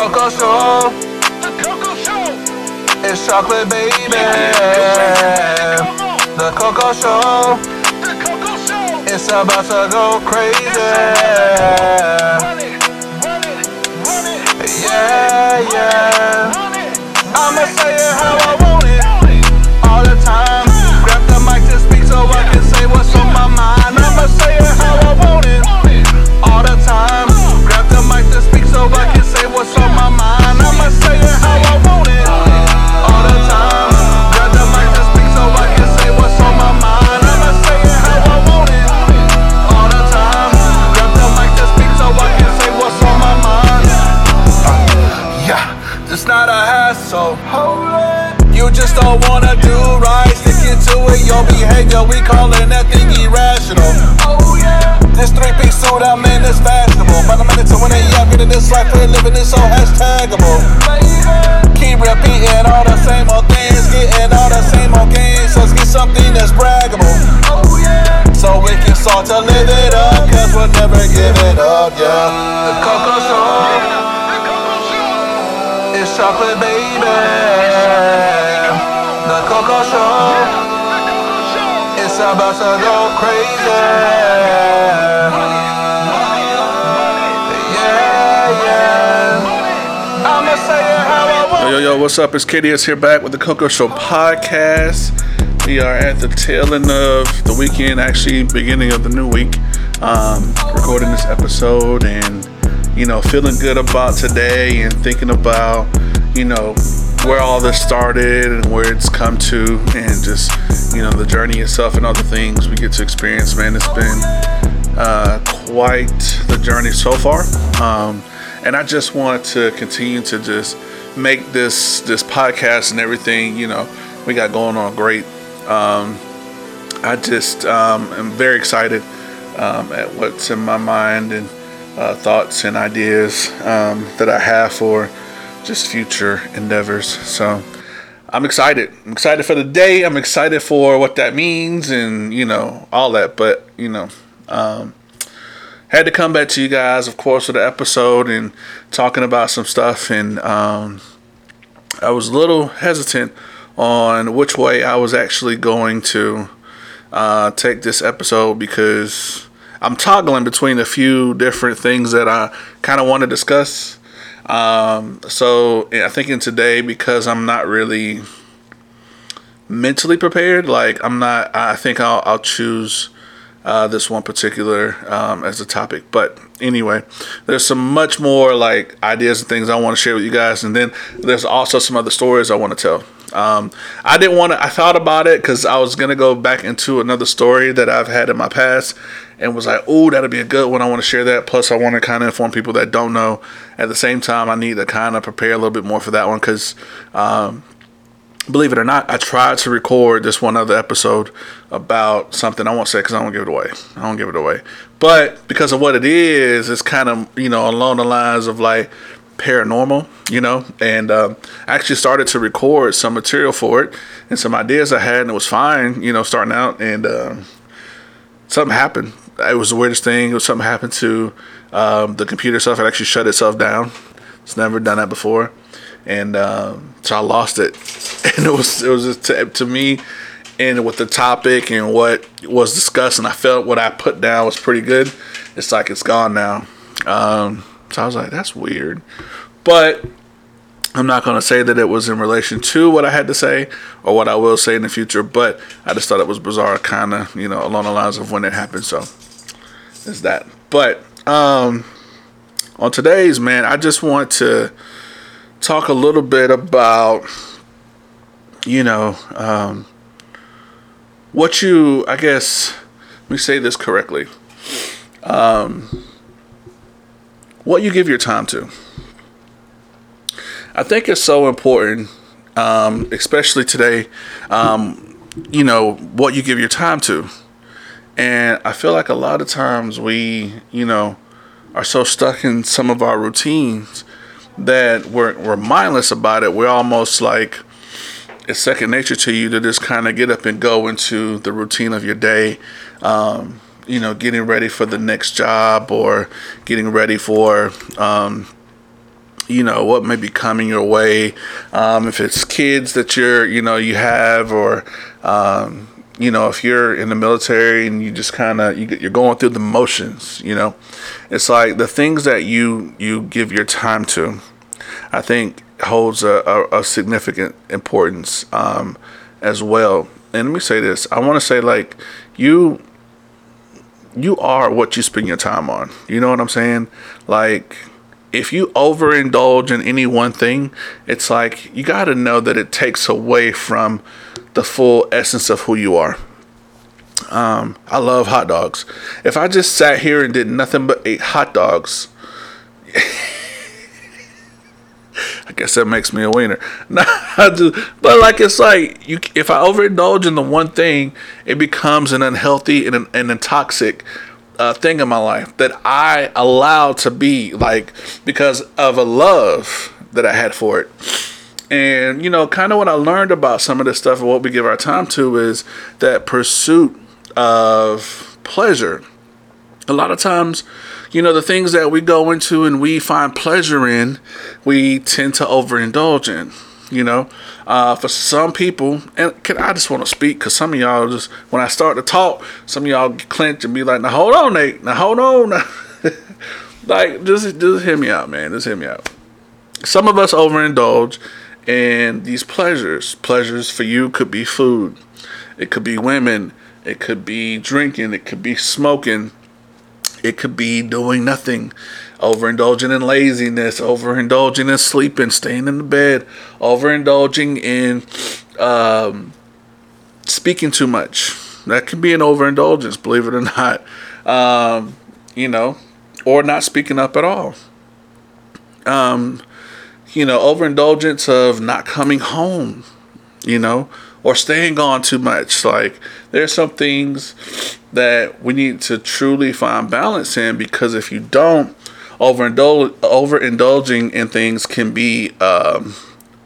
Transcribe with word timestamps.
Coco 0.00 0.30
Show. 0.30 0.90
The 1.42 1.50
Coco 1.62 1.94
Show. 1.94 2.24
It's 3.04 3.26
chocolate, 3.26 3.68
baby. 3.68 3.90
The 6.38 6.50
Coco 6.56 6.94
Show. 6.94 7.58
The 8.00 8.14
Coco 8.24 8.56
Show. 8.66 9.04
It's 9.06 9.28
about 9.28 9.66
to 9.66 9.92
go 9.92 10.18
crazy. 10.24 10.80
Behavior, 51.80 52.04
we 52.04 52.20
calling 52.20 52.68
that 52.68 52.84
thing 52.92 53.08
irrational. 53.16 53.88
Oh 54.28 54.60
yeah. 54.60 55.00
This 55.16 55.32
three 55.32 55.52
piece 55.60 55.76
suit 55.80 56.04
I'm 56.04 56.20
in 56.28 56.44
is 56.44 56.60
fashionable. 56.60 57.24
But 57.24 57.40
I'm 57.40 57.48
in 57.56 57.64
it 57.64 57.68
to 57.72 57.76
win 57.80 57.92
it, 57.92 58.04
yeah, 58.12 58.20
I'm 58.20 58.28
getting 58.28 58.52
this 58.52 58.68
life 58.68 58.92
for 58.92 59.00
living 59.00 59.32
it 59.32 59.48
so 59.48 59.56
hashtagable. 59.56 60.60
Keep 61.80 62.04
repeating 62.04 62.64
all 62.68 62.84
the 62.84 62.96
same 63.00 63.28
old 63.32 63.48
things, 63.48 63.88
getting 63.88 64.32
all 64.36 64.52
the 64.52 64.60
same 64.60 64.92
old 64.92 65.08
games. 65.08 65.56
Let's 65.56 65.72
get 65.72 65.88
something 65.88 66.28
that's 66.36 66.52
braggable. 66.52 67.16
So 68.36 68.60
we 68.60 68.76
can 68.84 68.96
start 68.96 69.24
to 69.32 69.40
live 69.40 69.68
it 69.68 69.94
up, 69.96 70.28
cause 70.32 70.52
we'll 70.52 70.68
never 70.76 71.00
give 71.08 71.36
it 71.48 71.58
up, 71.60 71.92
yeah. 71.96 72.28
The. 72.68 72.72
The 72.72 72.76
Coco 72.84 73.16
Show. 73.24 73.48
It's 76.00 76.12
chocolate, 76.16 76.60
baby. 76.60 77.00
The 79.28 79.40
Coco 79.48 79.78
Show. 79.88 80.49
Coco 82.30 82.38
about 82.38 82.54
to 82.54 82.70
go 82.84 83.16
crazy. 83.18 83.50
Yo, 91.60 91.70
yo, 91.70 91.78
yo, 91.78 91.98
what's 91.98 92.18
up? 92.20 92.34
It's 92.34 92.44
KDS 92.44 92.86
here 92.86 92.94
back 92.94 93.22
with 93.22 93.32
the 93.32 93.38
Coco 93.38 93.66
Show 93.66 93.88
podcast. 93.88 95.10
We 95.66 95.80
are 95.80 95.96
at 95.96 96.20
the 96.20 96.28
tail 96.28 96.72
end 96.72 96.88
of 96.90 97.26
the 97.44 97.56
weekend, 97.58 97.98
actually, 97.98 98.44
beginning 98.44 98.92
of 98.92 99.02
the 99.02 99.10
new 99.10 99.26
week. 99.28 99.56
Um, 100.00 100.54
recording 100.74 101.10
this 101.10 101.24
episode 101.24 102.04
and, 102.04 102.48
you 102.96 103.06
know, 103.06 103.20
feeling 103.22 103.56
good 103.58 103.76
about 103.76 104.14
today 104.14 104.82
and 104.82 104.92
thinking 105.02 105.30
about, 105.30 105.88
you 106.36 106.44
know, 106.44 106.74
where 107.24 107.40
all 107.40 107.60
this 107.60 107.80
started 107.80 108.46
and 108.46 108.66
where 108.66 108.92
it's 108.92 109.08
come 109.08 109.36
to 109.36 109.78
and 109.94 110.24
just, 110.24 110.50
you 110.94 111.02
know, 111.02 111.10
the 111.10 111.26
journey 111.26 111.58
itself 111.58 111.94
and 111.94 112.06
all 112.06 112.14
the 112.14 112.22
things 112.22 112.68
we 112.68 112.76
get 112.76 112.92
to 112.92 113.02
experience, 113.02 113.56
man. 113.56 113.76
It's 113.76 113.88
been 113.88 114.20
uh, 114.96 115.40
quite 115.66 116.08
the 116.48 116.58
journey 116.62 116.90
so 116.90 117.12
far. 117.12 117.42
Um, 117.82 118.22
and 118.64 118.76
I 118.76 118.82
just 118.82 119.14
want 119.14 119.44
to 119.46 119.70
continue 119.72 120.22
to 120.22 120.38
just 120.38 120.76
make 121.16 121.44
this 121.52 122.00
this 122.02 122.22
podcast 122.22 122.92
and 122.92 123.00
everything 123.00 123.56
you 123.56 123.66
know 123.66 123.88
we 124.26 124.34
got 124.34 124.52
going 124.52 124.76
on 124.76 124.94
great. 124.94 125.24
Um, 125.66 126.16
I 127.02 127.18
just 127.20 127.64
um, 127.64 128.12
am 128.12 128.30
very 128.30 128.56
excited 128.56 129.02
um, 129.56 129.92
at 129.92 130.14
what's 130.14 130.50
in 130.50 130.58
my 130.58 130.76
mind 130.76 131.32
and 131.32 131.48
uh, 131.96 132.14
thoughts 132.14 132.64
and 132.64 132.76
ideas 132.76 133.50
um, 133.62 134.04
that 134.18 134.28
I 134.28 134.38
have 134.38 134.72
for 134.72 135.08
just 135.64 135.88
future 135.88 136.42
endeavors. 136.54 137.06
So 137.06 137.62
I'm 138.28 138.44
excited. 138.44 138.92
I'm 139.04 139.12
excited 139.12 139.44
for 139.44 139.54
the 139.54 139.64
day. 139.64 140.04
I'm 140.04 140.16
excited 140.16 140.62
for 140.62 140.98
what 140.98 141.16
that 141.16 141.34
means 141.34 141.90
and 141.90 142.32
you 142.32 142.44
know 142.44 142.88
all 142.92 143.12
that. 143.12 143.36
But 143.36 143.68
you 143.76 143.88
know. 143.88 144.08
Um, 144.48 144.94
had 145.90 146.04
to 146.04 146.12
come 146.12 146.32
back 146.32 146.48
to 146.48 146.62
you 146.62 146.68
guys, 146.68 147.08
of 147.08 147.16
course, 147.16 147.48
with 147.48 147.54
the 147.54 147.66
episode 147.66 148.28
and 148.30 148.52
talking 148.92 149.24
about 149.24 149.50
some 149.50 149.64
stuff. 149.64 150.08
And 150.08 150.38
um, 150.38 151.00
I 152.00 152.10
was 152.10 152.28
a 152.28 152.32
little 152.32 152.68
hesitant 152.68 153.32
on 153.76 154.34
which 154.34 154.56
way 154.56 154.84
I 154.84 154.94
was 154.96 155.12
actually 155.12 155.56
going 155.56 156.00
to 156.02 156.48
uh, 157.12 157.50
take 157.52 157.82
this 157.82 158.02
episode 158.02 158.54
because 158.56 159.48
I'm 159.82 159.96
toggling 159.96 160.44
between 160.44 160.78
a 160.78 160.84
few 160.84 161.34
different 161.34 161.76
things 161.76 162.12
that 162.12 162.28
I 162.28 162.54
kind 162.82 163.00
of 163.00 163.08
want 163.08 163.22
to 163.22 163.26
discuss. 163.26 163.98
Um, 164.46 165.20
so 165.28 165.88
I 165.92 166.08
think 166.08 166.28
in 166.28 166.40
today, 166.40 166.80
because 166.80 167.26
I'm 167.26 167.46
not 167.46 167.66
really 167.66 168.22
mentally 169.68 170.16
prepared, 170.16 170.68
like 170.68 171.02
I'm 171.04 171.18
not, 171.18 171.54
I 171.54 171.76
think 171.76 172.00
I'll, 172.00 172.22
I'll 172.24 172.38
choose 172.38 173.10
uh, 173.64 173.86
this 173.86 174.08
one 174.08 174.22
particular 174.22 174.96
um, 175.06 175.44
as 175.44 175.60
a 175.60 175.66
topic. 175.66 176.04
But 176.10 176.38
anyway, 176.60 177.02
there's 177.46 177.64
some 177.64 177.92
much 177.92 178.18
more 178.18 178.54
like 178.54 179.00
ideas 179.02 179.40
and 179.40 179.48
things 179.48 179.68
I 179.68 179.78
want 179.78 179.96
to 179.96 180.02
share 180.02 180.14
with 180.14 180.24
you 180.24 180.30
guys, 180.30 180.64
and 180.64 180.74
then 180.74 180.92
there's 181.18 181.44
also 181.44 181.78
some 181.78 181.96
other 181.96 182.10
stories 182.10 182.50
I 182.50 182.56
want 182.56 182.76
to 182.76 182.82
tell. 182.82 183.04
Um, 183.32 183.70
I 184.04 184.18
didn't 184.18 184.36
want 184.36 184.52
to. 184.52 184.62
I 184.62 184.68
thought 184.68 184.96
about 184.96 185.26
it 185.26 185.40
because 185.40 185.64
I 185.64 185.78
was 185.78 185.94
gonna 185.94 186.16
go 186.16 186.34
back 186.34 186.64
into 186.64 187.00
another 187.00 187.26
story 187.26 187.72
that 187.72 187.88
I've 187.88 188.08
had 188.08 188.28
in 188.28 188.36
my 188.36 188.48
past, 188.48 188.96
and 189.38 189.54
was 189.54 189.66
like, 189.66 189.82
"Oh, 189.86 190.10
that'll 190.10 190.28
be 190.28 190.40
a 190.40 190.44
good 190.44 190.70
one. 190.70 190.82
I 190.82 190.88
want 190.88 191.02
to 191.02 191.06
share 191.06 191.24
that." 191.24 191.46
Plus, 191.46 191.70
I 191.70 191.76
want 191.76 191.94
to 191.94 192.00
kind 192.00 192.22
of 192.22 192.28
inform 192.28 192.50
people 192.50 192.72
that 192.74 192.90
don't 192.90 193.12
know. 193.12 193.40
At 193.78 193.88
the 193.88 193.94
same 193.94 194.20
time, 194.20 194.50
I 194.50 194.54
need 194.54 194.76
to 194.76 194.86
kind 194.86 195.16
of 195.16 195.22
prepare 195.22 195.52
a 195.52 195.56
little 195.56 195.70
bit 195.70 195.84
more 195.84 196.00
for 196.00 196.10
that 196.10 196.28
one 196.28 196.38
because 196.38 196.74
um, 197.14 197.62
believe 198.50 198.72
it 198.72 198.78
or 198.78 198.84
not, 198.84 199.08
I 199.10 199.16
tried 199.16 199.58
to 199.58 199.70
record 199.70 200.22
this 200.22 200.40
one 200.40 200.56
other 200.56 200.76
episode 200.76 201.30
about 201.70 202.34
something 202.34 202.66
I 202.66 202.74
won't 202.74 202.88
say 202.88 203.00
because 203.00 203.14
I 203.14 203.22
don't 203.22 203.32
give 203.32 203.42
it 203.42 203.48
away. 203.48 203.70
I 203.96 204.02
don't 204.02 204.16
give 204.16 204.28
it 204.28 204.36
away. 204.36 204.60
But 204.98 205.46
because 205.48 205.72
of 205.72 205.80
what 205.80 205.94
it 205.94 206.04
is, 206.04 206.68
it's 206.68 206.82
kind 206.82 207.08
of 207.08 207.38
you 207.38 207.48
know 207.48 207.68
along 207.68 207.98
the 207.98 208.04
lines 208.04 208.46
of 208.46 208.60
like 208.60 208.90
paranormal, 209.40 210.06
you 210.30 210.40
know. 210.40 210.64
And 210.80 211.10
um, 211.10 211.36
I 211.66 211.74
actually 211.74 211.96
started 211.96 212.26
to 212.28 212.38
record 212.38 212.94
some 212.94 213.14
material 213.14 213.52
for 213.52 213.82
it 213.82 213.94
and 214.28 214.38
some 214.38 214.54
ideas 214.54 214.92
I 214.92 215.00
had, 215.00 215.22
and 215.22 215.30
it 215.30 215.34
was 215.34 215.46
fine, 215.46 216.02
you 216.02 216.12
know, 216.12 216.22
starting 216.22 216.52
out. 216.52 216.80
And 216.80 217.06
um, 217.06 217.44
something 218.48 218.74
happened. 218.74 219.12
It 219.38 219.56
was 219.56 219.70
the 219.70 219.76
weirdest 219.76 220.04
thing. 220.04 220.30
It 220.30 220.34
was 220.34 220.44
something 220.44 220.64
happened 220.64 220.92
to 220.94 221.32
um, 221.72 222.16
the 222.16 222.26
computer 222.26 222.60
stuff. 222.60 222.78
It 222.78 222.84
actually 222.84 223.06
shut 223.06 223.26
itself 223.26 223.58
down. 223.58 223.90
It's 224.42 224.56
never 224.56 224.78
done 224.78 224.98
that 224.98 225.08
before 225.08 225.52
and 226.06 226.36
um, 226.36 226.94
so 227.02 227.16
I 227.16 227.20
lost 227.20 227.58
it. 227.58 227.76
And 228.36 228.46
it 228.46 228.52
was 228.52 228.82
it 228.82 228.88
was 228.88 229.04
just 229.04 229.24
to, 229.24 229.46
to 229.46 229.66
me, 229.66 229.98
and 230.58 230.84
with 230.84 230.98
the 230.98 231.06
topic 231.06 231.70
and 231.70 231.92
what 231.92 232.28
was 232.44 232.74
discussed, 232.74 233.18
and 233.18 233.26
I 233.26 233.32
felt 233.32 233.66
what 233.66 233.78
I 233.78 233.90
put 233.90 234.20
down 234.20 234.46
was 234.46 234.58
pretty 234.58 234.82
good. 234.82 235.10
It's 235.56 235.72
like 235.72 235.90
it's 235.90 236.02
gone 236.02 236.32
now. 236.34 236.66
Um, 237.06 237.64
so 237.90 238.02
I 238.02 238.06
was 238.06 238.16
like, 238.16 238.30
that's 238.30 238.54
weird, 238.54 239.02
but 239.64 240.04
I'm 240.94 241.06
not 241.06 241.24
going 241.24 241.36
to 241.36 241.42
say 241.42 241.62
that 241.62 241.78
it 241.78 241.84
was 241.84 242.08
in 242.08 242.18
relation 242.18 242.60
to 242.60 242.90
what 242.90 243.04
I 243.04 243.10
had 243.10 243.26
to 243.28 243.34
say 243.34 243.68
or 244.02 244.14
what 244.14 244.28
I 244.28 244.34
will 244.34 244.56
say 244.56 244.74
in 244.74 244.82
the 244.82 244.88
future. 244.88 245.22
But 245.22 245.60
I 245.84 245.94
just 245.94 246.08
thought 246.08 246.20
it 246.20 246.26
was 246.26 246.38
bizarre, 246.38 246.78
kind 246.78 247.14
of 247.14 247.34
you 247.36 247.48
know 247.48 247.64
along 247.64 247.84
the 247.84 247.92
lines 247.92 248.18
of 248.18 248.32
when 248.32 248.44
it 248.44 248.52
happened. 248.52 248.84
So 248.84 249.00
is 250.06 250.22
that. 250.22 250.46
But 250.70 251.04
um, 251.28 251.84
on 252.78 252.90
today's 252.90 253.38
man, 253.38 253.64
I 253.64 253.76
just 253.76 254.02
want 254.02 254.30
to 254.32 254.72
talk 255.60 255.88
a 255.88 255.92
little 255.92 256.22
bit 256.22 256.50
about 256.50 257.24
you 258.66 258.82
know 258.82 259.16
um, 259.34 259.86
what 261.32 261.62
you 261.62 262.04
i 262.08 262.16
guess 262.16 262.74
let 263.22 263.30
me 263.30 263.36
say 263.36 263.58
this 263.58 263.76
correctly 263.76 264.26
um, 265.22 266.04
what 267.64 267.82
you 267.82 267.92
give 267.92 268.08
your 268.08 268.18
time 268.18 268.46
to 268.46 268.68
i 270.74 270.82
think 270.82 271.08
it's 271.08 271.22
so 271.22 271.48
important 271.48 272.08
um, 272.56 273.08
especially 273.12 273.64
today 273.64 274.06
um, 274.50 275.16
you 275.50 275.64
know 275.64 275.94
what 275.94 276.34
you 276.34 276.42
give 276.42 276.58
your 276.58 276.68
time 276.68 277.00
to 277.00 277.28
and 278.16 278.60
i 278.64 278.72
feel 278.72 278.92
like 278.92 279.08
a 279.08 279.14
lot 279.14 279.40
of 279.40 279.48
times 279.48 280.00
we 280.00 280.54
you 280.70 280.84
know 280.84 281.16
are 281.74 281.84
so 281.84 282.04
stuck 282.04 282.44
in 282.44 282.64
some 282.64 282.90
of 282.90 283.02
our 283.02 283.18
routines 283.18 284.04
that 284.58 285.06
we're, 285.06 285.38
we're 285.38 285.56
mindless 285.56 286.10
about 286.10 286.42
it. 286.42 286.52
We're 286.52 286.68
almost 286.68 287.20
like 287.20 287.60
it's 288.48 288.58
second 288.58 288.90
nature 288.90 289.16
to 289.16 289.32
you 289.32 289.48
to 289.50 289.60
just 289.60 289.80
kind 289.80 290.08
of 290.08 290.16
get 290.16 290.30
up 290.30 290.44
and 290.44 290.60
go 290.60 290.88
into 290.88 291.38
the 291.38 291.52
routine 291.52 291.92
of 291.92 292.04
your 292.04 292.14
day. 292.14 292.58
Um, 293.02 293.60
you 293.90 294.00
know, 294.00 294.14
getting 294.14 294.42
ready 294.42 294.68
for 294.68 294.86
the 294.86 294.98
next 294.98 295.32
job 295.32 295.90
or 295.90 296.28
getting 296.64 296.90
ready 296.90 297.16
for, 297.16 297.72
um, 297.98 298.46
you 299.50 299.64
know 299.64 299.84
what 299.84 300.04
may 300.04 300.16
be 300.16 300.28
coming 300.28 300.68
your 300.68 300.84
way 300.84 301.34
um, 301.72 302.06
if 302.06 302.20
it's 302.20 302.44
kids 302.44 302.94
that 302.94 303.16
you're 303.16 303.44
you 303.44 303.60
know 303.60 303.76
you 303.76 303.96
have 303.96 304.52
or 304.52 304.84
um, 305.24 305.88
you 306.18 306.30
know 306.30 306.48
if 306.48 306.62
you're 306.62 306.94
in 306.94 307.08
the 307.08 307.14
military 307.14 307.86
and 307.86 308.02
you 308.02 308.12
just 308.12 308.32
kind 308.32 308.60
of 308.60 308.78
you, 308.78 308.86
you're 309.00 309.10
going 309.10 309.36
through 309.36 309.48
the 309.48 309.58
motions 309.58 310.40
you 310.42 310.54
know? 310.54 310.74
It's 311.30 311.48
like 311.48 311.78
the 311.78 311.88
things 311.88 312.24
that 312.24 312.44
you 312.44 312.94
you 312.98 313.22
give 313.22 313.50
your 313.50 313.64
time 313.64 314.04
to 314.06 314.38
i 315.12 315.20
think 315.20 315.62
holds 315.80 316.22
a, 316.22 316.42
a, 316.46 316.80
a 316.80 316.84
significant 316.84 317.54
importance 317.70 318.44
um, 318.52 318.98
as 319.40 319.62
well. 319.62 320.08
And 320.32 320.48
let 320.48 320.54
me 320.54 320.60
say 320.60 320.78
this 320.78 321.08
i 321.10 321.18
want 321.18 321.34
to 321.34 321.44
say 321.44 321.60
like 321.60 321.96
you 322.36 322.80
you 324.16 324.36
are 324.38 324.70
what 324.70 324.96
you 324.96 325.02
spend 325.02 325.26
your 325.26 325.36
time 325.36 325.70
on 325.70 325.90
you 326.08 326.20
know 326.20 326.30
what 326.30 326.40
i'm 326.40 326.48
saying 326.48 326.88
like 327.26 327.76
if 328.32 328.52
you 328.52 328.68
overindulge 328.68 329.70
in 329.70 329.82
any 329.82 330.06
one 330.06 330.32
thing, 330.32 330.72
it's 331.06 331.30
like 331.30 331.74
you 331.74 331.82
got 331.82 332.04
to 332.04 332.14
know 332.14 332.40
that 332.40 332.56
it 332.56 332.72
takes 332.72 333.08
away 333.08 333.52
from 333.52 334.02
the 334.54 334.62
full 334.62 335.08
essence 335.10 335.50
of 335.50 335.60
who 335.62 335.74
you 335.74 335.96
are. 335.96 336.16
Um, 337.30 337.76
I 337.86 337.98
love 337.98 338.28
hot 338.28 338.48
dogs. 338.48 338.84
If 339.24 339.36
I 339.36 339.48
just 339.48 339.76
sat 339.76 340.00
here 340.00 340.24
and 340.24 340.32
did 340.32 340.46
nothing 340.46 340.86
but 340.86 341.02
ate 341.04 341.20
hot 341.20 341.54
dogs, 341.54 342.08
I 345.50 345.52
guess 345.52 345.74
that 345.74 345.86
makes 345.86 346.12
me 346.12 346.22
a 346.22 346.30
wiener. 346.30 346.60
Just, 347.36 347.74
but 348.00 348.20
like 348.20 348.40
it's 348.40 348.60
like 348.60 349.08
you. 349.08 349.18
If 349.34 349.50
I 349.50 349.56
overindulge 349.56 350.24
in 350.24 350.36
the 350.36 350.42
one 350.42 350.70
thing, 350.70 351.12
it 351.44 351.56
becomes 351.56 352.12
an 352.12 352.22
unhealthy 352.22 352.86
and 352.86 352.94
an, 352.94 353.06
and 353.12 353.32
a 353.32 353.36
toxic 353.36 354.04
uh, 354.60 354.74
thing 354.74 355.00
in 355.00 355.08
my 355.08 355.16
life 355.16 355.56
that 355.56 355.72
I 355.84 356.30
allowed 356.36 356.98
to 356.98 357.10
be 357.10 357.52
like 357.52 357.92
because 358.24 358.60
of 358.78 358.96
a 358.96 359.02
love 359.02 359.92
that 360.12 360.24
I 360.24 360.34
had 360.34 360.54
for 360.54 360.80
it. 360.80 360.90
And 361.68 362.22
you 362.22 362.30
know, 362.30 362.46
kind 362.46 362.70
of 362.70 362.78
what 362.78 362.88
I 362.88 362.92
learned 362.92 363.32
about 363.32 363.60
some 363.60 363.80
of 363.80 363.86
this 363.86 363.98
stuff 363.98 364.20
and 364.20 364.28
what 364.28 364.44
we 364.44 364.50
give 364.50 364.64
our 364.64 364.76
time 364.76 365.08
to 365.08 365.36
is 365.36 365.64
that 365.98 366.26
pursuit 366.26 366.96
of 367.36 368.38
pleasure. 368.44 369.02
A 369.88 369.92
lot 369.92 370.12
of 370.12 370.20
times, 370.20 370.62
you 371.10 371.22
know, 371.22 371.32
the 371.32 371.42
things 371.42 371.72
that 371.72 371.90
we 371.90 372.00
go 372.00 372.30
into 372.30 372.64
and 372.64 372.80
we 372.80 372.98
find 372.98 373.34
pleasure 373.34 373.86
in, 373.86 374.18
we 374.64 374.98
tend 375.00 375.34
to 375.34 375.44
overindulge 375.44 376.28
in. 376.28 376.52
You 376.90 377.04
know, 377.04 377.28
uh, 377.68 377.94
for 377.94 378.08
some 378.08 378.52
people, 378.52 379.02
and 379.16 379.40
can, 379.44 379.58
I 379.58 379.72
just 379.72 379.90
want 379.90 380.04
to 380.04 380.10
speak 380.10 380.40
because 380.40 380.56
some 380.56 380.74
of 380.74 380.80
y'all 380.80 381.08
just 381.08 381.30
when 381.50 381.62
I 381.62 381.68
start 381.68 381.96
to 381.96 382.02
talk, 382.02 382.42
some 382.66 382.82
of 382.82 382.88
y'all 382.88 383.16
clench 383.28 383.64
and 383.64 383.72
be 383.72 383.84
like, 383.84 384.00
"Now 384.00 384.08
hold 384.08 384.34
on, 384.34 384.54
Nate. 384.54 384.82
Now 384.82 384.94
hold 384.94 385.20
on." 385.20 385.50
like 386.86 387.22
just 387.22 387.60
just 387.60 387.84
hear 387.84 387.96
me 387.96 388.10
out, 388.10 388.28
man. 388.28 388.50
Just 388.50 388.66
hear 388.66 388.74
me 388.74 388.86
out. 388.86 389.08
Some 389.84 390.08
of 390.08 390.18
us 390.18 390.32
overindulge 390.32 391.18
in 391.66 392.24
these 392.24 392.42
pleasures. 392.42 393.14
Pleasures 393.16 393.70
for 393.70 393.84
you 393.84 394.10
could 394.10 394.30
be 394.30 394.44
food, 394.44 394.96
it 395.56 395.70
could 395.70 395.84
be 395.84 395.96
women, 395.96 396.52
it 396.84 396.98
could 396.98 397.24
be 397.24 397.58
drinking, 397.58 398.12
it 398.12 398.24
could 398.24 398.42
be 398.42 398.56
smoking, 398.56 399.30
it 400.22 400.36
could 400.36 400.56
be 400.56 400.82
doing 400.82 401.24
nothing 401.24 401.72
overindulging 402.20 402.94
in 402.94 403.02
laziness, 403.02 403.80
overindulging 403.80 404.70
in 404.70 404.78
sleeping, 404.78 405.30
staying 405.30 405.66
in 405.66 405.78
the 405.78 405.84
bed, 405.84 406.26
overindulging 406.60 407.58
in 407.58 408.02
um, 408.58 409.32
speaking 410.26 410.70
too 410.70 410.86
much. 410.86 411.34
That 411.66 411.86
can 411.86 412.00
be 412.00 412.12
an 412.12 412.22
overindulgence, 412.22 412.96
believe 412.96 413.26
it 413.26 413.34
or 413.34 413.40
not. 413.40 413.82
Um, 414.24 414.96
you 415.34 415.48
know, 415.48 415.76
or 416.24 416.42
not 416.42 416.62
speaking 416.62 416.98
up 416.98 417.16
at 417.16 417.24
all. 417.24 417.54
Um, 418.86 419.42
you 420.12 420.24
know, 420.24 420.40
overindulgence 420.40 421.28
of 421.28 421.60
not 421.60 421.86
coming 421.86 422.18
home, 422.18 422.84
you 423.44 423.58
know, 423.58 423.88
or 424.22 424.34
staying 424.34 424.74
gone 424.74 425.02
too 425.02 425.18
much. 425.18 425.64
Like, 425.64 425.98
there's 426.30 426.52
some 426.52 426.70
things 426.70 427.34
that 427.92 428.42
we 428.42 428.52
need 428.52 428.80
to 428.82 428.98
truly 428.98 429.52
find 429.52 429.90
balance 429.90 430.36
in 430.36 430.56
because 430.56 430.94
if 430.94 431.10
you 431.10 431.20
don't, 431.20 431.76
overindul- 432.18 432.90
overindulging 433.00 434.12
in 434.12 434.28
things 434.28 434.66
can 434.66 434.92
be 434.92 435.30
um, 435.40 435.94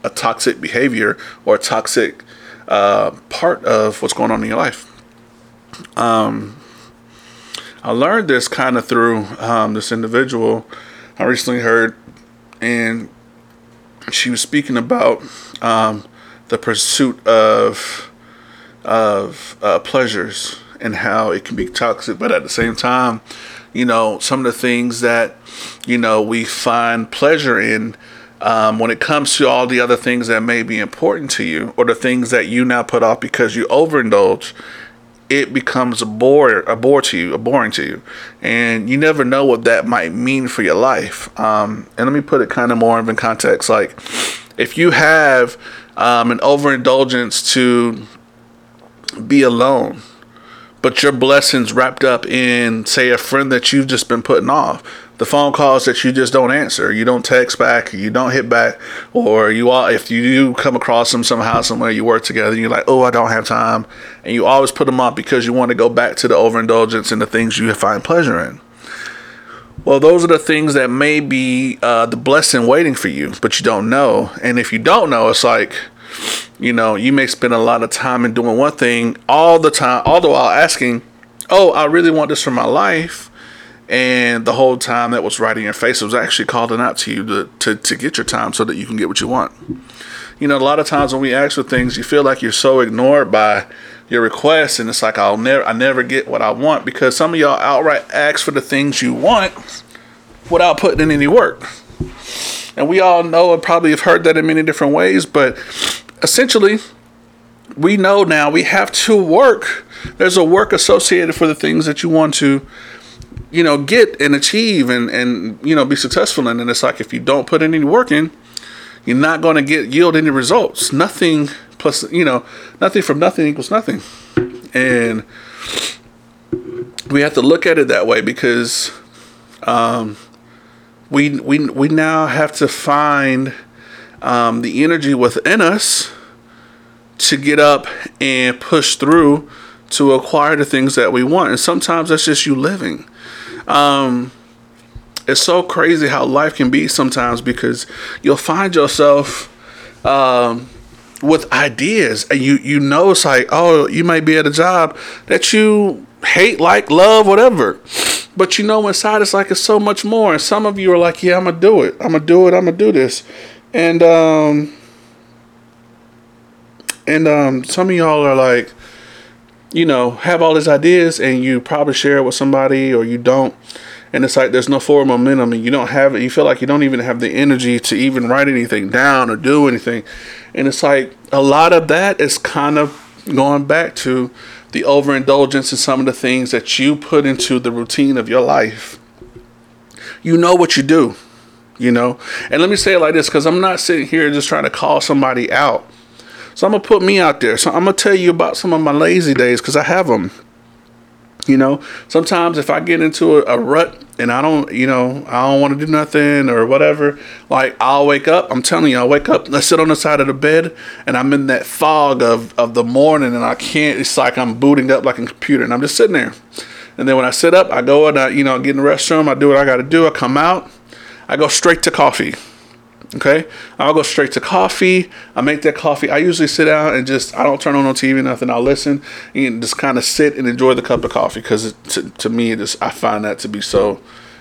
a 0.03 0.11
toxic 0.11 0.61
behavior 0.61 1.19
or 1.44 1.56
a 1.56 1.59
toxic 1.59 2.23
uh, 2.69 3.11
part 3.29 3.65
of 3.65 4.00
what's 4.00 4.15
going 4.15 4.31
on 4.31 4.43
in 4.43 4.49
your 4.49 4.56
life. 4.56 4.91
Um, 5.97 6.56
I 7.82 7.91
learned 7.91 8.29
this 8.29 8.49
kind 8.49 8.79
of 8.79 8.87
through 8.87 9.27
um, 9.38 9.75
this 9.75 9.93
individual 9.93 10.67
I 11.19 11.25
recently 11.25 11.61
heard, 11.61 11.94
and 12.61 13.09
she 14.11 14.31
was 14.31 14.41
speaking 14.41 14.77
about 14.77 15.23
um, 15.62 16.05
the 16.55 16.59
pursuit 16.59 17.27
of 17.27 18.09
of 18.85 19.56
uh, 19.61 19.81
pleasures 19.81 20.61
and 20.81 20.95
how 20.95 21.33
it 21.33 21.45
can 21.45 21.56
be 21.56 21.67
toxic, 21.67 22.17
but 22.17 22.31
at 22.31 22.45
the 22.45 22.49
same 22.49 22.77
time, 22.77 23.21
you 23.73 23.85
know, 23.85 24.21
some 24.21 24.47
of 24.47 24.53
the 24.53 24.59
things 24.59 25.01
that, 25.01 25.35
you 25.85 25.99
know, 25.99 26.23
we 26.23 26.45
find 26.45 27.11
pleasure 27.11 27.59
in 27.59 27.97
um, 28.41 28.79
when 28.79 28.91
it 28.93 29.01
comes 29.01 29.37
to 29.37 29.49
all 29.49 29.67
the 29.67 29.81
other 29.81 29.97
things 29.97 30.29
that 30.29 30.43
may 30.43 30.62
be 30.62 30.79
important 30.79 31.31
to 31.33 31.43
you 31.43 31.73
or 31.77 31.87
the 31.87 31.95
things 31.95 32.31
that 32.31 32.47
you 32.47 32.65
now 32.65 32.83
put 32.83 33.03
off 33.03 33.19
because 33.21 33.56
you 33.56 33.67
overindulge, 33.67 34.53
it 35.31 35.53
becomes 35.53 36.03
a 36.03 36.06
bore, 36.06 36.61
a 36.61 36.77
bore 36.77 37.03
to 37.03 37.17
you, 37.17 37.35
a 37.35 37.39
boring 37.39 37.73
to 37.73 37.83
you, 37.83 38.03
and 38.43 38.89
you 38.89 38.97
never 38.97 39.25
know 39.25 39.45
what 39.45 39.65
that 39.65 39.87
might 39.87 40.12
mean 40.12 40.47
for 40.47 40.62
your 40.62 40.77
life. 40.77 41.19
Um, 41.41 41.89
and 41.97 42.06
let 42.06 42.12
me 42.12 42.21
put 42.21 42.43
it 42.43 42.51
kind 42.51 42.71
of 42.71 42.79
more 42.79 43.01
in 43.01 43.17
context. 43.17 43.69
Like, 43.71 43.99
if 44.56 44.79
you 44.79 44.91
have 44.93 45.56
um, 45.96 46.31
an 46.31 46.41
overindulgence 46.41 47.52
to 47.55 48.06
be 49.26 49.43
alone, 49.43 50.02
but 50.82 51.02
your 51.02 51.12
blessings 51.12 51.73
wrapped 51.73 52.05
up 52.05 52.26
in, 52.26 52.85
say, 52.85 53.11
a 53.11 53.19
friend 53.19 53.50
that 53.52 53.73
you've 53.73 53.87
just 53.87 54.08
been 54.08 54.23
putting 54.23 54.50
off. 54.50 54.82
The 55.17 55.25
phone 55.25 55.52
calls 55.52 55.85
that 55.85 56.02
you 56.02 56.11
just 56.11 56.32
don't 56.32 56.50
answer, 56.50 56.91
you 56.91 57.05
don't 57.05 57.25
text 57.25 57.56
back, 57.56 57.93
you 57.93 58.11
don't 58.11 58.32
hit 58.32 58.49
back, 58.49 58.81
or 59.12 59.52
you 59.52 59.70
all 59.70 59.87
if 59.87 60.11
you 60.11 60.23
do 60.23 60.55
come 60.55 60.75
across 60.75 61.12
them 61.12 61.23
somehow 61.23 61.61
somewhere 61.61 61.93
you 61.93 62.05
work 62.05 62.25
together, 62.25 62.56
you're 62.56 62.69
like, 62.69 62.85
oh, 62.88 63.02
I 63.02 63.12
don't 63.12 63.31
have 63.31 63.46
time, 63.46 63.87
and 64.25 64.35
you 64.35 64.44
always 64.44 64.73
put 64.73 64.87
them 64.87 65.00
off 65.00 65.15
because 65.15 65.46
you 65.46 65.53
want 65.53 65.69
to 65.69 65.77
go 65.77 65.89
back 65.89 66.17
to 66.17 66.29
the 66.29 66.34
overindulgence 66.34 67.13
and 67.13 67.22
the 67.22 67.27
things 67.27 67.58
you 67.58 67.72
find 67.74 68.03
pleasure 68.03 68.41
in. 68.41 68.60
Well, 69.84 70.00
those 70.00 70.24
are 70.24 70.29
the 70.29 70.38
things 70.38 70.74
that 70.74 70.88
may 70.88 71.20
be 71.20 71.79
uh, 71.82 72.06
the 72.06 72.17
blessing 72.17 72.67
waiting 72.67 72.94
for 72.94 73.08
you, 73.08 73.34
but 73.43 73.58
you 73.58 73.64
don't 73.64 73.91
know. 73.91 74.31
And 74.43 74.58
if 74.58 74.72
you 74.72 74.79
don't 74.79 75.10
know, 75.10 75.29
it's 75.29 75.44
like 75.44 75.74
you 76.58 76.72
know, 76.72 76.94
you 76.94 77.12
may 77.12 77.26
spend 77.26 77.53
a 77.53 77.58
lot 77.58 77.82
of 77.82 77.91
time 77.91 78.24
in 78.24 78.32
doing 78.32 78.56
one 78.56 78.72
thing 78.72 79.17
all 79.29 79.58
the 79.58 79.70
time, 79.70 80.03
all 80.06 80.20
the 80.20 80.29
while 80.29 80.50
asking, 80.50 81.03
"Oh, 81.50 81.72
I 81.72 81.84
really 81.84 82.10
want 82.10 82.29
this 82.29 82.43
for 82.43 82.50
my 82.50 82.64
life." 82.64 83.31
And 83.86 84.46
the 84.46 84.55
whole 84.55 84.79
time 84.79 85.10
that 85.10 85.22
was 85.22 85.38
right 85.38 85.56
in 85.56 85.62
your 85.62 85.74
face 85.74 86.00
it 86.00 86.06
was 86.06 86.14
actually 86.14 86.46
calling 86.46 86.81
out 86.81 86.96
to 86.98 87.12
you 87.12 87.26
to, 87.26 87.50
to, 87.58 87.76
to 87.76 87.96
get 87.96 88.17
your 88.17 88.24
time 88.24 88.55
so 88.55 88.64
that 88.64 88.76
you 88.76 88.86
can 88.86 88.96
get 88.96 89.08
what 89.08 89.20
you 89.20 89.29
want. 89.29 89.53
You 90.41 90.48
know, 90.48 90.56
a 90.56 90.58
lot 90.58 90.79
of 90.79 90.86
times 90.86 91.12
when 91.12 91.20
we 91.20 91.34
ask 91.34 91.56
for 91.56 91.62
things, 91.62 91.98
you 91.98 92.03
feel 92.03 92.22
like 92.22 92.41
you're 92.41 92.50
so 92.50 92.81
ignored 92.81 93.31
by 93.31 93.67
your 94.08 94.23
requests, 94.23 94.79
and 94.79 94.89
it's 94.89 95.03
like 95.03 95.19
I'll 95.19 95.39
never, 95.39 95.65
I 95.65 95.73
never 95.73 96.03
get 96.03 96.29
what 96.29 96.43
I 96.43 96.51
want 96.51 96.84
because 96.84 97.17
some 97.17 97.34
of 97.34 97.41
y'all 97.41 97.58
outright 97.58 98.05
ask 98.13 98.44
for 98.44 98.51
the 98.51 98.61
things 98.61 99.03
you 99.03 99.15
want 99.15 99.82
without 100.51 100.79
putting 100.79 101.01
in 101.01 101.11
any 101.11 101.27
work. 101.27 101.67
And 102.77 102.89
we 102.89 103.01
all 103.01 103.23
know 103.23 103.55
and 103.55 103.63
probably 103.63 103.91
have 103.91 104.01
heard 104.01 104.25
that 104.25 104.37
in 104.37 104.46
many 104.46 104.63
different 104.63 104.93
ways, 104.93 105.27
but 105.27 105.56
essentially, 106.23 106.79
we 107.77 107.96
know 107.96 108.25
now 108.25 108.51
we 108.51 108.65
have 108.65 108.93
to 108.93 109.23
work. 109.23 109.84
There's 110.19 110.37
a 110.37 110.44
work 110.44 110.73
associated 110.73 111.34
for 111.34 111.46
the 111.46 111.55
things 111.55 111.87
that 111.87 112.03
you 112.03 112.08
want 112.08 112.34
to, 112.34 112.67
you 113.51 113.63
know, 113.63 113.79
get 113.79 114.20
and 114.20 114.34
achieve 114.34 114.91
and, 114.91 115.08
and 115.11 115.58
you 115.67 115.75
know, 115.75 115.84
be 115.84 115.96
successful 115.96 116.46
in. 116.49 116.61
And 116.61 116.69
it's 116.69 116.82
like 116.82 117.01
if 117.01 117.13
you 117.13 117.20
don't 117.20 117.46
put 117.46 117.63
any 117.63 117.82
work 117.82 118.13
in, 118.13 118.31
you're 119.05 119.17
not 119.17 119.41
going 119.41 119.56
to 119.56 119.63
get 119.63 119.93
yield 119.93 120.17
any 120.17 120.31
results. 120.31 120.93
Nothing 120.93 121.49
plus, 121.84 122.10
you 122.10 122.24
know, 122.24 122.43
nothing 122.81 123.03
from 123.03 123.19
nothing 123.19 123.46
equals 123.46 123.70
nothing. 123.70 124.00
And 124.72 125.22
we 127.10 127.20
have 127.20 127.34
to 127.34 127.43
look 127.43 127.67
at 127.67 127.79
it 127.79 127.88
that 127.88 128.06
way 128.06 128.22
because 128.22 128.91
um, 129.64 130.17
we 131.10 131.38
we 131.41 131.58
we 131.67 131.88
now 131.88 132.26
have 132.26 132.53
to 132.53 132.69
find 132.69 133.53
um, 134.22 134.62
the 134.62 134.82
energy 134.82 135.12
within 135.12 135.60
us 135.60 136.10
to 137.19 137.36
get 137.36 137.60
up 137.60 137.86
and 138.19 138.58
push 138.58 138.96
through 138.96 139.46
to 139.91 140.12
acquire 140.14 140.56
the 140.56 140.64
things 140.64 140.94
that 140.94 141.12
we 141.12 141.22
want. 141.22 141.50
And 141.50 141.60
sometimes 141.60 142.08
that's 142.08 142.24
just 142.24 142.46
you 142.46 142.55
living. 142.55 143.05
Um, 143.69 144.32
it's 145.29 145.43
so 145.43 145.62
crazy 145.62 146.08
how 146.08 146.24
life 146.24 146.56
can 146.56 146.70
be 146.70 146.88
sometimes 146.88 147.43
because 147.43 147.86
you'll 148.22 148.38
find 148.38 148.74
yourself 148.74 149.50
um, 150.06 150.70
with 151.23 151.51
ideas 151.53 152.27
and 152.31 152.41
you 152.41 152.56
you 152.59 152.81
know 152.81 153.11
it's 153.11 153.25
like 153.25 153.49
oh 153.51 153.89
you 153.89 154.05
may 154.05 154.21
be 154.21 154.37
at 154.37 154.47
a 154.47 154.51
job 154.51 154.97
that 155.27 155.53
you 155.53 156.06
hate 156.25 156.61
like 156.61 156.91
love 156.91 157.27
whatever. 157.27 157.81
But 158.37 158.59
you 158.59 158.67
know 158.67 158.87
inside 158.89 159.23
it's 159.23 159.33
like 159.33 159.51
it's 159.51 159.61
so 159.61 159.79
much 159.79 160.05
more 160.05 160.33
and 160.33 160.43
some 160.43 160.67
of 160.67 160.79
you 160.79 160.93
are 160.93 160.99
like 160.99 161.23
yeah 161.23 161.37
i'm 161.37 161.44
gonna 161.44 161.59
do 161.59 161.83
it. 161.83 161.94
I'm 162.01 162.13
gonna 162.13 162.21
do 162.25 162.49
it. 162.49 162.55
I'm 162.55 162.65
gonna 162.65 162.77
do 162.77 162.93
this. 162.93 163.23
And 163.73 164.03
um 164.03 164.77
and 167.06 167.29
um 167.29 167.65
some 167.65 167.91
of 167.91 167.97
y'all 167.97 168.25
are 168.27 168.35
like 168.35 168.73
you 169.73 169.85
know 169.85 170.13
have 170.13 170.41
all 170.43 170.55
these 170.55 170.69
ideas 170.69 171.21
and 171.21 171.44
you 171.44 171.61
probably 171.61 171.94
share 171.94 172.19
it 172.19 172.23
with 172.23 172.35
somebody 172.35 172.94
or 172.94 173.05
you 173.05 173.19
don't 173.19 173.55
and 174.15 174.25
it's 174.25 174.37
like 174.37 174.53
there's 174.53 174.69
no 174.69 174.79
forward 174.79 175.06
momentum 175.06 175.53
and 175.53 175.65
you 175.65 175.73
don't 175.73 175.89
have 175.89 176.15
it 176.15 176.23
you 176.23 176.31
feel 176.31 176.44
like 176.44 176.61
you 176.61 176.69
don't 176.69 176.85
even 176.85 177.01
have 177.01 177.19
the 177.19 177.31
energy 177.31 177.81
to 177.81 177.97
even 177.97 178.29
write 178.29 178.47
anything 178.47 178.89
down 178.89 179.29
or 179.29 179.35
do 179.35 179.67
anything. 179.67 180.05
And 180.55 180.69
it's 180.69 180.85
like 180.85 181.17
a 181.33 181.43
lot 181.43 181.73
of 181.73 181.89
that 181.89 182.21
is 182.21 182.39
kind 182.39 182.79
of 182.79 183.21
going 183.35 183.65
back 183.65 183.97
to 183.97 184.31
the 184.71 184.85
overindulgence 184.85 185.73
in 185.73 185.79
some 185.79 185.99
of 185.99 186.06
the 186.06 186.13
things 186.13 186.53
that 186.53 186.79
you 186.79 186.94
put 186.94 187.27
into 187.27 187.59
the 187.59 187.73
routine 187.73 188.17
of 188.17 188.29
your 188.29 188.41
life. 188.41 189.01
You 190.23 190.37
know 190.37 190.55
what 190.55 190.77
you 190.77 190.85
do 190.85 191.17
you 191.77 191.91
know? 191.91 192.17
And 192.53 192.61
let 192.61 192.71
me 192.71 192.77
say 192.77 192.94
it 192.94 193.01
like 193.01 193.15
this 193.15 193.27
because 193.27 193.47
i'm 193.47 193.61
not 193.61 193.81
sitting 193.81 194.06
here 194.06 194.31
just 194.31 194.49
trying 194.49 194.63
to 194.63 194.71
call 194.71 195.01
somebody 195.01 195.51
out. 195.51 195.85
So 196.55 196.69
i'm 196.69 196.73
gonna 196.73 196.85
put 196.85 197.03
me 197.03 197.19
out 197.19 197.41
there. 197.41 197.56
So 197.56 197.73
i'm 197.73 197.85
gonna 197.85 197.94
tell 197.94 198.15
you 198.15 198.31
about 198.31 198.56
some 198.56 198.73
of 198.73 198.81
my 198.81 198.93
lazy 198.93 199.35
days 199.35 199.61
because 199.61 199.75
i 199.75 199.83
have 199.83 200.06
them 200.06 200.31
you 201.47 201.56
know, 201.56 201.83
sometimes 202.09 202.59
if 202.59 202.71
I 202.71 202.81
get 202.81 203.01
into 203.01 203.39
a, 203.39 203.55
a 203.55 203.59
rut 203.59 204.03
and 204.19 204.31
I 204.31 204.41
don't, 204.41 204.73
you 204.73 204.87
know, 204.87 205.25
I 205.27 205.51
don't 205.51 205.61
want 205.61 205.79
to 205.79 205.87
do 205.87 205.91
nothing 205.91 206.49
or 206.49 206.67
whatever, 206.67 207.19
like 207.51 207.77
I'll 207.81 208.06
wake 208.06 208.29
up. 208.29 208.51
I'm 208.51 208.63
telling 208.63 208.93
you, 208.93 208.99
I'll 208.99 209.09
wake 209.09 209.29
up, 209.29 209.53
I 209.53 209.61
sit 209.61 209.81
on 209.81 209.89
the 209.89 209.97
side 209.97 210.21
of 210.21 210.27
the 210.27 210.35
bed 210.35 210.75
and 211.06 211.17
I'm 211.17 211.33
in 211.33 211.47
that 211.49 211.67
fog 211.67 212.23
of, 212.23 212.56
of 212.59 212.75
the 212.75 212.85
morning 212.85 213.35
and 213.35 213.44
I 213.44 213.55
can't, 213.55 213.99
it's 213.99 214.17
like 214.17 214.39
I'm 214.39 214.59
booting 214.59 214.91
up 214.91 215.05
like 215.05 215.19
a 215.19 215.27
computer 215.27 215.65
and 215.65 215.73
I'm 215.73 215.81
just 215.81 215.97
sitting 215.97 216.15
there. 216.15 216.33
And 216.97 217.09
then 217.09 217.17
when 217.17 217.25
I 217.25 217.31
sit 217.31 217.55
up, 217.55 217.73
I 217.73 217.83
go 217.83 218.06
and 218.06 218.19
I, 218.19 218.29
you 218.29 218.44
know, 218.44 218.59
get 218.61 218.77
in 218.77 218.77
the 218.77 218.89
restroom, 218.89 219.29
I 219.29 219.35
do 219.35 219.49
what 219.49 219.56
I 219.56 219.65
got 219.65 219.77
to 219.77 219.83
do, 219.83 220.06
I 220.06 220.11
come 220.11 220.37
out, 220.37 220.71
I 221.29 221.37
go 221.37 221.49
straight 221.49 221.83
to 221.83 221.91
coffee. 221.91 222.35
Okay, 223.15 223.44
I'll 223.79 223.94
go 223.94 224.03
straight 224.03 224.32
to 224.32 224.41
coffee. 224.41 225.11
I 225.37 225.41
make 225.41 225.63
that 225.63 225.75
coffee. 225.75 226.11
I 226.11 226.19
usually 226.19 226.49
sit 226.49 226.65
down 226.67 226.94
and 226.94 227.06
just 227.06 227.37
I 227.37 227.43
don't 227.43 227.61
turn 227.61 227.75
on 227.75 227.84
no 227.84 227.93
TV, 227.93 228.23
nothing. 228.23 228.51
I'll 228.51 228.63
listen 228.63 229.03
and 229.34 229.63
just 229.63 229.79
kind 229.79 229.99
of 229.99 230.05
sit 230.05 230.37
and 230.37 230.49
enjoy 230.49 230.75
the 230.75 230.82
cup 230.82 231.05
of 231.05 231.11
coffee 231.11 231.41
because 231.41 231.73
to, 231.91 232.11
to 232.11 232.29
me, 232.29 232.53
it 232.53 232.61
is 232.61 232.77
I 232.81 232.91
find 232.91 233.25
that 233.25 233.39
to 233.41 233.49
be 233.49 233.61
so 233.61 234.01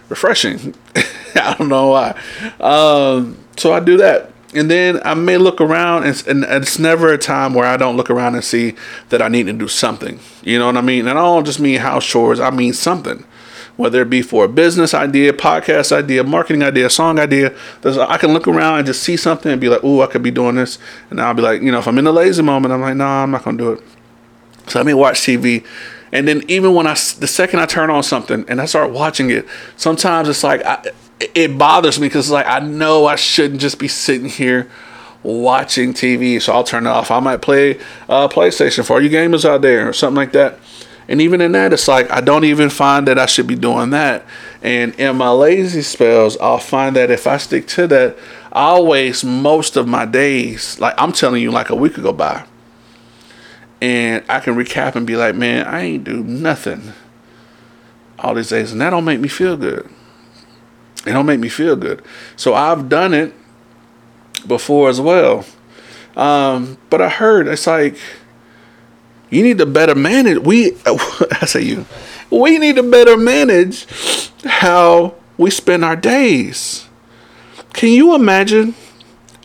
refreshing. 0.10 0.76
I 1.36 1.56
don't 1.58 1.70
know 1.70 1.90
why. 1.90 2.20
Um, 2.60 3.38
so 3.58 3.74
I 3.74 3.80
do 3.80 3.98
that, 3.98 4.32
and 4.56 4.70
then 4.70 5.02
I 5.04 5.14
may 5.14 5.38
look 5.38 5.60
around, 5.62 6.06
and, 6.06 6.24
and 6.28 6.64
it's 6.64 6.80
never 6.80 7.12
a 7.12 7.18
time 7.18 7.54
where 7.54 7.66
I 7.66 7.78
don't 7.78 7.98
look 7.98 8.10
around 8.10 8.36
and 8.36 8.44
see 8.44 8.76
that 9.10 9.22
I 9.22 9.28
need 9.28 9.48
to 9.48 9.54
do 9.54 9.68
something. 9.68 10.20
You 10.44 10.60
know 10.60 10.68
what 10.68 10.78
I 10.78 10.82
mean? 10.82 11.08
And 11.08 11.18
I 11.18 11.22
don't 11.22 11.46
just 11.46 11.60
mean 11.60 11.80
house 11.80 12.06
chores. 12.06 12.40
I 12.40 12.50
mean 12.50 12.74
something 12.74 13.26
whether 13.76 14.02
it 14.02 14.10
be 14.10 14.22
for 14.22 14.46
a 14.46 14.48
business 14.48 14.94
idea, 14.94 15.34
podcast 15.34 15.92
idea, 15.92 16.24
marketing 16.24 16.64
idea, 16.64 16.90
song 16.90 17.20
idea. 17.20 17.54
I 17.84 18.18
can 18.18 18.32
look 18.34 18.48
around 18.48 18.80
and 18.80 18.86
just 18.86 19.02
see 19.02 19.18
something 19.18 19.52
and 19.52 19.60
be 19.60 19.70
like, 19.70 19.84
"Ooh, 19.84 20.02
I 20.02 20.08
could 20.08 20.24
be 20.24 20.32
doing 20.32 20.56
this," 20.56 20.78
and 21.10 21.20
I'll 21.20 21.34
be 21.34 21.42
like, 21.42 21.62
you 21.62 21.72
know, 21.72 21.80
if 21.80 21.88
I'm 21.88 21.98
in 21.98 22.08
a 22.08 22.12
lazy 22.12 22.44
moment, 22.44 22.74
I'm 22.74 22.82
like, 22.82 22.96
"No, 22.96 23.06
nah, 23.06 23.24
I'm 23.24 23.32
not 23.32 23.44
gonna 23.44 23.58
do 23.58 23.72
it." 23.74 23.84
So 24.68 24.80
let 24.80 24.86
me 24.86 24.94
watch 24.94 25.22
TV, 25.22 25.64
and 26.12 26.28
then 26.28 26.44
even 26.48 26.74
when 26.76 26.86
I, 26.86 26.94
the 26.94 27.28
second 27.28 27.60
I 27.60 27.66
turn 27.66 27.90
on 27.90 28.04
something 28.04 28.46
and 28.48 28.62
I 28.62 28.66
start 28.66 28.92
watching 28.92 29.32
it, 29.32 29.48
sometimes 29.76 30.30
it's 30.30 30.44
like 30.44 30.64
I, 30.64 30.92
it 31.34 31.58
bothers 31.58 32.00
me 32.00 32.08
because 32.08 32.28
it's 32.28 32.32
like 32.32 32.46
I 32.46 32.60
know 32.60 33.08
I 33.08 33.16
shouldn't 33.16 33.60
just 33.60 33.80
be 33.80 33.88
sitting 33.88 34.30
here 34.30 34.70
watching 35.24 35.94
TV, 35.94 36.42
so 36.42 36.54
I'll 36.54 36.64
turn 36.64 36.86
it 36.86 36.90
off. 36.90 37.10
I 37.10 37.20
might 37.20 37.42
play 37.42 37.80
uh, 38.10 38.28
PlayStation 38.28 38.86
for 38.86 39.02
you 39.02 39.10
gamers 39.10 39.46
out 39.46 39.62
there 39.62 39.90
or 39.90 39.94
something 39.94 40.18
like 40.18 40.34
that. 40.34 40.60
And 41.08 41.22
even 41.22 41.42
in 41.42 41.52
that, 41.54 41.74
it's 41.74 41.88
like 41.88 42.10
I 42.12 42.22
don't 42.22 42.46
even 42.46 42.70
find 42.70 43.08
that 43.08 43.20
I 43.20 43.26
should 43.26 43.48
be 43.48 43.56
doing 43.56 43.90
that. 43.92 44.26
And 44.62 44.96
in 44.96 45.18
my 45.18 45.30
lazy 45.30 45.82
spells, 45.82 46.38
I'll 46.38 46.58
find 46.58 46.96
that 46.96 47.12
if 47.12 47.28
I 47.28 47.38
stick 47.38 47.68
to 47.70 47.88
that, 47.88 48.18
I'll 48.52 48.86
waste 48.86 49.26
most 49.26 49.76
of 49.76 49.88
my 49.88 50.06
days. 50.06 50.80
Like 50.80 50.96
I'm 50.98 51.12
telling 51.12 51.42
you, 51.42 51.52
like 51.52 51.70
a 51.70 51.76
week 51.76 51.98
ago 51.98 52.14
by. 52.14 52.46
And 53.82 54.24
I 54.30 54.40
can 54.40 54.56
recap 54.56 54.96
and 54.96 55.06
be 55.06 55.18
like, 55.18 55.36
man, 55.36 55.68
I 55.68 55.82
ain't 55.82 56.06
do 56.06 56.24
nothing 56.24 56.94
all 58.18 58.34
these 58.34 58.50
days. 58.50 58.72
And 58.72 58.80
that 58.80 58.92
don't 58.92 59.04
make 59.04 59.20
me 59.20 59.28
feel 59.28 59.58
good. 59.58 59.90
It 61.06 61.12
don't 61.12 61.26
make 61.26 61.42
me 61.42 61.50
feel 61.50 61.76
good. 61.76 62.02
So 62.38 62.54
I've 62.54 62.88
done 62.88 63.14
it 63.14 63.34
before 64.48 64.90
as 64.90 65.02
well. 65.02 65.46
Um, 66.16 66.78
but 66.90 67.02
I 67.02 67.10
heard 67.10 67.48
it's 67.48 67.68
like 67.68 67.98
you 69.34 69.44
need 69.44 69.58
to 69.58 69.66
better 69.66 69.96
manage. 69.96 70.40
We, 70.40 70.78
I 70.86 71.46
say 71.46 71.62
you, 71.62 71.86
we 72.30 72.58
need 72.58 72.76
to 72.76 72.84
better 72.84 73.18
manage 73.18 73.86
how 74.46 75.16
we 75.38 75.50
spend 75.50 75.84
our 75.84 75.96
days. 75.96 76.88
Can 77.74 77.90
you 77.90 78.16
imagine? 78.16 78.76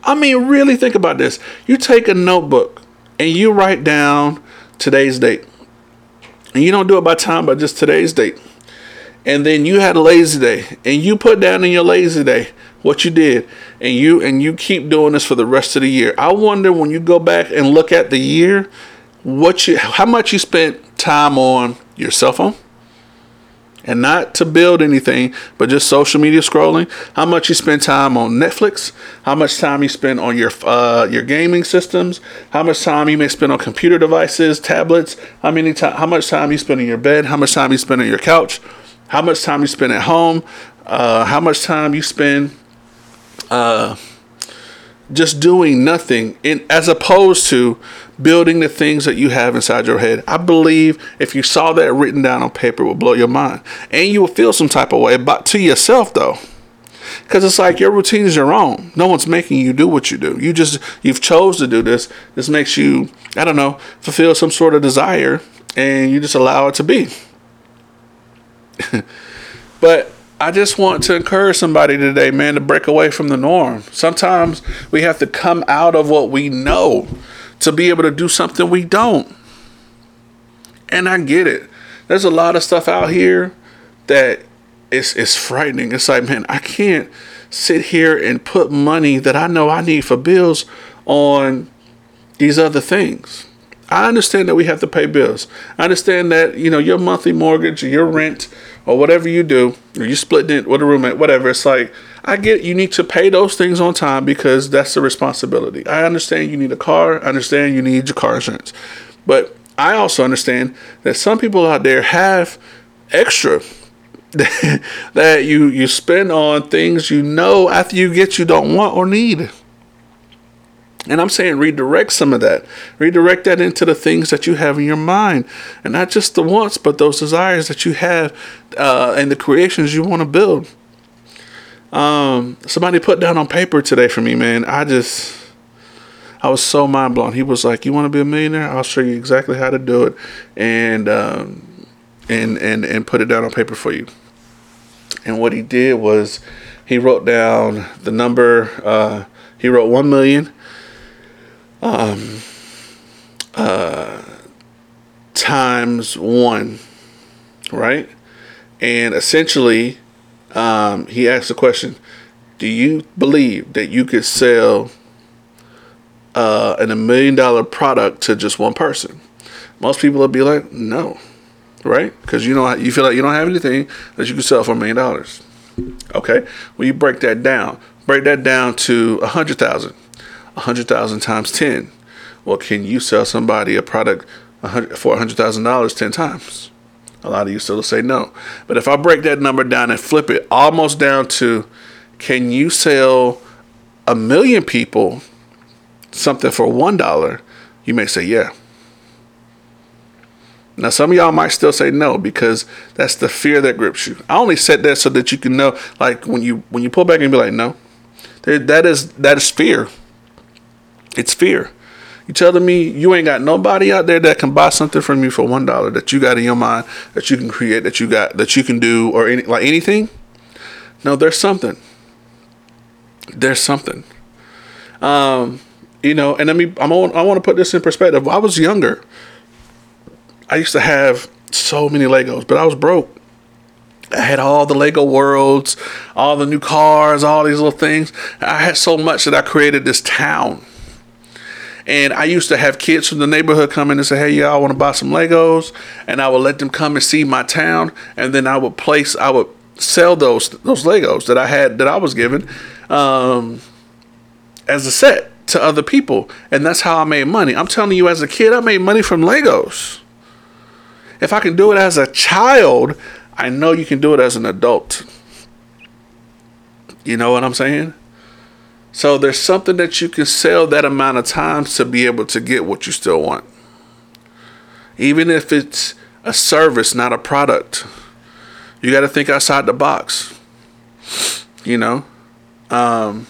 I 0.03 0.15
mean, 0.15 0.49
really 0.49 0.77
think 0.77 0.95
about 0.95 1.19
this. 1.19 1.39
You 1.67 1.77
take 1.77 2.09
a 2.09 2.15
notebook 2.15 2.83
and 3.19 3.31
you 3.31 3.53
write 3.53 3.85
down 3.85 4.43
today's 4.79 5.19
date. 5.19 5.45
And 6.55 6.63
you 6.63 6.71
don't 6.71 6.87
do 6.87 6.99
it 6.99 7.03
by 7.03 7.15
time, 7.15 7.47
but 7.47 7.59
just 7.59 7.79
today's 7.79 8.13
date. 8.13 8.39
And 9.27 9.45
then 9.45 9.67
you 9.67 9.81
had 9.81 9.97
a 9.97 10.01
lazy 10.01 10.41
day 10.41 10.79
and 10.85 11.03
you 11.03 11.17
put 11.17 11.41
down 11.41 11.65
in 11.65 11.73
your 11.73 11.85
lazy 11.85 12.25
day 12.25 12.49
what 12.83 13.05
you 13.05 13.11
did 13.11 13.49
and 13.81 13.95
you 13.95 14.23
and 14.23 14.41
you 14.43 14.55
keep 14.55 14.89
doing 14.89 15.13
this 15.13 15.25
for 15.25 15.35
the 15.35 15.45
rest 15.45 15.77
of 15.77 15.83
the 15.83 15.91
year. 15.91 16.15
I 16.17 16.33
wonder 16.33 16.73
when 16.73 16.91
you 16.91 17.01
go 17.01 17.19
back 17.19 17.51
and 17.51 17.71
look 17.71 17.93
at 17.93 18.11
the 18.11 18.19
year 18.19 18.71
what 19.23 19.67
you 19.67 19.79
how 19.79 20.07
much 20.07 20.33
you 20.33 20.39
spent 20.39 20.99
time 20.99 21.39
on 21.39 21.77
your 21.97 22.11
cell 22.11 22.33
phone? 22.33 22.55
And 23.85 24.03
not 24.03 24.35
to 24.35 24.45
build 24.45 24.83
anything 24.83 25.33
but 25.57 25.71
just 25.71 25.89
social 25.89 26.21
media 26.21 26.41
scrolling. 26.41 26.91
How 27.15 27.25
much 27.25 27.49
you 27.49 27.55
spend 27.55 27.81
time 27.83 28.19
on 28.19 28.33
netflix? 28.33 28.93
How 29.23 29.35
much 29.35 29.59
time 29.59 29.83
you 29.83 29.89
spend 29.89 30.21
on 30.21 30.37
your 30.37 30.51
uh, 30.65 31.09
your 31.11 31.23
gaming 31.23 31.65
systems? 31.65 32.21
How 32.51 32.63
much 32.63 32.83
time 32.83 33.09
you 33.09 33.17
may 33.17 33.29
spend 33.29 33.53
on 33.53 33.59
computer 33.59 33.99
devices 33.99 34.61
tablets? 34.61 35.17
How 35.43 35.51
many 35.51 35.73
time 35.73 35.97
how 35.97 36.07
much 36.07 36.29
time 36.29 36.53
you 36.53 36.59
spend 36.59 36.81
in 36.81 36.87
your 36.87 36.99
bed? 36.99 37.27
How 37.27 37.37
much 37.37 37.55
time 37.55 37.73
you 37.73 37.79
spend 37.79 38.03
on 38.03 38.07
your 38.09 38.19
couch? 38.19 38.61
How 39.09 39.23
much 39.23 39.43
time 39.43 39.63
you 39.63 39.67
spend 39.67 39.93
at 39.93 40.03
home? 40.03 40.43
Uh, 40.85 41.25
how 41.25 41.41
much 41.41 41.63
time 41.63 41.95
you 41.95 42.03
spend 42.03 42.51
uh, 43.51 43.97
just 45.13 45.41
doing 45.41 45.85
nothing 45.85 46.37
in 46.43 46.65
as 46.69 46.89
opposed 46.89 47.47
to 47.49 47.79
building 48.21 48.61
the 48.61 48.69
things 48.69 49.05
that 49.05 49.17
you 49.17 49.31
have 49.31 49.55
inside 49.55 49.87
your 49.87 49.99
head. 49.99 50.23
I 50.27 50.37
believe 50.37 51.03
if 51.19 51.35
you 51.35 51.43
saw 51.43 51.73
that 51.73 51.93
written 51.93 52.23
down 52.23 52.43
on 52.43 52.51
paper, 52.51 52.83
it 52.83 52.89
would 52.89 52.99
blow 52.99 53.15
your 53.15 53.29
mind. 53.29 53.63
And 53.91 54.09
you 54.13 54.21
will 54.21 54.29
feel 54.29 54.53
some 54.53 54.69
type 54.69 54.93
of 54.93 55.01
way, 55.01 55.17
but 55.17 55.47
to 55.47 55.59
yourself 55.59 56.13
though. 56.15 56.37
Because 57.23 57.43
it's 57.43 57.59
like 57.59 57.81
your 57.81 57.91
routine 57.91 58.27
is 58.27 58.37
your 58.37 58.53
own. 58.53 58.93
No 58.95 59.07
one's 59.07 59.27
making 59.27 59.61
you 59.61 59.73
do 59.73 59.89
what 59.89 60.11
you 60.11 60.19
do. 60.19 60.39
You 60.39 60.53
just 60.53 60.79
you've 61.03 61.21
chose 61.21 61.57
to 61.59 61.67
do 61.67 61.81
this. 61.81 62.09
This 62.35 62.49
makes 62.49 62.77
you, 62.77 63.09
I 63.37 63.45
don't 63.45 63.57
know, 63.57 63.79
fulfill 64.01 64.35
some 64.35 64.51
sort 64.51 64.75
of 64.75 64.83
desire 64.83 65.41
and 65.77 66.11
you 66.11 66.21
just 66.21 66.35
allow 66.35 66.69
it 66.69 66.75
to 66.77 66.85
be. 66.85 67.09
but 69.81 70.13
I 70.41 70.53
just 70.53 70.79
want 70.79 71.03
to 71.05 71.17
encourage 71.17 71.57
somebody 71.57 71.97
today, 71.97 72.31
man, 72.31 72.55
to 72.55 72.61
break 72.61 72.87
away 72.87 73.11
from 73.11 73.29
the 73.29 73.37
norm. 73.37 73.83
Sometimes 73.91 74.63
we 74.93 75.03
have 75.03 75.19
to 75.19 75.27
come 75.27 75.65
out 75.67 75.97
of 75.97 76.09
what 76.09 76.31
we 76.31 76.49
know 76.49 77.09
to 77.61 77.73
be 77.73 77.89
able 77.89 78.05
to 78.05 78.13
do 78.13 78.29
something 78.29 78.71
we 78.71 78.85
don't. 78.85 79.35
And 80.91 81.09
I 81.09 81.19
get 81.19 81.47
it. 81.47 81.69
There's 82.07 82.25
a 82.25 82.31
lot 82.31 82.55
of 82.55 82.63
stuff 82.63 82.87
out 82.87 83.11
here 83.11 83.53
that 84.07 84.41
is 84.91 85.15
is 85.15 85.37
frightening. 85.37 85.93
It's 85.93 86.09
like, 86.09 86.29
man, 86.29 86.47
I 86.49 86.59
can't 86.59 87.11
sit 87.51 87.87
here 87.87 88.17
and 88.17 88.45
put 88.45 88.71
money 88.71 89.19
that 89.19 89.35
I 89.35 89.49
know 89.49 89.69
I 89.69 89.81
need 89.81 90.03
for 90.03 90.17
bills 90.17 90.65
on 91.05 91.69
these 92.39 92.59
other 92.59 92.81
things. 92.81 93.48
I 93.91 94.07
understand 94.07 94.49
that 94.49 94.55
we 94.55 94.65
have 94.65 94.81
to 94.81 94.87
pay 94.87 95.07
bills. 95.07 95.47
I 95.79 95.85
understand 95.85 96.31
that, 96.31 96.59
you 96.59 96.71
know, 96.71 96.79
your 96.79 96.99
monthly 96.99 97.33
mortgage 97.33 97.83
or 97.83 97.89
your 97.89 98.05
rent 98.05 98.49
or 98.85 98.99
whatever 98.99 99.29
you 99.29 99.43
do, 99.43 99.77
or 99.99 100.05
you 100.05 100.15
split 100.15 100.51
it 100.51 100.67
with 100.67 100.83
a 100.83 100.85
roommate, 100.85 101.17
whatever. 101.17 101.51
It's 101.51 101.65
like 101.65 101.93
I 102.25 102.37
get 102.37 102.63
you 102.63 102.75
need 102.75 102.93
to 102.93 103.05
pay 103.05 103.31
those 103.31 103.57
things 103.57 103.81
on 103.81 103.95
time 103.95 104.25
because 104.25 104.69
that's 104.69 104.95
the 104.95 105.01
responsibility. 105.01 105.87
I 105.87 106.05
understand 106.05 106.51
you 106.51 106.57
need 106.57 106.73
a 106.73 106.77
car. 106.77 107.23
I 107.23 107.29
understand 107.29 107.75
you 107.75 107.83
need 107.83 108.09
your 108.09 108.15
car 108.15 108.35
insurance, 108.35 108.73
but 109.27 109.57
I 109.79 109.95
also 109.95 110.25
understand 110.25 110.75
that 111.03 111.15
some 111.15 111.39
people 111.39 111.67
out 111.67 111.83
there 111.83 112.03
have 112.03 112.59
extra 113.11 113.63
that 114.33 115.45
you 115.45 115.69
you 115.69 115.87
spend 115.87 116.31
on 116.31 116.69
things 116.69 117.11
you 117.11 117.23
know 117.23 117.71
after 117.71 117.97
you 117.97 118.13
get 118.13 118.39
you 118.39 118.45
don't 118.45 118.75
want 118.75 118.95
or 118.95 119.07
need. 119.07 119.51
And 121.09 121.21
I'm 121.21 121.31
saying 121.31 121.59
redirect 121.59 122.13
some 122.13 122.33
of 122.33 122.41
that. 122.41 122.65
Redirect 122.99 123.45
that 123.45 123.61
into 123.61 123.85
the 123.85 123.95
things 123.95 124.31
that 124.31 124.47
you 124.47 124.55
have 124.55 124.79
in 124.79 124.85
your 124.85 124.97
mind. 124.97 125.47
And 125.83 125.93
not 125.93 126.11
just 126.11 126.35
the 126.35 126.43
wants, 126.43 126.77
but 126.77 126.99
those 126.99 127.19
desires 127.19 127.69
that 127.69 127.85
you 127.85 127.95
have 127.95 128.37
uh, 128.77 129.15
and 129.17 129.31
the 129.31 129.37
creations 129.37 129.95
you 129.95 130.05
want 130.05 130.21
to 130.21 130.27
build. 130.27 130.69
Um, 131.93 132.59
somebody 132.67 132.99
put 132.99 133.21
down 133.21 133.39
on 133.39 133.47
paper 133.47 133.81
today 133.81 134.09
for 134.09 134.21
me, 134.21 134.35
man. 134.35 134.65
I 134.67 134.85
just, 134.85 135.39
I 136.43 136.51
was 136.51 136.63
so 136.63 136.87
mind 136.87 137.15
blown. 137.15 137.33
He 137.33 137.43
was 137.43 137.65
like, 137.65 137.87
"You 137.87 137.95
want 137.95 138.05
to 138.05 138.11
be 138.11 138.21
a 138.21 138.25
millionaire? 138.25 138.69
I'll 138.69 138.83
show 138.83 139.01
you 139.01 139.17
exactly 139.17 139.57
how 139.57 139.71
to 139.71 139.79
do 139.79 140.05
it, 140.05 140.15
and 140.55 141.09
um, 141.09 141.87
and 142.29 142.59
and 142.59 142.85
and 142.85 143.07
put 143.07 143.23
it 143.23 143.25
down 143.27 143.45
on 143.45 143.51
paper 143.51 143.75
for 143.75 143.91
you." 143.93 144.07
And 145.25 145.41
what 145.41 145.55
he 145.55 145.63
did 145.63 145.95
was, 145.95 146.41
he 146.85 146.99
wrote 146.99 147.25
down 147.25 147.87
the 148.03 148.13
number. 148.13 148.71
Uh, 148.85 149.25
he 149.57 149.69
wrote 149.69 149.89
one 149.89 150.11
million. 150.11 150.53
Um. 151.83 152.41
Uh. 153.55 154.23
Times 155.35 156.19
one, 156.19 156.81
right? 157.73 158.09
And 158.81 159.15
essentially, 159.15 159.99
um, 160.55 161.07
he 161.07 161.29
asked 161.29 161.49
the 161.49 161.55
question: 161.55 161.97
Do 162.59 162.67
you 162.67 163.05
believe 163.17 163.73
that 163.75 163.87
you 163.87 164.05
could 164.05 164.25
sell 164.25 164.91
uh, 166.35 166.77
an 166.79 166.91
a 166.91 166.97
million 166.97 167.35
dollar 167.35 167.65
product 167.65 168.21
to 168.23 168.37
just 168.37 168.59
one 168.59 168.75
person? 168.75 169.21
Most 169.81 170.01
people 170.01 170.21
would 170.21 170.33
be 170.33 170.43
like, 170.43 170.73
no, 170.73 171.19
right? 171.85 172.13
Because 172.23 172.47
you 172.47 172.55
know 172.55 172.73
you 172.75 172.91
feel 172.93 173.05
like 173.05 173.15
you 173.15 173.23
don't 173.23 173.35
have 173.35 173.49
anything 173.49 173.89
that 174.17 174.29
you 174.29 174.35
can 174.35 174.43
sell 174.43 174.65
for 174.65 174.73
a 174.73 174.77
million 174.77 174.97
dollars. 174.97 175.43
Okay, 176.15 176.47
well 176.77 176.87
you 176.87 176.95
break 176.95 177.21
that 177.21 177.43
down. 177.43 177.79
Break 178.07 178.25
that 178.25 178.43
down 178.43 178.75
to 178.77 179.21
a 179.23 179.29
hundred 179.29 179.59
thousand. 179.59 179.95
A 180.59 180.63
hundred 180.63 180.89
thousand 180.89 181.21
times 181.21 181.53
ten. 181.53 181.93
Well, 182.45 182.57
can 182.57 182.83
you 182.83 182.99
sell 182.99 183.25
somebody 183.25 183.77
a 183.77 183.83
product 183.83 184.27
for 184.97 185.15
a 185.15 185.17
hundred 185.17 185.37
thousand 185.37 185.63
dollars 185.63 185.95
ten 185.95 186.11
times? 186.11 186.73
A 187.23 187.31
lot 187.31 187.47
of 187.47 187.53
you 187.53 187.61
still 187.61 187.81
say 187.81 188.03
no. 188.03 188.33
But 188.67 188.77
if 188.77 188.89
I 188.89 188.97
break 188.97 189.23
that 189.23 189.41
number 189.41 189.63
down 189.63 189.93
and 189.93 190.01
flip 190.01 190.29
it 190.31 190.49
almost 190.51 190.99
down 190.99 191.29
to 191.29 191.65
can 192.19 192.51
you 192.51 192.71
sell 192.71 193.41
a 194.09 194.17
million 194.17 194.65
people 194.65 195.23
something 196.11 196.51
for 196.51 196.67
one 196.67 196.97
dollar, 196.97 197.41
you 197.85 197.95
may 197.95 198.07
say 198.07 198.25
yeah. 198.25 198.51
Now 200.77 200.91
some 200.91 201.13
of 201.13 201.17
y'all 201.17 201.31
might 201.31 201.53
still 201.53 201.73
say 201.73 201.93
no 201.93 202.19
because 202.19 202.67
that's 202.95 203.15
the 203.15 203.29
fear 203.29 203.61
that 203.61 203.77
grips 203.77 204.09
you. 204.09 204.17
I 204.29 204.39
only 204.39 204.57
said 204.57 204.83
that 204.83 204.99
so 204.99 205.09
that 205.11 205.31
you 205.31 205.39
can 205.39 205.57
know, 205.57 205.79
like 206.01 206.27
when 206.27 206.43
you 206.43 206.65
when 206.71 206.83
you 206.83 206.91
pull 206.91 207.05
back 207.05 207.21
and 207.21 207.31
be 207.31 207.39
like, 207.39 207.53
no, 207.53 207.77
that 208.43 208.85
is 208.85 209.13
that 209.13 209.37
is 209.37 209.49
fear. 209.53 209.87
It's 211.19 211.35
fear. 211.35 211.71
You 212.27 212.35
telling 212.35 212.65
me 212.65 212.83
you 212.83 213.15
ain't 213.15 213.25
got 213.25 213.41
nobody 213.41 213.93
out 213.93 214.07
there 214.07 214.21
that 214.21 214.39
can 214.39 214.53
buy 214.53 214.69
something 214.69 215.03
from 215.03 215.25
you 215.25 215.31
for 215.31 215.43
one 215.47 215.67
dollar 215.67 215.91
that 215.91 216.13
you 216.13 216.21
got 216.21 216.39
in 216.39 216.45
your 216.45 216.57
mind 216.57 216.87
that 217.15 217.31
you 217.31 217.37
can 217.37 217.49
create 217.49 217.83
that 217.85 218.01
you 218.01 218.09
got 218.09 218.37
that 218.37 218.55
you 218.55 218.63
can 218.63 218.79
do 218.79 219.11
or 219.11 219.29
any 219.29 219.43
like 219.43 219.65
anything? 219.65 220.09
No, 221.05 221.17
there's 221.17 221.39
something. 221.39 221.77
There's 223.35 223.61
something. 223.61 224.05
Um, 225.01 225.61
you 226.03 226.15
know, 226.15 226.37
and 226.37 226.47
let 226.47 226.57
me 226.57 226.73
I'm 226.79 226.93
on, 226.93 227.15
I 227.17 227.23
want 227.23 227.39
to 227.39 227.43
put 227.43 227.57
this 227.57 227.75
in 227.75 227.83
perspective. 227.83 228.25
When 228.25 228.35
I 228.35 228.39
was 228.39 228.59
younger. 228.59 229.03
I 230.51 230.57
used 230.57 230.73
to 230.73 230.81
have 230.81 231.31
so 231.51 231.89
many 231.89 232.07
Legos, 232.07 232.47
but 232.47 232.57
I 232.57 232.65
was 232.65 232.75
broke. 232.75 233.15
I 234.11 234.21
had 234.21 234.39
all 234.39 234.65
the 234.65 234.75
Lego 234.75 235.05
worlds, 235.05 235.77
all 236.17 236.37
the 236.37 236.47
new 236.47 236.59
cars, 236.59 237.23
all 237.23 237.45
these 237.45 237.57
little 237.57 237.71
things. 237.71 238.13
I 238.41 238.59
had 238.59 238.79
so 238.79 238.97
much 238.97 239.27
that 239.27 239.35
I 239.35 239.43
created 239.43 239.85
this 239.85 240.01
town. 240.01 240.65
And 241.89 242.13
I 242.13 242.25
used 242.25 242.51
to 242.51 242.59
have 242.59 242.79
kids 242.79 243.09
from 243.09 243.19
the 243.19 243.27
neighborhood 243.27 243.71
come 243.71 243.91
in 243.91 243.99
and 243.99 244.07
say, 244.07 244.19
Hey, 244.19 244.31
y'all, 244.31 244.61
want 244.61 244.73
to 244.73 244.79
buy 244.79 244.93
some 244.93 245.09
Legos. 245.09 245.73
And 246.07 246.21
I 246.21 246.29
would 246.29 246.43
let 246.43 246.59
them 246.59 246.69
come 246.69 246.95
and 246.97 247.03
see 247.03 247.25
my 247.25 247.43
town. 247.43 247.93
And 248.15 248.35
then 248.35 248.47
I 248.47 248.59
would 248.59 248.77
place, 248.77 249.17
I 249.17 249.31
would 249.31 249.49
sell 249.77 250.15
those 250.15 250.51
those 250.51 250.85
Legos 250.85 251.27
that 251.27 251.39
I 251.39 251.47
had, 251.47 251.79
that 251.79 251.89
I 251.89 251.97
was 251.97 252.13
given 252.13 252.47
um, 252.91 253.63
as 254.69 254.87
a 254.87 254.93
set 254.93 255.33
to 255.49 255.63
other 255.63 255.83
people. 255.83 256.29
And 256.51 256.65
that's 256.65 256.83
how 256.83 256.99
I 256.99 257.05
made 257.05 257.25
money. 257.25 257.57
I'm 257.57 257.67
telling 257.67 257.97
you, 257.97 258.09
as 258.09 258.21
a 258.21 258.29
kid, 258.29 258.53
I 258.53 258.61
made 258.61 258.83
money 258.83 259.01
from 259.01 259.23
Legos. 259.23 260.01
If 261.23 261.33
I 261.33 261.41
can 261.41 261.57
do 261.57 261.73
it 261.73 261.79
as 261.79 261.97
a 261.97 262.07
child, 262.07 263.01
I 263.33 263.49
know 263.49 263.73
you 263.73 263.87
can 263.87 263.99
do 263.99 264.13
it 264.13 264.21
as 264.21 264.37
an 264.37 264.45
adult. 264.45 265.05
You 267.05 267.17
know 267.17 267.33
what 267.33 267.45
I'm 267.45 267.55
saying? 267.55 267.95
So 268.99 269.17
there's 269.17 269.39
something 269.39 269.77
that 269.77 270.01
you 270.01 270.09
can 270.09 270.27
sell 270.27 270.67
that 270.67 270.85
amount 270.85 271.19
of 271.19 271.25
times 271.25 271.77
to 271.77 271.85
be 271.85 272.05
able 272.05 272.27
to 272.27 272.41
get 272.41 272.65
what 272.65 272.85
you 272.85 272.93
still 272.93 273.23
want. 273.23 273.45
Even 274.99 275.31
if 275.31 275.53
it's 275.53 275.95
a 276.25 276.33
service, 276.33 276.97
not 276.97 277.13
a 277.13 277.19
product. 277.19 277.87
You 278.83 278.91
got 278.91 279.03
to 279.03 279.09
think 279.09 279.29
outside 279.29 279.67
the 279.67 279.73
box. 279.73 280.37
You 281.63 281.79
know? 281.79 282.05
Um, 282.71 283.29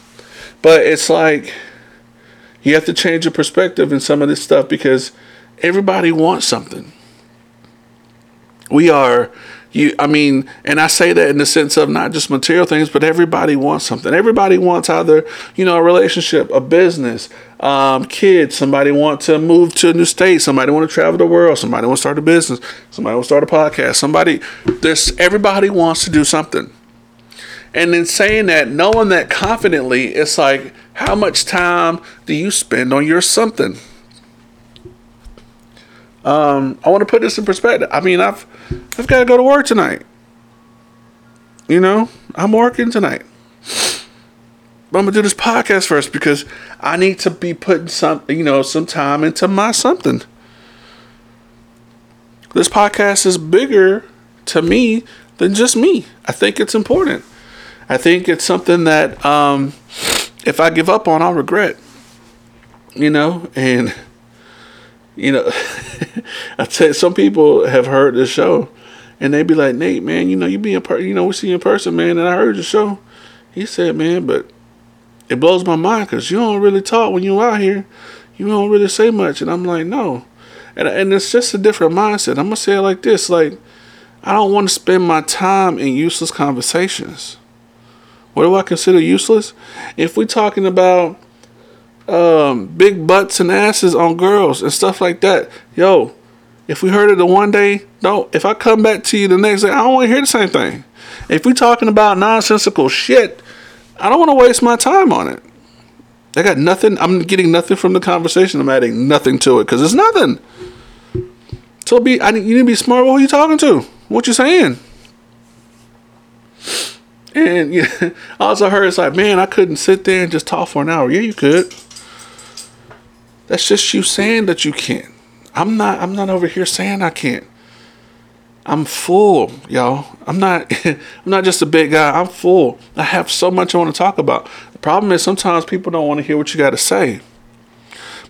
but 0.63 0.87
it's 0.87 1.11
like 1.11 1.53
you 2.63 2.73
have 2.73 2.87
to 2.87 2.95
change 2.95 3.27
your 3.27 3.33
perspective 3.33 3.93
in 3.93 4.01
some 4.01 4.23
of 4.23 4.31
this 4.31 4.43
stuff 4.43 4.71
because 4.71 5.13
everybody 5.59 6.11
wants 6.11 6.47
something 6.47 6.95
we 8.71 8.91
are 8.91 9.31
you 9.73 9.95
i 9.99 10.07
mean 10.07 10.49
and 10.65 10.81
i 10.81 10.87
say 10.87 11.13
that 11.13 11.29
in 11.29 11.39
the 11.39 11.47
sense 11.47 11.77
of 11.77 11.89
not 11.89 12.11
just 12.13 12.31
material 12.31 12.65
things 12.65 12.89
but 12.89 13.05
everybody 13.05 13.55
wants 13.55 13.85
something. 13.85 14.15
Everybody 14.15 14.59
wants 14.59 14.89
either 14.89 15.27
you 15.57 15.65
know 15.65 15.77
a 15.77 15.83
relationship 15.83 16.51
a 16.51 16.61
business 16.61 17.29
um, 17.61 18.05
kids 18.07 18.57
somebody 18.57 18.91
want 18.91 19.21
to 19.23 19.39
move 19.39 19.75
to 19.77 19.91
a 19.91 19.93
new 19.93 20.05
state 20.05 20.39
somebody 20.39 20.73
want 20.73 20.89
to 20.89 20.93
travel 20.93 21.19
the 21.19 21.27
world 21.27 21.59
somebody 21.59 21.87
want 21.87 21.99
to 21.99 22.01
start 22.01 22.19
a 22.19 22.23
business 22.23 22.61
somebody 22.91 23.15
want 23.15 23.25
to 23.25 23.29
start 23.29 23.43
a 23.43 23.47
podcast 23.47 23.97
somebody 23.97 24.41
this 24.81 25.13
everybody 25.19 25.71
wants 25.71 26.05
to 26.05 26.11
do 26.11 26.25
something. 26.25 26.73
And 27.75 27.95
in 27.95 28.07
saying 28.07 28.47
that 28.47 28.69
knowing 28.69 29.11
that 29.11 29.29
confidently 29.29 30.15
it's 30.15 30.39
like 30.39 30.73
how 30.95 31.15
much 31.15 31.45
time 31.45 32.01
do 32.27 32.35
you 32.35 32.51
spend 32.51 32.93
on 32.93 33.07
your 33.07 33.21
something 33.21 33.77
um, 36.29 36.79
I 36.85 36.91
want 36.91 37.01
to 37.01 37.07
put 37.07 37.23
this 37.23 37.39
in 37.39 37.47
perspective. 37.47 37.89
I 37.91 38.01
mean, 38.01 38.21
I've 38.21 38.47
I've 38.99 39.07
got 39.07 39.21
to 39.21 39.25
go 39.25 39.39
to 39.39 39.43
work 39.43 39.65
tonight. 39.65 40.03
You 41.69 41.81
know, 41.81 42.11
I'm 42.35 42.53
working 42.53 42.91
tonight. 42.91 43.23
But 44.91 44.99
I'm 44.99 45.05
gonna 45.05 45.13
do 45.13 45.23
this 45.23 45.33
podcast 45.33 45.87
first 45.87 46.13
because 46.13 46.45
I 46.81 46.99
need 46.99 47.19
to 47.21 47.31
be 47.31 47.55
putting 47.55 47.89
some, 47.89 48.23
you 48.29 48.43
know, 48.43 48.61
some 48.61 48.85
time 48.85 49.25
into 49.25 49.49
my 49.49 49.71
something. 49.71 50.21
This 52.53 52.69
podcast 52.69 53.25
is 53.25 53.39
bigger 53.39 54.05
to 54.47 54.61
me 54.61 55.05
than 55.39 55.55
just 55.55 55.77
me. 55.77 56.05
I 56.27 56.33
think 56.33 56.61
it's 56.61 56.75
important. 56.75 57.25
I 57.89 57.97
think 57.97 58.29
it's 58.29 58.45
something 58.45 58.85
that 58.85 59.25
um, 59.25 59.73
if 60.45 60.61
I 60.61 60.69
give 60.69 60.91
up 60.91 61.09
on, 61.09 61.23
I'll 61.23 61.33
regret. 61.33 61.77
You 62.95 63.09
know, 63.09 63.51
and 63.55 63.95
you 65.19 65.33
know, 65.33 65.45
I 66.59 66.65
tell 66.65 66.89
you, 66.89 66.93
some 66.93 67.13
people 67.13 67.67
have 67.67 67.87
heard 67.87 68.15
this 68.15 68.31
show, 68.31 68.69
and 69.21 69.35
they 69.35 69.43
be 69.43 69.55
like, 69.55 69.75
Nate, 69.75 70.03
man, 70.03 70.29
you 70.29 70.37
know, 70.37 70.47
you 70.47 70.59
be 70.59 70.75
in 70.75 70.83
per, 70.83 70.99
you 70.99 71.13
know, 71.13 71.27
we 71.27 71.33
see 71.33 71.49
you 71.49 71.55
in 71.55 71.61
person, 71.61 71.97
man, 71.97 72.19
and 72.19 72.29
I 72.29 72.37
heard 72.37 72.57
the 72.57 72.63
show. 72.63 72.99
He 73.53 73.67
said, 73.67 73.97
man, 73.97 74.27
but 74.27 74.49
it 75.29 75.41
blows 75.41 75.65
my 75.65 75.77
mind 75.77 76.07
because 76.07 76.31
you 76.31 76.39
don't 76.39 76.61
really 76.61 76.83
talk 76.83 77.13
when 77.13 77.25
you 77.25 77.41
out 77.43 77.61
here. 77.61 77.85
You 78.37 78.47
don't 78.47 78.71
really 78.71 78.89
say 78.89 79.11
much, 79.11 79.43
and 79.43 79.51
I'm 79.51 79.65
like, 79.65 79.87
no, 79.87 80.25
and 80.77 80.87
and 80.87 81.13
it's 81.13 81.33
just 81.33 81.53
a 81.55 81.59
different 81.59 81.93
mindset. 81.93 82.39
I'm 82.39 82.47
gonna 82.47 82.57
say 82.57 82.77
it 82.77 82.81
like 82.81 83.03
this, 83.03 83.29
like, 83.29 83.59
I 84.23 84.33
don't 84.33 84.53
want 84.53 84.69
to 84.69 84.75
spend 84.75 85.03
my 85.03 85.23
time 85.23 85.79
in 85.81 85.89
useless 85.89 86.31
conversations. 86.31 87.37
What 88.35 88.45
do 88.45 88.55
I 88.55 88.63
consider 88.63 89.01
useless? 89.01 89.53
If 89.97 90.17
we're 90.17 90.27
talking 90.27 90.65
about 90.65 91.19
um, 92.09 92.67
big 92.67 93.07
butts 93.07 93.41
and 93.41 93.51
asses 93.53 93.95
on 93.95 94.17
girls 94.17 94.63
and 94.63 94.73
stuff 94.73 95.01
like 95.01 95.21
that. 95.21 95.51
Yo, 95.77 96.15
if 96.67 96.83
we 96.83 96.91
heard 96.91 97.11
it 97.11 97.19
the 97.19 97.27
one 97.27 97.51
day, 97.51 97.83
don't. 98.01 98.33
If 98.35 98.45
I 98.45 98.55
come 98.55 98.83
back 98.83 99.05
to 99.05 99.19
you 99.19 99.29
the 99.29 99.39
next 99.39 99.63
day, 99.63 99.71
I 99.71 99.77
don't 99.77 99.95
want 99.95 100.09
to 100.09 100.13
hear 100.13 100.21
the 100.21 100.27
same 100.27 100.49
thing. 100.49 100.85
If 101.29 101.45
we 101.45 101.53
talking 101.53 101.89
about 101.89 102.19
nonsensical 102.19 102.89
shit, 102.89 103.43
I 103.99 104.09
don't 104.09 104.19
want 104.19 104.31
to 104.31 104.35
waste 104.35 104.63
my 104.63 104.77
time 104.77 105.13
on 105.13 105.29
it. 105.29 105.43
I 106.37 106.43
got 106.43 106.59
nothing. 106.59 106.99
I'm 106.99 107.21
getting 107.21 107.51
nothing 107.51 107.77
from 107.77 107.95
the 107.95 108.01
conversation. 108.01 108.61
I'm 108.61 108.69
adding 108.69 109.09
nothing 109.09 109.39
to 109.41 109.61
it 109.61 109.65
because 109.65 109.83
it's 109.83 109.95
nothing. 109.95 110.39
So 111.85 112.01
be. 112.01 112.21
I, 112.21 112.31
you 112.31 112.55
need 112.55 112.59
to 112.59 112.65
be 112.65 112.75
smart. 112.75 113.07
What 113.07 113.15
are 113.15 113.21
you 113.21 113.29
talking 113.29 113.59
to? 113.59 113.81
What 114.09 114.27
you 114.27 114.33
saying? 114.33 114.79
And 117.35 117.73
yeah, 117.73 117.89
I 118.41 118.71
heard 118.71 118.87
it's 118.87 118.99
like, 118.99 119.15
man, 119.15 119.39
I 119.39 119.47
couldn't 119.47 119.77
sit 119.77 120.05
there 120.05 120.23
and 120.23 120.33
just 120.33 120.47
talk 120.47 120.69
for 120.69 120.83
an 120.83 120.89
hour. 120.89 121.11
Yeah, 121.11 121.21
you 121.21 121.35
could. 121.35 121.75
That's 123.49 123.67
just 123.67 123.93
you 123.93 124.03
saying 124.03 124.47
that 124.47 124.65
you 124.65 124.73
can't. 124.73 125.07
I'm 125.55 125.77
not 125.77 125.99
I'm 125.99 126.15
not 126.15 126.31
over 126.31 126.47
here 126.47 126.67
saying 126.67 127.03
I 127.03 127.11
can't. 127.11 127.45
I'm 128.65 128.85
full, 128.85 129.51
y'all. 129.69 130.17
I'm 130.27 130.39
not 130.39 130.71
I'm 130.87 131.01
not 131.25 131.45
just 131.45 131.63
a 131.63 131.67
big 131.67 131.91
guy. 131.91 132.21
I'm 132.21 132.29
full. 132.29 132.79
I 132.95 133.03
have 133.03 133.31
so 133.31 133.51
much 133.51 133.75
I 133.75 133.79
want 133.79 133.93
to 133.93 133.99
talk 133.99 134.19
about. 134.19 134.49
The 134.73 134.79
problem 134.79 135.11
is 135.11 135.23
sometimes 135.23 135.65
people 135.65 135.91
don't 135.91 136.07
want 136.07 136.19
to 136.19 136.25
hear 136.25 136.37
what 136.37 136.53
you 136.55 136.59
got 136.59 136.71
to 136.71 136.77
say. 136.77 137.21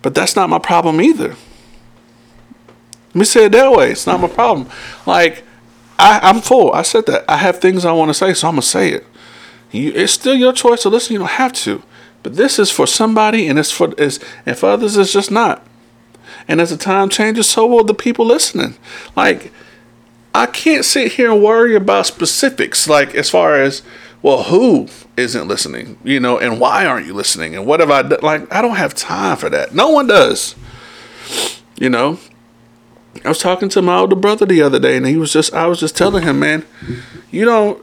But 0.00 0.14
that's 0.14 0.36
not 0.36 0.48
my 0.48 0.60
problem 0.60 1.00
either. 1.00 1.30
Let 3.08 3.14
me 3.14 3.24
say 3.24 3.46
it 3.46 3.52
that 3.52 3.72
way. 3.72 3.90
It's 3.90 4.06
not 4.06 4.20
my 4.20 4.28
problem. 4.28 4.68
Like 5.04 5.42
I, 5.98 6.20
I'm 6.22 6.40
full. 6.40 6.72
I 6.72 6.82
said 6.82 7.06
that. 7.06 7.24
I 7.28 7.38
have 7.38 7.58
things 7.58 7.84
I 7.84 7.90
want 7.90 8.10
to 8.10 8.14
say, 8.14 8.32
so 8.34 8.46
I'm 8.46 8.54
gonna 8.54 8.62
say 8.62 8.92
it. 8.92 9.06
You, 9.72 9.92
it's 9.92 10.12
still 10.12 10.36
your 10.36 10.52
choice 10.52 10.82
to 10.82 10.88
listen. 10.88 11.14
You 11.14 11.18
don't 11.18 11.28
have 11.28 11.52
to. 11.54 11.82
But 12.28 12.36
this 12.36 12.58
is 12.58 12.70
for 12.70 12.86
somebody, 12.86 13.48
and 13.48 13.58
it's 13.58 13.70
for 13.70 13.94
is 13.94 14.20
and 14.44 14.54
for 14.54 14.68
others, 14.68 14.98
it's 14.98 15.14
just 15.14 15.30
not. 15.30 15.66
And 16.46 16.60
as 16.60 16.68
the 16.68 16.76
time 16.76 17.08
changes, 17.08 17.48
so 17.48 17.66
will 17.66 17.84
the 17.84 17.94
people 17.94 18.26
listening. 18.26 18.76
Like, 19.16 19.50
I 20.34 20.44
can't 20.44 20.84
sit 20.84 21.12
here 21.12 21.32
and 21.32 21.42
worry 21.42 21.74
about 21.74 22.04
specifics, 22.04 22.86
like 22.86 23.14
as 23.14 23.30
far 23.30 23.54
as 23.54 23.80
well, 24.20 24.42
who 24.42 24.88
isn't 25.16 25.48
listening, 25.48 25.96
you 26.04 26.20
know, 26.20 26.38
and 26.38 26.60
why 26.60 26.84
aren't 26.84 27.06
you 27.06 27.14
listening, 27.14 27.54
and 27.54 27.64
what 27.64 27.80
have 27.80 27.90
I 27.90 28.02
done? 28.02 28.20
Like, 28.20 28.52
I 28.52 28.60
don't 28.60 28.76
have 28.76 28.94
time 28.94 29.38
for 29.38 29.48
that. 29.48 29.74
No 29.74 29.88
one 29.88 30.06
does, 30.06 30.54
you 31.78 31.88
know. 31.88 32.18
I 33.24 33.30
was 33.30 33.38
talking 33.38 33.70
to 33.70 33.80
my 33.80 33.96
older 33.96 34.14
brother 34.14 34.44
the 34.44 34.60
other 34.60 34.78
day, 34.78 34.98
and 34.98 35.06
he 35.06 35.16
was 35.16 35.32
just, 35.32 35.54
I 35.54 35.66
was 35.66 35.80
just 35.80 35.96
telling 35.96 36.24
him, 36.24 36.40
man, 36.40 36.66
you 37.30 37.46
know, 37.46 37.80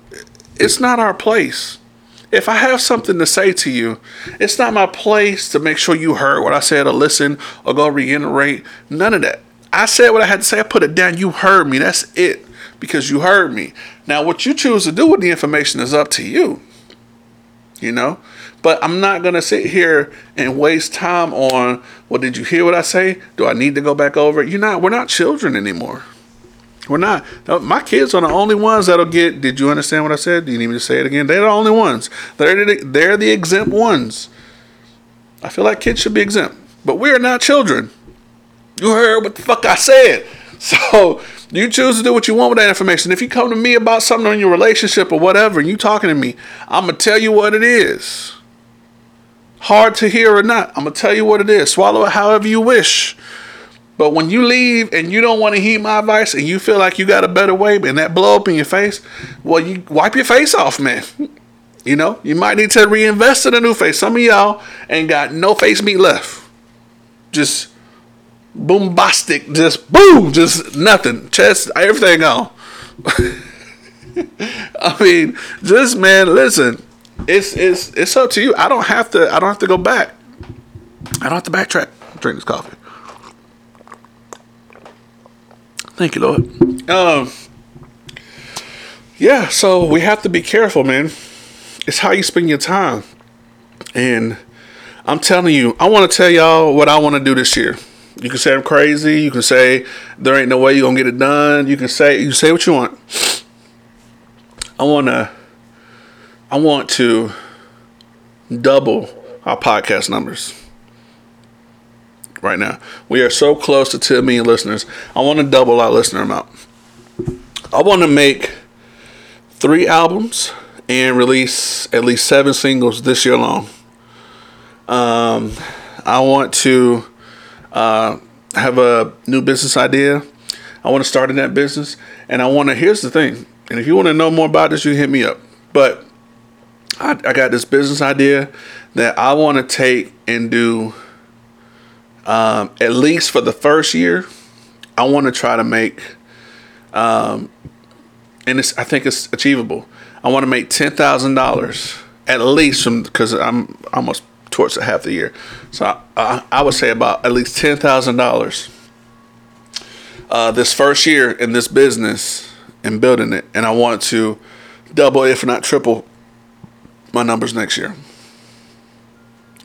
it's 0.59 0.79
not 0.79 0.99
our 0.99 1.15
place. 1.15 1.79
If 2.35 2.49
I 2.49 2.55
have 2.55 2.81
something 2.81 3.17
to 3.19 3.25
say 3.25 3.53
to 3.53 3.71
you, 3.71 3.97
it's 4.41 4.59
not 4.59 4.73
my 4.73 4.87
place 4.87 5.47
to 5.53 5.59
make 5.59 5.77
sure 5.77 5.95
you 5.95 6.15
heard 6.15 6.43
what 6.43 6.51
I 6.51 6.59
said 6.59 6.85
or 6.85 6.91
listen 6.91 7.37
or 7.63 7.73
go 7.73 7.87
reiterate. 7.87 8.65
None 8.89 9.13
of 9.13 9.21
that. 9.21 9.39
I 9.71 9.85
said 9.85 10.09
what 10.09 10.21
I 10.21 10.25
had 10.25 10.41
to 10.41 10.45
say. 10.45 10.59
I 10.59 10.63
put 10.63 10.83
it 10.83 10.93
down. 10.93 11.17
You 11.17 11.31
heard 11.31 11.69
me. 11.69 11.77
That's 11.77 12.13
it 12.17 12.45
because 12.81 13.09
you 13.09 13.21
heard 13.21 13.53
me. 13.53 13.71
Now, 14.05 14.21
what 14.21 14.45
you 14.45 14.53
choose 14.53 14.83
to 14.83 14.91
do 14.91 15.07
with 15.07 15.21
the 15.21 15.31
information 15.31 15.79
is 15.79 15.93
up 15.93 16.09
to 16.11 16.27
you. 16.27 16.59
You 17.79 17.93
know? 17.93 18.19
But 18.61 18.83
I'm 18.83 18.99
not 18.99 19.21
going 19.21 19.35
to 19.35 19.41
sit 19.41 19.67
here 19.67 20.11
and 20.35 20.59
waste 20.59 20.93
time 20.93 21.33
on, 21.33 21.81
well, 22.09 22.19
did 22.19 22.35
you 22.35 22.43
hear 22.43 22.65
what 22.65 22.75
I 22.75 22.81
say? 22.81 23.21
Do 23.37 23.47
I 23.47 23.53
need 23.53 23.75
to 23.75 23.81
go 23.81 23.95
back 23.95 24.17
over 24.17 24.41
it? 24.41 24.49
You're 24.49 24.59
not, 24.59 24.81
we're 24.81 24.89
not 24.89 25.07
children 25.07 25.55
anymore. 25.55 26.03
We're 26.87 26.97
not. 26.97 27.25
My 27.61 27.81
kids 27.81 28.13
are 28.13 28.21
the 28.21 28.27
only 28.27 28.55
ones 28.55 28.87
that'll 28.87 29.05
get. 29.05 29.41
Did 29.41 29.59
you 29.59 29.69
understand 29.69 30.03
what 30.03 30.11
I 30.11 30.17
said? 30.17 30.45
Do 30.45 30.51
you 30.51 30.57
need 30.57 30.67
me 30.67 30.73
to 30.73 30.79
say 30.79 30.99
it 30.99 31.05
again? 31.05 31.27
They're 31.27 31.41
the 31.41 31.47
only 31.47 31.71
ones. 31.71 32.09
They're 32.37 32.63
the, 32.63 32.83
they're 32.83 33.17
the 33.17 33.31
exempt 33.31 33.71
ones. 33.71 34.29
I 35.41 35.49
feel 35.49 35.63
like 35.63 35.81
kids 35.81 35.99
should 36.01 36.13
be 36.13 36.21
exempt, 36.21 36.55
but 36.83 36.95
we 36.95 37.11
are 37.11 37.19
not 37.19 37.41
children. 37.41 37.89
You 38.79 38.91
heard 38.91 39.23
what 39.23 39.35
the 39.35 39.41
fuck 39.41 39.65
I 39.65 39.75
said. 39.75 40.25
So 40.57 41.21
you 41.51 41.69
choose 41.69 41.97
to 41.97 42.03
do 42.03 42.13
what 42.13 42.29
you 42.29 42.33
want 42.33 42.51
with 42.51 42.59
that 42.59 42.69
information. 42.69 43.11
If 43.11 43.21
you 43.21 43.27
come 43.27 43.49
to 43.49 43.55
me 43.55 43.75
about 43.75 44.01
something 44.01 44.31
in 44.31 44.39
your 44.39 44.49
relationship 44.49 45.11
or 45.11 45.19
whatever, 45.19 45.59
and 45.59 45.67
you 45.67 45.75
talking 45.75 46.07
to 46.07 46.15
me, 46.15 46.35
I'm 46.67 46.85
gonna 46.85 46.97
tell 46.97 47.19
you 47.19 47.31
what 47.31 47.53
it 47.53 47.61
is. 47.61 48.33
Hard 49.59 49.95
to 49.95 50.07
hear 50.07 50.35
or 50.35 50.41
not, 50.41 50.69
I'm 50.69 50.85
gonna 50.85 50.91
tell 50.91 51.13
you 51.13 51.25
what 51.25 51.41
it 51.41 51.49
is. 51.49 51.71
Swallow 51.71 52.05
it 52.05 52.13
however 52.13 52.47
you 52.47 52.61
wish. 52.61 53.17
But 53.97 54.11
when 54.11 54.29
you 54.29 54.45
leave 54.45 54.93
and 54.93 55.11
you 55.11 55.21
don't 55.21 55.39
want 55.39 55.55
to 55.55 55.61
heed 55.61 55.77
my 55.79 55.99
advice 55.99 56.33
and 56.33 56.43
you 56.43 56.59
feel 56.59 56.77
like 56.77 56.99
you 56.99 57.05
got 57.05 57.23
a 57.23 57.29
better 57.29 57.53
way 57.53 57.77
and 57.77 57.97
that 57.97 58.13
blow 58.13 58.35
up 58.35 58.47
in 58.47 58.55
your 58.55 58.65
face, 58.65 59.01
well, 59.43 59.65
you 59.65 59.83
wipe 59.89 60.15
your 60.15 60.25
face 60.25 60.53
off, 60.53 60.79
man. 60.79 61.03
You 61.85 61.95
know, 61.95 62.19
you 62.23 62.35
might 62.35 62.57
need 62.57 62.71
to 62.71 62.87
reinvest 62.87 63.45
in 63.45 63.53
a 63.53 63.61
new 63.61 63.73
face. 63.73 63.99
Some 63.99 64.15
of 64.15 64.21
y'all 64.21 64.61
ain't 64.89 65.07
got 65.07 65.31
no 65.33 65.53
face 65.53 65.81
meat 65.81 65.97
left. 65.97 66.43
Just 67.31 67.69
bombastic, 68.55 69.51
just 69.53 69.91
boom, 69.91 70.33
just 70.33 70.75
nothing. 70.75 71.29
Chest, 71.29 71.69
everything 71.75 72.21
gone. 72.21 72.51
I 74.81 74.97
mean, 74.99 75.37
just 75.63 75.97
man, 75.97 76.33
listen. 76.33 76.81
It's 77.27 77.55
it's 77.55 77.93
it's 77.93 78.15
up 78.17 78.31
to 78.31 78.41
you. 78.41 78.55
I 78.55 78.67
don't 78.67 78.85
have 78.85 79.11
to 79.11 79.31
I 79.31 79.39
don't 79.39 79.49
have 79.49 79.59
to 79.59 79.67
go 79.67 79.77
back. 79.77 80.15
I 81.21 81.29
don't 81.29 81.33
have 81.33 81.43
to 81.43 81.51
backtrack. 81.51 81.89
Drink 82.19 82.37
this 82.37 82.43
coffee. 82.43 82.74
Thank 85.95 86.15
you, 86.15 86.21
Lord. 86.21 86.89
Um, 86.89 87.31
yeah, 89.17 89.47
so 89.47 89.85
we 89.85 90.01
have 90.01 90.21
to 90.23 90.29
be 90.29 90.41
careful, 90.41 90.83
man. 90.83 91.05
It's 91.87 91.99
how 91.99 92.11
you 92.11 92.21
spend 92.21 92.49
your 92.49 92.57
time. 92.57 93.03
And 93.93 94.37
I'm 95.05 95.19
telling 95.19 95.55
you, 95.55 95.73
I 95.79 95.87
want 95.87 96.11
to 96.11 96.17
tell 96.17 96.29
y'all 96.29 96.75
what 96.75 96.89
I 96.89 96.99
want 96.99 97.15
to 97.15 97.23
do 97.23 97.33
this 97.33 97.55
year. 97.55 97.77
You 98.19 98.29
can 98.29 98.37
say 98.37 98.53
I'm 98.53 98.61
crazy. 98.61 99.21
You 99.21 99.31
can 99.31 99.41
say 99.41 99.85
there 100.17 100.35
ain't 100.35 100.49
no 100.49 100.57
way 100.57 100.73
you're 100.73 100.85
gonna 100.85 100.97
get 100.97 101.07
it 101.07 101.17
done. 101.17 101.67
You 101.67 101.77
can 101.77 101.87
say 101.87 102.19
you 102.19 102.27
can 102.27 102.35
say 102.35 102.51
what 102.51 102.65
you 102.65 102.73
want. 102.73 103.43
I 104.77 104.83
wanna 104.83 105.31
I 106.51 106.59
want 106.59 106.89
to 106.91 107.31
double 108.61 109.09
our 109.45 109.57
podcast 109.57 110.09
numbers 110.09 110.64
right 112.41 112.59
now. 112.59 112.79
We 113.09 113.21
are 113.21 113.29
so 113.29 113.55
close 113.55 113.89
to 113.89 113.99
10 113.99 114.25
million 114.25 114.45
listeners. 114.45 114.85
I 115.15 115.21
want 115.21 115.39
to 115.39 115.43
double 115.43 115.79
our 115.79 115.91
listener 115.91 116.21
amount. 116.21 116.47
I 117.73 117.81
want 117.81 118.01
to 118.01 118.07
make 118.07 118.51
three 119.51 119.87
albums 119.87 120.51
and 120.87 121.17
release 121.17 121.91
at 121.93 122.05
least 122.05 122.25
seven 122.25 122.53
singles 122.53 123.01
this 123.01 123.25
year 123.25 123.37
long. 123.37 123.67
Um, 124.87 125.53
I 126.05 126.19
want 126.19 126.53
to 126.53 127.05
uh, 127.71 128.17
have 128.53 128.77
a 128.77 129.13
new 129.25 129.41
business 129.41 129.75
idea. 129.77 130.21
I 130.83 130.91
want 130.91 131.03
to 131.03 131.09
start 131.09 131.31
in 131.31 131.35
that 131.37 131.55
business, 131.55 131.97
and 132.29 132.41
I 132.41 132.47
want 132.47 132.69
to. 132.69 132.75
Here's 132.75 133.01
the 133.01 133.09
thing, 133.09 133.47
and 133.71 133.79
if 133.79 133.87
you 133.87 133.95
want 133.95 134.07
to 134.07 134.13
know 134.13 134.29
more 134.29 134.45
about 134.45 134.69
this, 134.69 134.85
you 134.85 134.93
hit 134.93 135.09
me 135.09 135.23
up. 135.23 135.39
But 135.73 136.05
I, 136.99 137.11
I 137.11 137.33
got 137.33 137.49
this 137.49 137.65
business 137.65 138.01
idea 138.01 138.49
that 138.93 139.17
I 139.17 139.33
want 139.33 139.57
to 139.57 139.63
take 139.63 140.13
and 140.27 140.51
do 140.51 140.93
um, 142.25 142.71
at 142.81 142.91
least 142.91 143.31
for 143.31 143.41
the 143.41 143.53
first 143.53 143.93
year, 143.93 144.25
I 144.97 145.03
want 145.03 145.25
to 145.25 145.31
try 145.31 145.55
to 145.55 145.63
make, 145.63 146.01
um, 146.93 147.49
and 148.47 148.59
I 148.77 148.83
think 148.83 149.05
it's 149.05 149.31
achievable. 149.31 149.87
I 150.23 150.29
want 150.29 150.43
to 150.43 150.47
make 150.47 150.69
ten 150.69 150.91
thousand 150.91 151.35
dollars 151.35 151.95
at 152.27 152.41
least 152.41 152.83
from 152.83 153.03
because 153.03 153.33
I'm 153.33 153.77
almost 153.93 154.23
towards 154.49 154.75
the 154.75 154.83
half 154.83 155.03
the 155.03 155.11
year, 155.11 155.33
so 155.71 155.85
I, 155.85 156.01
I, 156.17 156.43
I 156.51 156.61
would 156.61 156.73
say 156.73 156.89
about 156.89 157.25
at 157.25 157.31
least 157.31 157.57
ten 157.57 157.77
thousand 157.77 158.19
uh, 158.19 158.23
dollars 158.23 158.69
this 160.53 160.73
first 160.73 161.05
year 161.05 161.31
in 161.31 161.51
this 161.51 161.67
business 161.67 162.51
and 162.83 163.01
building 163.01 163.33
it, 163.33 163.45
and 163.53 163.65
I 163.65 163.71
want 163.71 164.01
to 164.03 164.39
double, 164.93 165.23
if 165.23 165.45
not 165.45 165.63
triple, 165.63 166.05
my 167.13 167.23
numbers 167.23 167.53
next 167.53 167.77
year. 167.77 167.95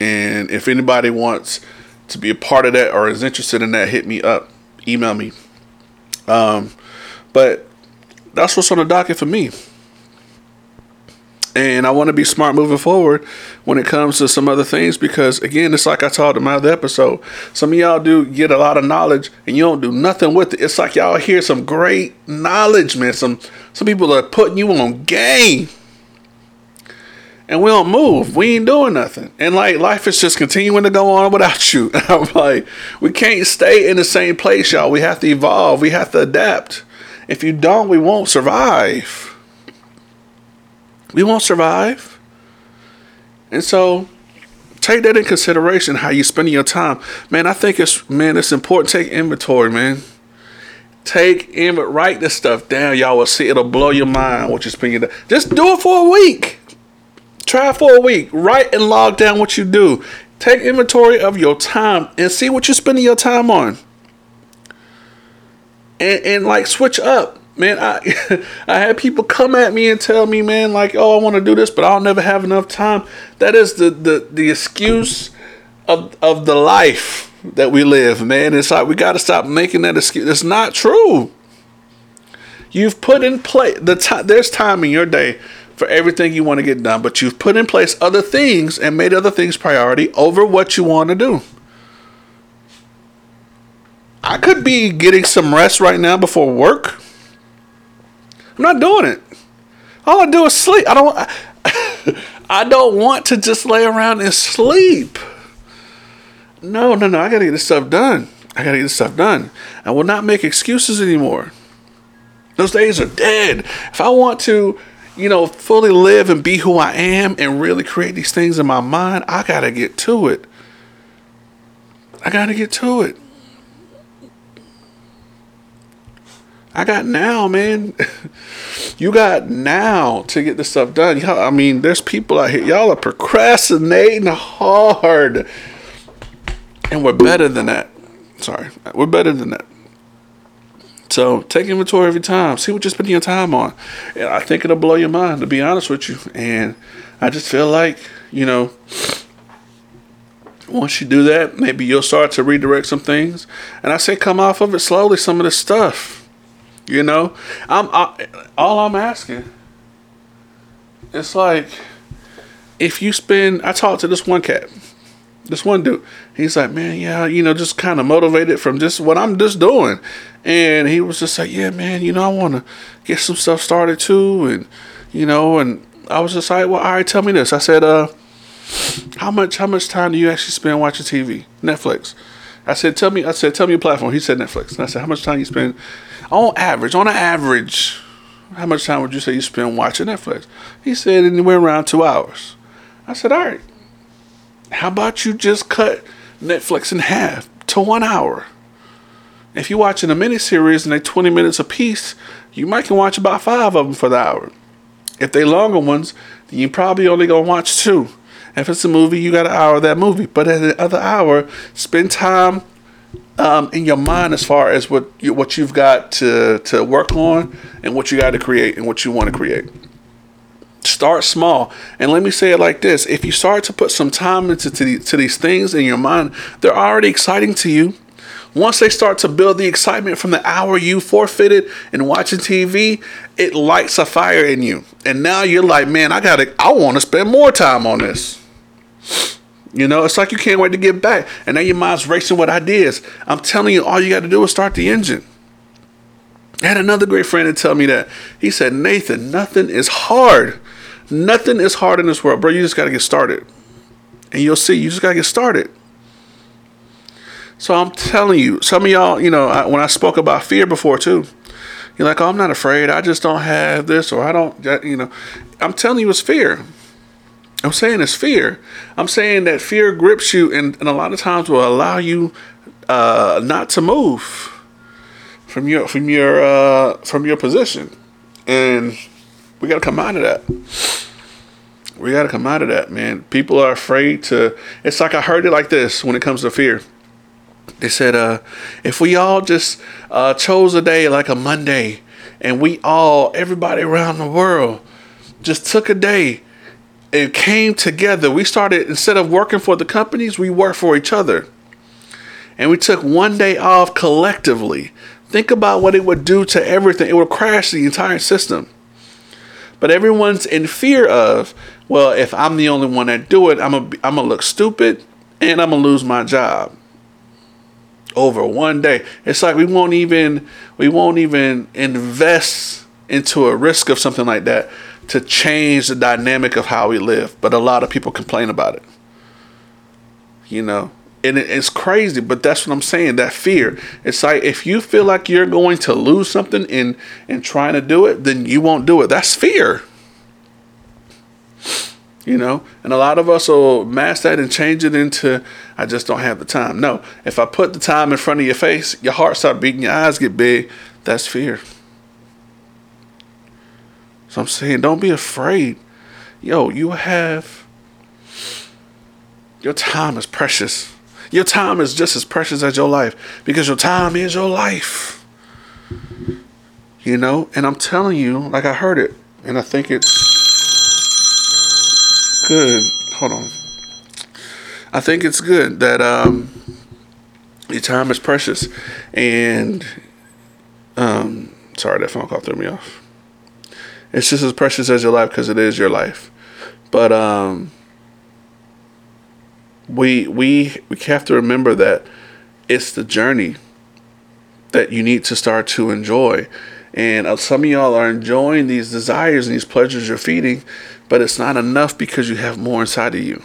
And 0.00 0.50
if 0.50 0.68
anybody 0.68 1.10
wants 1.10 1.60
to 2.10 2.18
be 2.18 2.30
a 2.30 2.34
part 2.34 2.66
of 2.66 2.72
that 2.74 2.92
or 2.92 3.08
is 3.08 3.22
interested 3.22 3.62
in 3.62 3.72
that, 3.72 3.88
hit 3.88 4.06
me 4.06 4.20
up, 4.22 4.50
email 4.86 5.14
me. 5.14 5.32
Um, 6.26 6.70
but 7.32 7.66
that's 8.34 8.56
what's 8.56 8.70
on 8.70 8.78
the 8.78 8.84
docket 8.84 9.16
for 9.16 9.26
me. 9.26 9.50
And 11.56 11.84
I 11.84 11.90
want 11.90 12.06
to 12.06 12.12
be 12.12 12.22
smart 12.22 12.54
moving 12.54 12.78
forward 12.78 13.24
when 13.64 13.76
it 13.76 13.84
comes 13.84 14.18
to 14.18 14.28
some 14.28 14.48
other 14.48 14.62
things 14.62 14.96
because, 14.96 15.40
again, 15.40 15.74
it's 15.74 15.84
like 15.84 16.04
I 16.04 16.08
talked 16.08 16.36
in 16.36 16.44
my 16.44 16.54
other 16.54 16.70
episode. 16.70 17.20
Some 17.52 17.72
of 17.72 17.78
y'all 17.78 17.98
do 17.98 18.24
get 18.24 18.52
a 18.52 18.56
lot 18.56 18.76
of 18.76 18.84
knowledge 18.84 19.30
and 19.48 19.56
you 19.56 19.64
don't 19.64 19.80
do 19.80 19.90
nothing 19.90 20.32
with 20.32 20.54
it. 20.54 20.60
It's 20.60 20.78
like 20.78 20.94
y'all 20.94 21.18
hear 21.18 21.42
some 21.42 21.64
great 21.64 22.14
knowledge, 22.28 22.96
man. 22.96 23.14
Some 23.14 23.40
some 23.72 23.86
people 23.86 24.12
are 24.12 24.22
putting 24.22 24.58
you 24.58 24.70
on 24.72 25.02
game 25.02 25.68
and 27.50 27.60
we 27.60 27.68
don't 27.68 27.90
move. 27.90 28.36
We 28.36 28.56
ain't 28.56 28.66
doing 28.66 28.94
nothing. 28.94 29.32
And 29.40 29.56
like 29.56 29.78
life 29.78 30.06
is 30.06 30.20
just 30.20 30.38
continuing 30.38 30.84
to 30.84 30.90
go 30.90 31.10
on 31.10 31.32
without 31.32 31.74
you. 31.74 31.90
I'm 31.94 32.32
like, 32.32 32.64
we 33.00 33.10
can't 33.10 33.44
stay 33.44 33.90
in 33.90 33.96
the 33.96 34.04
same 34.04 34.36
place, 34.36 34.70
y'all. 34.70 34.88
We 34.88 35.00
have 35.00 35.18
to 35.20 35.26
evolve. 35.26 35.80
We 35.80 35.90
have 35.90 36.12
to 36.12 36.20
adapt. 36.20 36.84
If 37.26 37.42
you 37.42 37.52
don't, 37.52 37.88
we 37.88 37.98
won't 37.98 38.28
survive. 38.28 39.36
We 41.12 41.24
won't 41.24 41.42
survive. 41.42 42.20
And 43.50 43.64
so 43.64 44.08
take 44.80 45.02
that 45.02 45.16
in 45.16 45.24
consideration 45.24 45.96
how 45.96 46.10
you 46.10 46.22
spending 46.22 46.54
your 46.54 46.62
time. 46.62 47.00
Man, 47.30 47.48
I 47.48 47.52
think 47.52 47.80
it's 47.80 48.08
man, 48.08 48.36
it's 48.36 48.52
important. 48.52 48.90
Take 48.90 49.08
inventory, 49.08 49.72
man. 49.72 50.02
Take 51.02 51.48
in 51.48 51.74
write 51.74 52.20
this 52.20 52.34
stuff 52.34 52.68
down. 52.68 52.96
Y'all 52.96 53.18
will 53.18 53.26
see 53.26 53.48
it'll 53.48 53.64
blow 53.64 53.90
your 53.90 54.06
mind 54.06 54.52
what 54.52 54.64
you're 54.64 54.70
spending. 54.70 55.10
Just 55.26 55.52
do 55.52 55.72
it 55.72 55.80
for 55.80 56.06
a 56.06 56.10
week. 56.10 56.59
Try 57.50 57.72
for 57.72 57.96
a 57.96 58.00
week. 58.00 58.28
Write 58.30 58.72
and 58.72 58.88
log 58.88 59.16
down 59.16 59.40
what 59.40 59.58
you 59.58 59.64
do. 59.64 60.04
Take 60.38 60.60
inventory 60.60 61.18
of 61.18 61.36
your 61.36 61.56
time 61.56 62.06
and 62.16 62.30
see 62.30 62.48
what 62.48 62.68
you're 62.68 62.76
spending 62.76 63.02
your 63.02 63.16
time 63.16 63.50
on. 63.50 63.76
And, 65.98 66.24
and 66.24 66.46
like 66.46 66.68
switch 66.68 67.00
up. 67.00 67.40
Man, 67.56 67.80
I 67.80 67.98
I 68.68 68.78
had 68.78 68.98
people 68.98 69.24
come 69.24 69.56
at 69.56 69.72
me 69.72 69.90
and 69.90 70.00
tell 70.00 70.26
me, 70.26 70.42
man, 70.42 70.72
like, 70.72 70.94
oh, 70.94 71.18
I 71.18 71.20
want 71.20 71.34
to 71.34 71.40
do 71.40 71.56
this, 71.56 71.70
but 71.70 71.84
I'll 71.84 71.98
never 71.98 72.20
have 72.20 72.44
enough 72.44 72.68
time. 72.68 73.02
That 73.40 73.56
is 73.56 73.74
the 73.74 73.90
the, 73.90 74.28
the 74.30 74.48
excuse 74.48 75.30
of 75.88 76.16
of 76.22 76.46
the 76.46 76.54
life 76.54 77.34
that 77.42 77.72
we 77.72 77.82
live, 77.82 78.24
man. 78.24 78.54
It's 78.54 78.70
like 78.70 78.86
we 78.86 78.94
gotta 78.94 79.18
stop 79.18 79.44
making 79.44 79.82
that 79.82 79.96
excuse. 79.96 80.28
It's 80.28 80.44
not 80.44 80.72
true. 80.72 81.32
You've 82.70 83.00
put 83.00 83.24
in 83.24 83.40
place 83.40 83.76
the 83.82 83.96
time 83.96 84.28
there's 84.28 84.50
time 84.50 84.84
in 84.84 84.90
your 84.90 85.04
day 85.04 85.40
for 85.80 85.88
everything 85.88 86.34
you 86.34 86.44
want 86.44 86.58
to 86.58 86.62
get 86.62 86.82
done, 86.82 87.00
but 87.00 87.22
you've 87.22 87.38
put 87.38 87.56
in 87.56 87.64
place 87.64 87.96
other 88.02 88.20
things 88.20 88.78
and 88.78 88.98
made 88.98 89.14
other 89.14 89.30
things 89.30 89.56
priority 89.56 90.12
over 90.12 90.44
what 90.44 90.76
you 90.76 90.84
want 90.84 91.08
to 91.08 91.14
do. 91.14 91.40
I 94.22 94.36
could 94.36 94.62
be 94.62 94.90
getting 94.90 95.24
some 95.24 95.54
rest 95.54 95.80
right 95.80 95.98
now 95.98 96.18
before 96.18 96.52
work. 96.52 97.00
I'm 98.58 98.62
not 98.62 98.78
doing 98.78 99.06
it. 99.06 99.22
All 100.04 100.20
I 100.20 100.26
do 100.30 100.44
is 100.44 100.52
sleep. 100.52 100.84
I 100.86 100.92
don't. 100.92 101.16
I, 101.16 102.24
I 102.50 102.64
don't 102.64 102.96
want 102.96 103.24
to 103.26 103.38
just 103.38 103.64
lay 103.64 103.82
around 103.82 104.20
and 104.20 104.34
sleep. 104.34 105.18
No, 106.60 106.94
no, 106.94 107.08
no. 107.08 107.20
I 107.20 107.30
gotta 107.30 107.46
get 107.46 107.52
this 107.52 107.64
stuff 107.64 107.88
done. 107.88 108.28
I 108.54 108.64
gotta 108.64 108.76
get 108.76 108.82
this 108.82 108.96
stuff 108.96 109.16
done. 109.16 109.50
I 109.86 109.92
will 109.92 110.04
not 110.04 110.24
make 110.24 110.44
excuses 110.44 111.00
anymore. 111.00 111.52
Those 112.56 112.72
days 112.72 113.00
are 113.00 113.06
dead. 113.06 113.60
If 113.60 114.02
I 114.02 114.10
want 114.10 114.40
to, 114.40 114.78
you 115.20 115.28
know, 115.28 115.46
fully 115.46 115.90
live 115.90 116.30
and 116.30 116.42
be 116.42 116.58
who 116.58 116.78
I 116.78 116.92
am 116.92 117.36
and 117.38 117.60
really 117.60 117.84
create 117.84 118.14
these 118.14 118.32
things 118.32 118.58
in 118.58 118.66
my 118.66 118.80
mind, 118.80 119.24
I 119.28 119.42
gotta 119.42 119.70
get 119.70 119.96
to 119.98 120.28
it. 120.28 120.44
I 122.24 122.30
gotta 122.30 122.54
get 122.54 122.72
to 122.72 123.02
it. 123.02 123.16
I 126.74 126.84
got 126.84 127.04
now, 127.04 127.48
man. 127.48 127.94
you 128.98 129.12
got 129.12 129.50
now 129.50 130.22
to 130.22 130.42
get 130.42 130.56
this 130.56 130.70
stuff 130.70 130.94
done. 130.94 131.18
Y'all, 131.18 131.40
I 131.40 131.50
mean, 131.50 131.80
there's 131.80 132.00
people 132.00 132.38
out 132.38 132.50
here. 132.50 132.64
Y'all 132.64 132.90
are 132.90 132.96
procrastinating 132.96 134.26
hard. 134.26 135.48
And 136.90 137.04
we're 137.04 137.12
better 137.12 137.48
than 137.48 137.66
that. 137.66 137.90
Sorry. 138.38 138.68
We're 138.94 139.06
better 139.06 139.32
than 139.32 139.50
that. 139.50 139.66
So 141.10 141.42
take 141.42 141.66
inventory 141.66 142.06
every 142.06 142.20
time. 142.20 142.56
See 142.56 142.72
what 142.72 142.84
you're 142.84 142.90
spending 142.90 143.10
your 143.10 143.20
time 143.20 143.54
on. 143.54 143.74
And 144.14 144.28
I 144.28 144.40
think 144.40 144.64
it'll 144.64 144.76
blow 144.76 144.94
your 144.94 145.08
mind, 145.08 145.40
to 145.40 145.46
be 145.46 145.60
honest 145.60 145.90
with 145.90 146.08
you. 146.08 146.18
And 146.34 146.76
I 147.20 147.30
just 147.30 147.48
feel 147.48 147.68
like, 147.68 147.98
you 148.30 148.46
know, 148.46 148.70
once 150.68 151.00
you 151.00 151.06
do 151.06 151.22
that, 151.24 151.58
maybe 151.58 151.84
you'll 151.84 152.02
start 152.02 152.30
to 152.32 152.44
redirect 152.44 152.86
some 152.86 153.00
things. 153.00 153.46
And 153.82 153.92
I 153.92 153.96
say 153.96 154.16
come 154.16 154.38
off 154.38 154.60
of 154.60 154.74
it 154.74 154.78
slowly, 154.78 155.16
some 155.16 155.40
of 155.40 155.44
this 155.44 155.58
stuff. 155.58 156.28
You 156.86 157.02
know, 157.02 157.34
I'm 157.68 157.88
I, 157.92 158.26
all 158.56 158.78
I'm 158.80 158.96
asking. 158.96 159.44
It's 161.12 161.34
like 161.34 161.68
if 162.78 163.02
you 163.02 163.12
spend. 163.12 163.62
I 163.62 163.72
talked 163.72 164.00
to 164.00 164.08
this 164.08 164.26
one 164.26 164.42
cat, 164.42 164.68
this 165.50 165.64
one 165.64 165.82
dude. 165.82 166.02
He's 166.34 166.56
like, 166.56 166.70
man, 166.70 166.98
yeah, 166.98 167.26
you 167.26 167.42
know, 167.42 167.52
just 167.52 167.76
kind 167.76 168.00
of 168.00 168.06
motivated 168.06 168.60
from 168.60 168.78
just 168.78 169.00
what 169.00 169.18
I'm 169.18 169.38
just 169.38 169.58
doing, 169.58 170.00
and 170.44 170.88
he 170.88 171.00
was 171.00 171.20
just 171.20 171.38
like, 171.38 171.50
yeah, 171.50 171.70
man, 171.70 172.02
you 172.02 172.12
know, 172.12 172.22
I 172.22 172.28
want 172.28 172.54
to 172.54 172.64
get 173.04 173.18
some 173.18 173.36
stuff 173.36 173.60
started 173.60 174.00
too, 174.00 174.46
and 174.46 174.66
you 175.12 175.26
know, 175.26 175.58
and 175.58 175.84
I 176.08 176.20
was 176.20 176.32
just 176.32 176.50
like, 176.50 176.68
well, 176.68 176.80
all 176.80 176.92
right, 176.92 177.06
tell 177.06 177.22
me 177.22 177.32
this. 177.32 177.52
I 177.52 177.58
said, 177.58 177.84
uh, 177.84 178.08
how 179.16 179.30
much 179.30 179.56
how 179.58 179.66
much 179.66 179.88
time 179.88 180.12
do 180.12 180.18
you 180.18 180.30
actually 180.30 180.52
spend 180.52 180.80
watching 180.80 181.04
TV, 181.04 181.44
Netflix? 181.62 182.14
I 182.66 182.74
said, 182.74 182.96
tell 182.96 183.10
me. 183.10 183.24
I 183.24 183.32
said, 183.32 183.54
tell 183.54 183.66
me 183.66 183.72
your 183.72 183.80
platform. 183.80 184.12
He 184.12 184.20
said 184.20 184.38
Netflix. 184.38 184.72
And 184.72 184.80
I 184.80 184.86
said, 184.86 185.00
how 185.00 185.06
much 185.06 185.22
time 185.22 185.38
you 185.38 185.44
spend 185.44 185.74
on 186.30 186.52
average, 186.56 186.94
on 186.94 187.08
an 187.08 187.16
average, 187.16 188.00
how 188.54 188.66
much 188.66 188.84
time 188.84 189.02
would 189.02 189.14
you 189.14 189.20
say 189.20 189.32
you 189.32 189.40
spend 189.40 189.76
watching 189.76 190.06
Netflix? 190.06 190.46
He 190.82 190.94
said 190.94 191.24
anywhere 191.24 191.58
around 191.58 191.86
two 191.86 192.04
hours. 192.04 192.56
I 193.06 193.12
said, 193.12 193.32
all 193.32 193.38
right. 193.38 193.60
How 194.70 194.88
about 194.88 195.24
you 195.24 195.34
just 195.34 195.68
cut 195.68 196.04
Netflix 196.42 196.92
in 196.92 197.00
half 197.00 197.48
to 197.66 197.80
one 197.80 198.02
hour? 198.02 198.46
If 199.54 199.68
you're 199.68 199.78
watching 199.78 200.10
a 200.10 200.14
miniseries 200.14 200.84
and 200.84 200.92
they're 200.92 201.00
20 201.00 201.28
minutes 201.30 201.58
a 201.58 201.64
piece, 201.64 202.14
you 202.52 202.66
might 202.66 202.84
can 202.84 202.96
watch 202.96 203.18
about 203.18 203.42
five 203.42 203.74
of 203.74 203.86
them 203.86 203.94
for 203.94 204.08
the 204.08 204.16
hour. 204.16 204.52
If 205.18 205.32
they 205.32 205.44
longer 205.44 205.78
ones, 205.78 206.14
then 206.48 206.60
you 206.60 206.70
probably 206.70 207.08
only 207.08 207.26
gonna 207.26 207.42
watch 207.42 207.82
two. 207.82 208.08
If 208.56 208.68
it's 208.68 208.84
a 208.84 208.88
movie, 208.88 209.20
you 209.20 209.30
got 209.30 209.46
an 209.46 209.52
hour 209.52 209.76
of 209.76 209.82
that 209.82 209.98
movie. 209.98 210.26
But 210.26 210.48
at 210.48 210.60
the 210.60 210.80
other 210.80 210.98
hour, 210.98 211.48
spend 211.74 212.10
time 212.10 212.62
um, 213.38 213.70
in 213.72 213.84
your 213.84 213.96
mind 213.96 214.34
as 214.34 214.44
far 214.44 214.70
as 214.70 214.90
what 214.90 215.10
you, 215.20 215.34
what 215.34 215.56
you've 215.56 215.72
got 215.72 216.12
to 216.12 216.58
to 216.60 216.84
work 216.84 217.12
on 217.12 217.56
and 217.82 217.94
what 217.94 218.10
you 218.10 218.18
got 218.18 218.32
to 218.32 218.38
create 218.38 218.76
and 218.76 218.86
what 218.86 219.04
you 219.04 219.12
want 219.12 219.30
to 219.30 219.36
create. 219.36 219.68
Start 220.84 221.24
small, 221.24 221.72
and 221.98 222.10
let 222.10 222.22
me 222.22 222.30
say 222.30 222.52
it 222.52 222.60
like 222.60 222.80
this: 222.80 223.06
If 223.06 223.24
you 223.24 223.32
start 223.32 223.64
to 223.64 223.72
put 223.72 223.90
some 223.90 224.10
time 224.10 224.50
into 224.50 224.70
to, 224.70 224.98
to 224.98 225.16
these 225.16 225.36
things 225.36 225.74
in 225.74 225.84
your 225.84 225.98
mind, 225.98 226.32
they're 226.60 226.76
already 226.76 227.08
exciting 227.08 227.54
to 227.54 227.70
you. 227.70 227.94
Once 228.54 228.80
they 228.80 228.88
start 228.88 229.18
to 229.18 229.28
build 229.28 229.58
the 229.58 229.66
excitement 229.66 230.18
from 230.18 230.32
the 230.32 230.44
hour 230.44 230.76
you 230.76 230.98
forfeited 230.98 231.70
in 231.92 232.04
watching 232.06 232.38
TV, 232.38 233.00
it 233.36 233.54
lights 233.54 233.98
a 233.98 234.06
fire 234.06 234.44
in 234.44 234.62
you, 234.62 234.84
and 235.04 235.22
now 235.22 235.42
you're 235.42 235.62
like, 235.62 235.86
man, 235.86 236.12
I 236.12 236.20
gotta, 236.20 236.54
I 236.58 236.72
want 236.72 236.96
to 236.96 237.00
spend 237.00 237.28
more 237.28 237.52
time 237.52 237.86
on 237.86 237.98
this. 237.98 238.40
You 239.72 239.86
know, 239.86 240.04
it's 240.04 240.18
like 240.18 240.32
you 240.32 240.38
can't 240.38 240.58
wait 240.58 240.72
to 240.72 240.78
get 240.78 241.00
back. 241.00 241.28
And 241.46 241.54
now 241.54 241.60
your 241.60 241.76
mind's 241.76 242.06
racing 242.06 242.36
with 242.36 242.48
ideas. 242.48 243.02
I'm 243.26 243.38
telling 243.38 243.72
you, 243.72 243.84
all 243.84 244.00
you 244.00 244.10
got 244.10 244.20
to 244.20 244.28
do 244.28 244.42
is 244.42 244.50
start 244.50 244.74
the 244.74 244.88
engine. 244.88 245.24
I 246.62 246.66
had 246.66 246.76
another 246.76 247.06
great 247.06 247.26
friend 247.26 247.54
to 247.54 247.60
tell 247.60 247.74
me 247.74 247.86
that. 247.86 248.08
He 248.38 248.50
said, 248.50 248.72
Nathan, 248.72 249.30
nothing 249.30 249.70
is 249.70 249.88
hard. 249.88 250.60
Nothing 251.10 251.60
is 251.60 251.74
hard 251.74 252.00
in 252.00 252.06
this 252.06 252.22
world, 252.22 252.40
bro. 252.40 252.50
You 252.50 252.62
just 252.62 252.76
got 252.76 252.84
to 252.84 252.90
get 252.90 253.02
started. 253.02 253.46
And 254.32 254.42
you'll 254.42 254.56
see, 254.56 254.74
you 254.74 254.90
just 254.90 255.02
got 255.02 255.08
to 255.10 255.14
get 255.16 255.24
started. 255.24 255.70
So 257.58 257.74
I'm 257.74 257.90
telling 257.90 258.38
you, 258.38 258.60
some 258.62 258.84
of 258.84 258.90
y'all, 258.90 259.20
you 259.20 259.30
know, 259.30 259.48
I, 259.48 259.66
when 259.66 259.82
I 259.82 259.86
spoke 259.86 260.16
about 260.16 260.44
fear 260.44 260.66
before 260.66 260.98
too, 260.98 261.24
you're 261.98 262.08
like, 262.08 262.20
oh, 262.20 262.28
I'm 262.28 262.36
not 262.36 262.50
afraid. 262.50 262.88
I 262.88 263.02
just 263.02 263.22
don't 263.22 263.42
have 263.42 263.86
this, 263.86 264.12
or 264.12 264.22
I 264.22 264.32
don't, 264.32 264.64
you 264.84 264.96
know. 264.96 265.10
I'm 265.60 265.74
telling 265.74 265.98
you, 265.98 266.08
it's 266.08 266.20
fear. 266.20 266.64
I'm 267.62 267.72
saying 267.72 268.00
it's 268.00 268.14
fear. 268.14 268.58
I'm 268.96 269.08
saying 269.08 269.44
that 269.44 269.60
fear 269.60 269.92
grips 269.94 270.32
you 270.32 270.52
and, 270.52 270.76
and 270.80 270.88
a 270.88 270.92
lot 270.92 271.12
of 271.12 271.20
times 271.20 271.50
will 271.50 271.66
allow 271.66 271.98
you 271.98 272.32
uh, 272.88 273.40
not 273.44 273.68
to 273.70 273.80
move 273.82 274.22
from 275.46 275.68
your 275.68 275.86
from 275.86 276.08
your 276.08 276.42
uh, 276.42 276.96
from 276.98 277.26
your 277.26 277.36
position. 277.36 277.94
And 278.46 278.96
we 279.60 279.68
gotta 279.68 279.80
come 279.80 279.98
out 279.98 280.16
of 280.16 280.22
that. 280.22 280.42
We 281.98 282.12
gotta 282.12 282.28
come 282.28 282.46
out 282.46 282.62
of 282.62 282.68
that, 282.68 282.90
man. 282.90 283.22
People 283.24 283.58
are 283.58 283.72
afraid 283.72 284.22
to 284.24 284.56
it's 284.84 285.00
like 285.00 285.14
I 285.14 285.20
heard 285.20 285.44
it 285.46 285.50
like 285.50 285.68
this 285.68 286.02
when 286.02 286.16
it 286.16 286.22
comes 286.22 286.42
to 286.42 286.50
fear. 286.50 286.82
They 287.78 287.88
said, 287.88 288.14
uh, 288.14 288.40
if 288.84 289.00
we 289.00 289.16
all 289.16 289.40
just 289.40 289.80
uh, 290.10 290.34
chose 290.34 290.74
a 290.74 290.82
day 290.82 291.08
like 291.08 291.28
a 291.28 291.34
Monday 291.34 292.00
and 292.40 292.60
we 292.60 292.80
all, 292.82 293.32
everybody 293.34 293.82
around 293.82 294.18
the 294.18 294.28
world, 294.28 294.80
just 295.42 295.66
took 295.66 295.88
a 295.88 295.94
day 295.94 296.42
and 297.12 297.32
came 297.32 297.74
together. 297.74 298.30
We 298.30 298.44
started 298.44 298.88
instead 298.88 299.16
of 299.16 299.30
working 299.30 299.58
for 299.58 299.76
the 299.76 299.84
companies, 299.84 300.38
we 300.38 300.50
worked 300.50 300.76
for 300.76 300.96
each 300.96 301.12
other. 301.12 301.46
And 302.58 302.70
we 302.70 302.76
took 302.76 303.02
one 303.02 303.38
day 303.38 303.56
off 303.56 303.94
collectively. 303.94 304.92
Think 305.28 305.50
about 305.50 305.80
what 305.80 305.94
it 305.94 306.04
would 306.04 306.24
do 306.24 306.44
to 306.46 306.66
everything. 306.66 307.08
It 307.08 307.16
would 307.16 307.30
crash 307.30 307.70
the 307.70 307.86
entire 307.86 308.18
system. 308.18 308.68
But 309.80 309.90
everyone's 309.90 310.46
in 310.46 310.66
fear 310.66 311.06
of, 311.06 311.54
well, 311.88 312.12
if 312.12 312.32
I'm 312.34 312.56
the 312.56 312.68
only 312.68 312.86
one 312.86 313.06
that 313.06 313.28
do 313.28 313.50
it, 313.50 313.58
I'm 313.58 313.72
gonna 313.72 313.90
I'm 314.04 314.16
gonna 314.16 314.28
look 314.28 314.42
stupid 314.42 315.02
and 315.40 315.60
I'm 315.60 315.70
gonna 315.70 315.82
lose 315.82 316.04
my 316.04 316.22
job. 316.22 316.76
Over 318.16 318.44
one 318.44 318.82
day. 318.82 319.04
It's 319.24 319.42
like 319.42 319.56
we 319.56 319.64
won't 319.64 319.92
even 319.94 320.46
we 320.76 320.88
won't 320.88 321.18
even 321.18 321.68
invest 321.74 322.84
into 323.08 323.46
a 323.46 323.56
risk 323.56 323.88
of 323.88 323.98
something 323.98 324.26
like 324.26 324.44
that 324.44 324.68
to 325.08 325.20
change 325.20 325.88
the 325.88 325.94
dynamic 325.94 326.56
of 326.56 326.66
how 326.66 326.88
we 326.88 326.98
live. 326.98 327.36
But 327.40 327.54
a 327.54 327.58
lot 327.58 327.82
of 327.82 327.90
people 327.90 328.12
complain 328.12 328.50
about 328.50 328.76
it. 328.76 328.82
You 330.48 330.62
know, 330.62 330.90
and 331.22 331.36
it's 331.36 331.68
crazy, 331.68 332.20
but 332.20 332.42
that's 332.42 332.66
what 332.66 332.72
I'm 332.72 332.82
saying. 332.82 333.16
That 333.16 333.32
fear. 333.32 333.78
It's 334.04 334.22
like 334.22 334.42
if 334.42 334.64
you 334.64 334.80
feel 334.80 335.04
like 335.04 335.28
you're 335.28 335.46
going 335.46 335.78
to 335.78 335.92
lose 335.92 336.30
something 336.30 336.64
in 336.66 336.96
in 337.28 337.42
trying 337.42 337.74
to 337.74 337.80
do 337.80 338.06
it, 338.06 338.24
then 338.24 338.46
you 338.46 338.60
won't 338.60 338.86
do 338.86 339.02
it. 339.02 339.08
That's 339.08 339.34
fear. 339.34 339.82
You 342.24 342.36
know, 342.36 342.62
and 342.84 342.92
a 342.92 342.96
lot 342.96 343.18
of 343.18 343.28
us 343.28 343.48
will 343.48 343.84
mask 343.84 344.22
that 344.22 344.38
and 344.38 344.52
change 344.52 344.84
it 344.84 344.94
into 344.94 345.42
I 345.76 345.86
just 345.86 346.06
don't 346.06 346.20
have 346.20 346.38
the 346.38 346.44
time. 346.44 346.80
No, 346.80 347.02
if 347.24 347.38
I 347.38 347.46
put 347.46 347.72
the 347.72 347.78
time 347.78 348.12
in 348.12 348.18
front 348.18 348.40
of 348.40 348.46
your 348.46 348.54
face, 348.54 349.02
your 349.02 349.14
heart 349.14 349.36
start 349.36 349.60
beating, 349.60 349.82
your 349.82 349.92
eyes 349.92 350.18
get 350.18 350.36
big. 350.36 350.70
That's 351.04 351.26
fear. 351.26 351.60
So 354.28 354.42
I'm 354.42 354.46
saying, 354.46 354.82
don't 354.82 355.00
be 355.00 355.10
afraid. 355.10 355.76
Yo, 356.40 356.70
you 356.70 356.92
have. 356.92 357.66
Your 359.60 359.74
time 359.74 360.16
is 360.16 360.24
precious. 360.24 360.94
Your 361.30 361.44
time 361.44 361.80
is 361.80 361.94
just 361.94 362.16
as 362.16 362.24
precious 362.24 362.62
as 362.62 362.76
your 362.76 362.88
life 362.88 363.42
because 363.44 363.68
your 363.68 363.76
time 363.76 364.16
is 364.16 364.34
your 364.34 364.48
life. 364.48 365.24
You 367.02 367.16
know, 367.16 367.48
and 367.54 367.66
I'm 367.66 367.76
telling 367.76 368.16
you, 368.16 368.38
like 368.38 368.64
I 368.64 368.74
heard 368.74 368.98
it, 368.98 369.14
and 369.44 369.56
I 369.58 369.62
think 369.62 369.90
it's 369.90 370.08
good. 372.46 372.82
Hold 373.14 373.32
on. 373.32 373.48
I 374.92 375.00
think 375.00 375.24
it's 375.24 375.40
good 375.40 375.80
that 375.80 376.00
um, 376.00 376.50
your 377.68 377.80
time 377.80 378.10
is 378.10 378.18
precious, 378.18 378.68
and 379.14 379.86
um, 380.96 381.54
sorry 381.76 382.00
that 382.00 382.10
phone 382.10 382.26
call 382.28 382.40
threw 382.40 382.56
me 382.56 382.66
off 382.66 383.00
it's 384.12 384.28
just 384.28 384.42
as 384.42 384.52
precious 384.52 384.90
as 384.90 385.02
your 385.02 385.12
life 385.12 385.30
because 385.30 385.48
it 385.48 385.58
is 385.58 385.78
your 385.78 385.90
life. 385.90 386.30
But 386.90 387.12
um, 387.12 387.70
we 389.94 390.28
we 390.28 390.76
we 390.88 390.98
have 391.00 391.24
to 391.26 391.34
remember 391.34 391.74
that 391.74 392.06
it's 392.68 392.92
the 392.92 393.04
journey 393.04 393.56
that 394.72 394.92
you 394.92 395.02
need 395.02 395.24
to 395.24 395.36
start 395.36 395.66
to 395.66 395.90
enjoy, 395.90 396.46
And 396.94 397.26
uh, 397.26 397.36
some 397.36 397.62
of 397.64 397.70
y'all 397.70 397.94
are 397.94 398.08
enjoying 398.08 398.66
these 398.66 398.90
desires 398.90 399.46
and 399.46 399.54
these 399.54 399.64
pleasures 399.64 400.08
you're 400.08 400.18
feeding, 400.18 400.62
but 401.08 401.20
it's 401.20 401.38
not 401.38 401.56
enough 401.56 401.96
because 401.96 402.28
you 402.28 402.36
have 402.36 402.58
more 402.58 402.80
inside 402.80 403.14
of 403.14 403.22
you. 403.22 403.42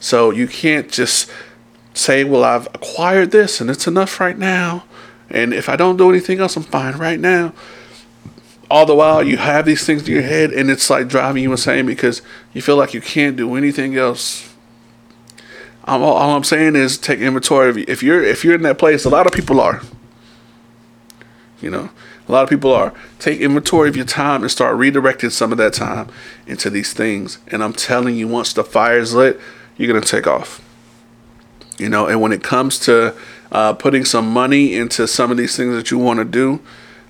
So 0.00 0.30
you 0.30 0.46
can't 0.46 0.90
just 0.90 1.30
say, 1.94 2.24
Well, 2.24 2.44
I've 2.44 2.66
acquired 2.68 3.30
this 3.30 3.60
and 3.60 3.70
it's 3.70 3.86
enough 3.86 4.20
right 4.20 4.38
now. 4.38 4.84
And 5.30 5.54
if 5.54 5.68
I 5.68 5.76
don't 5.76 5.96
do 5.96 6.10
anything 6.10 6.40
else, 6.40 6.56
I'm 6.56 6.62
fine 6.62 6.96
right 6.96 7.20
now. 7.20 7.54
All 8.70 8.86
the 8.86 8.94
while, 8.94 9.22
you 9.22 9.36
have 9.36 9.66
these 9.66 9.84
things 9.84 10.06
in 10.08 10.14
your 10.14 10.22
head, 10.22 10.50
and 10.50 10.70
it's 10.70 10.88
like 10.88 11.08
driving 11.08 11.42
you 11.42 11.50
insane 11.50 11.84
because 11.84 12.22
you 12.54 12.62
feel 12.62 12.76
like 12.76 12.94
you 12.94 13.02
can't 13.02 13.36
do 13.36 13.54
anything 13.54 13.96
else. 13.96 14.51
I'm, 15.84 16.02
all 16.02 16.36
I'm 16.36 16.44
saying 16.44 16.76
is 16.76 16.96
take 16.96 17.20
inventory 17.20 17.70
of. 17.70 17.78
If 17.78 18.02
you're 18.02 18.22
if 18.22 18.44
you're 18.44 18.54
in 18.54 18.62
that 18.62 18.78
place, 18.78 19.04
a 19.04 19.08
lot 19.08 19.26
of 19.26 19.32
people 19.32 19.60
are. 19.60 19.82
You 21.60 21.70
know, 21.70 21.90
a 22.28 22.32
lot 22.32 22.42
of 22.42 22.48
people 22.48 22.72
are. 22.72 22.92
Take 23.18 23.40
inventory 23.40 23.88
of 23.88 23.96
your 23.96 24.04
time 24.04 24.42
and 24.42 24.50
start 24.50 24.76
redirecting 24.76 25.32
some 25.32 25.52
of 25.52 25.58
that 25.58 25.72
time 25.72 26.08
into 26.46 26.70
these 26.70 26.92
things. 26.92 27.38
And 27.48 27.62
I'm 27.62 27.72
telling 27.72 28.16
you, 28.16 28.28
once 28.28 28.52
the 28.52 28.64
fire's 28.64 29.14
lit, 29.14 29.40
you're 29.76 29.92
gonna 29.92 30.04
take 30.04 30.26
off. 30.26 30.60
You 31.78 31.88
know, 31.88 32.06
and 32.06 32.20
when 32.20 32.32
it 32.32 32.44
comes 32.44 32.78
to 32.80 33.14
uh, 33.50 33.74
putting 33.74 34.04
some 34.04 34.28
money 34.28 34.74
into 34.74 35.08
some 35.08 35.30
of 35.30 35.36
these 35.36 35.56
things 35.56 35.74
that 35.74 35.90
you 35.90 35.98
want 35.98 36.18
to 36.18 36.24
do, 36.24 36.60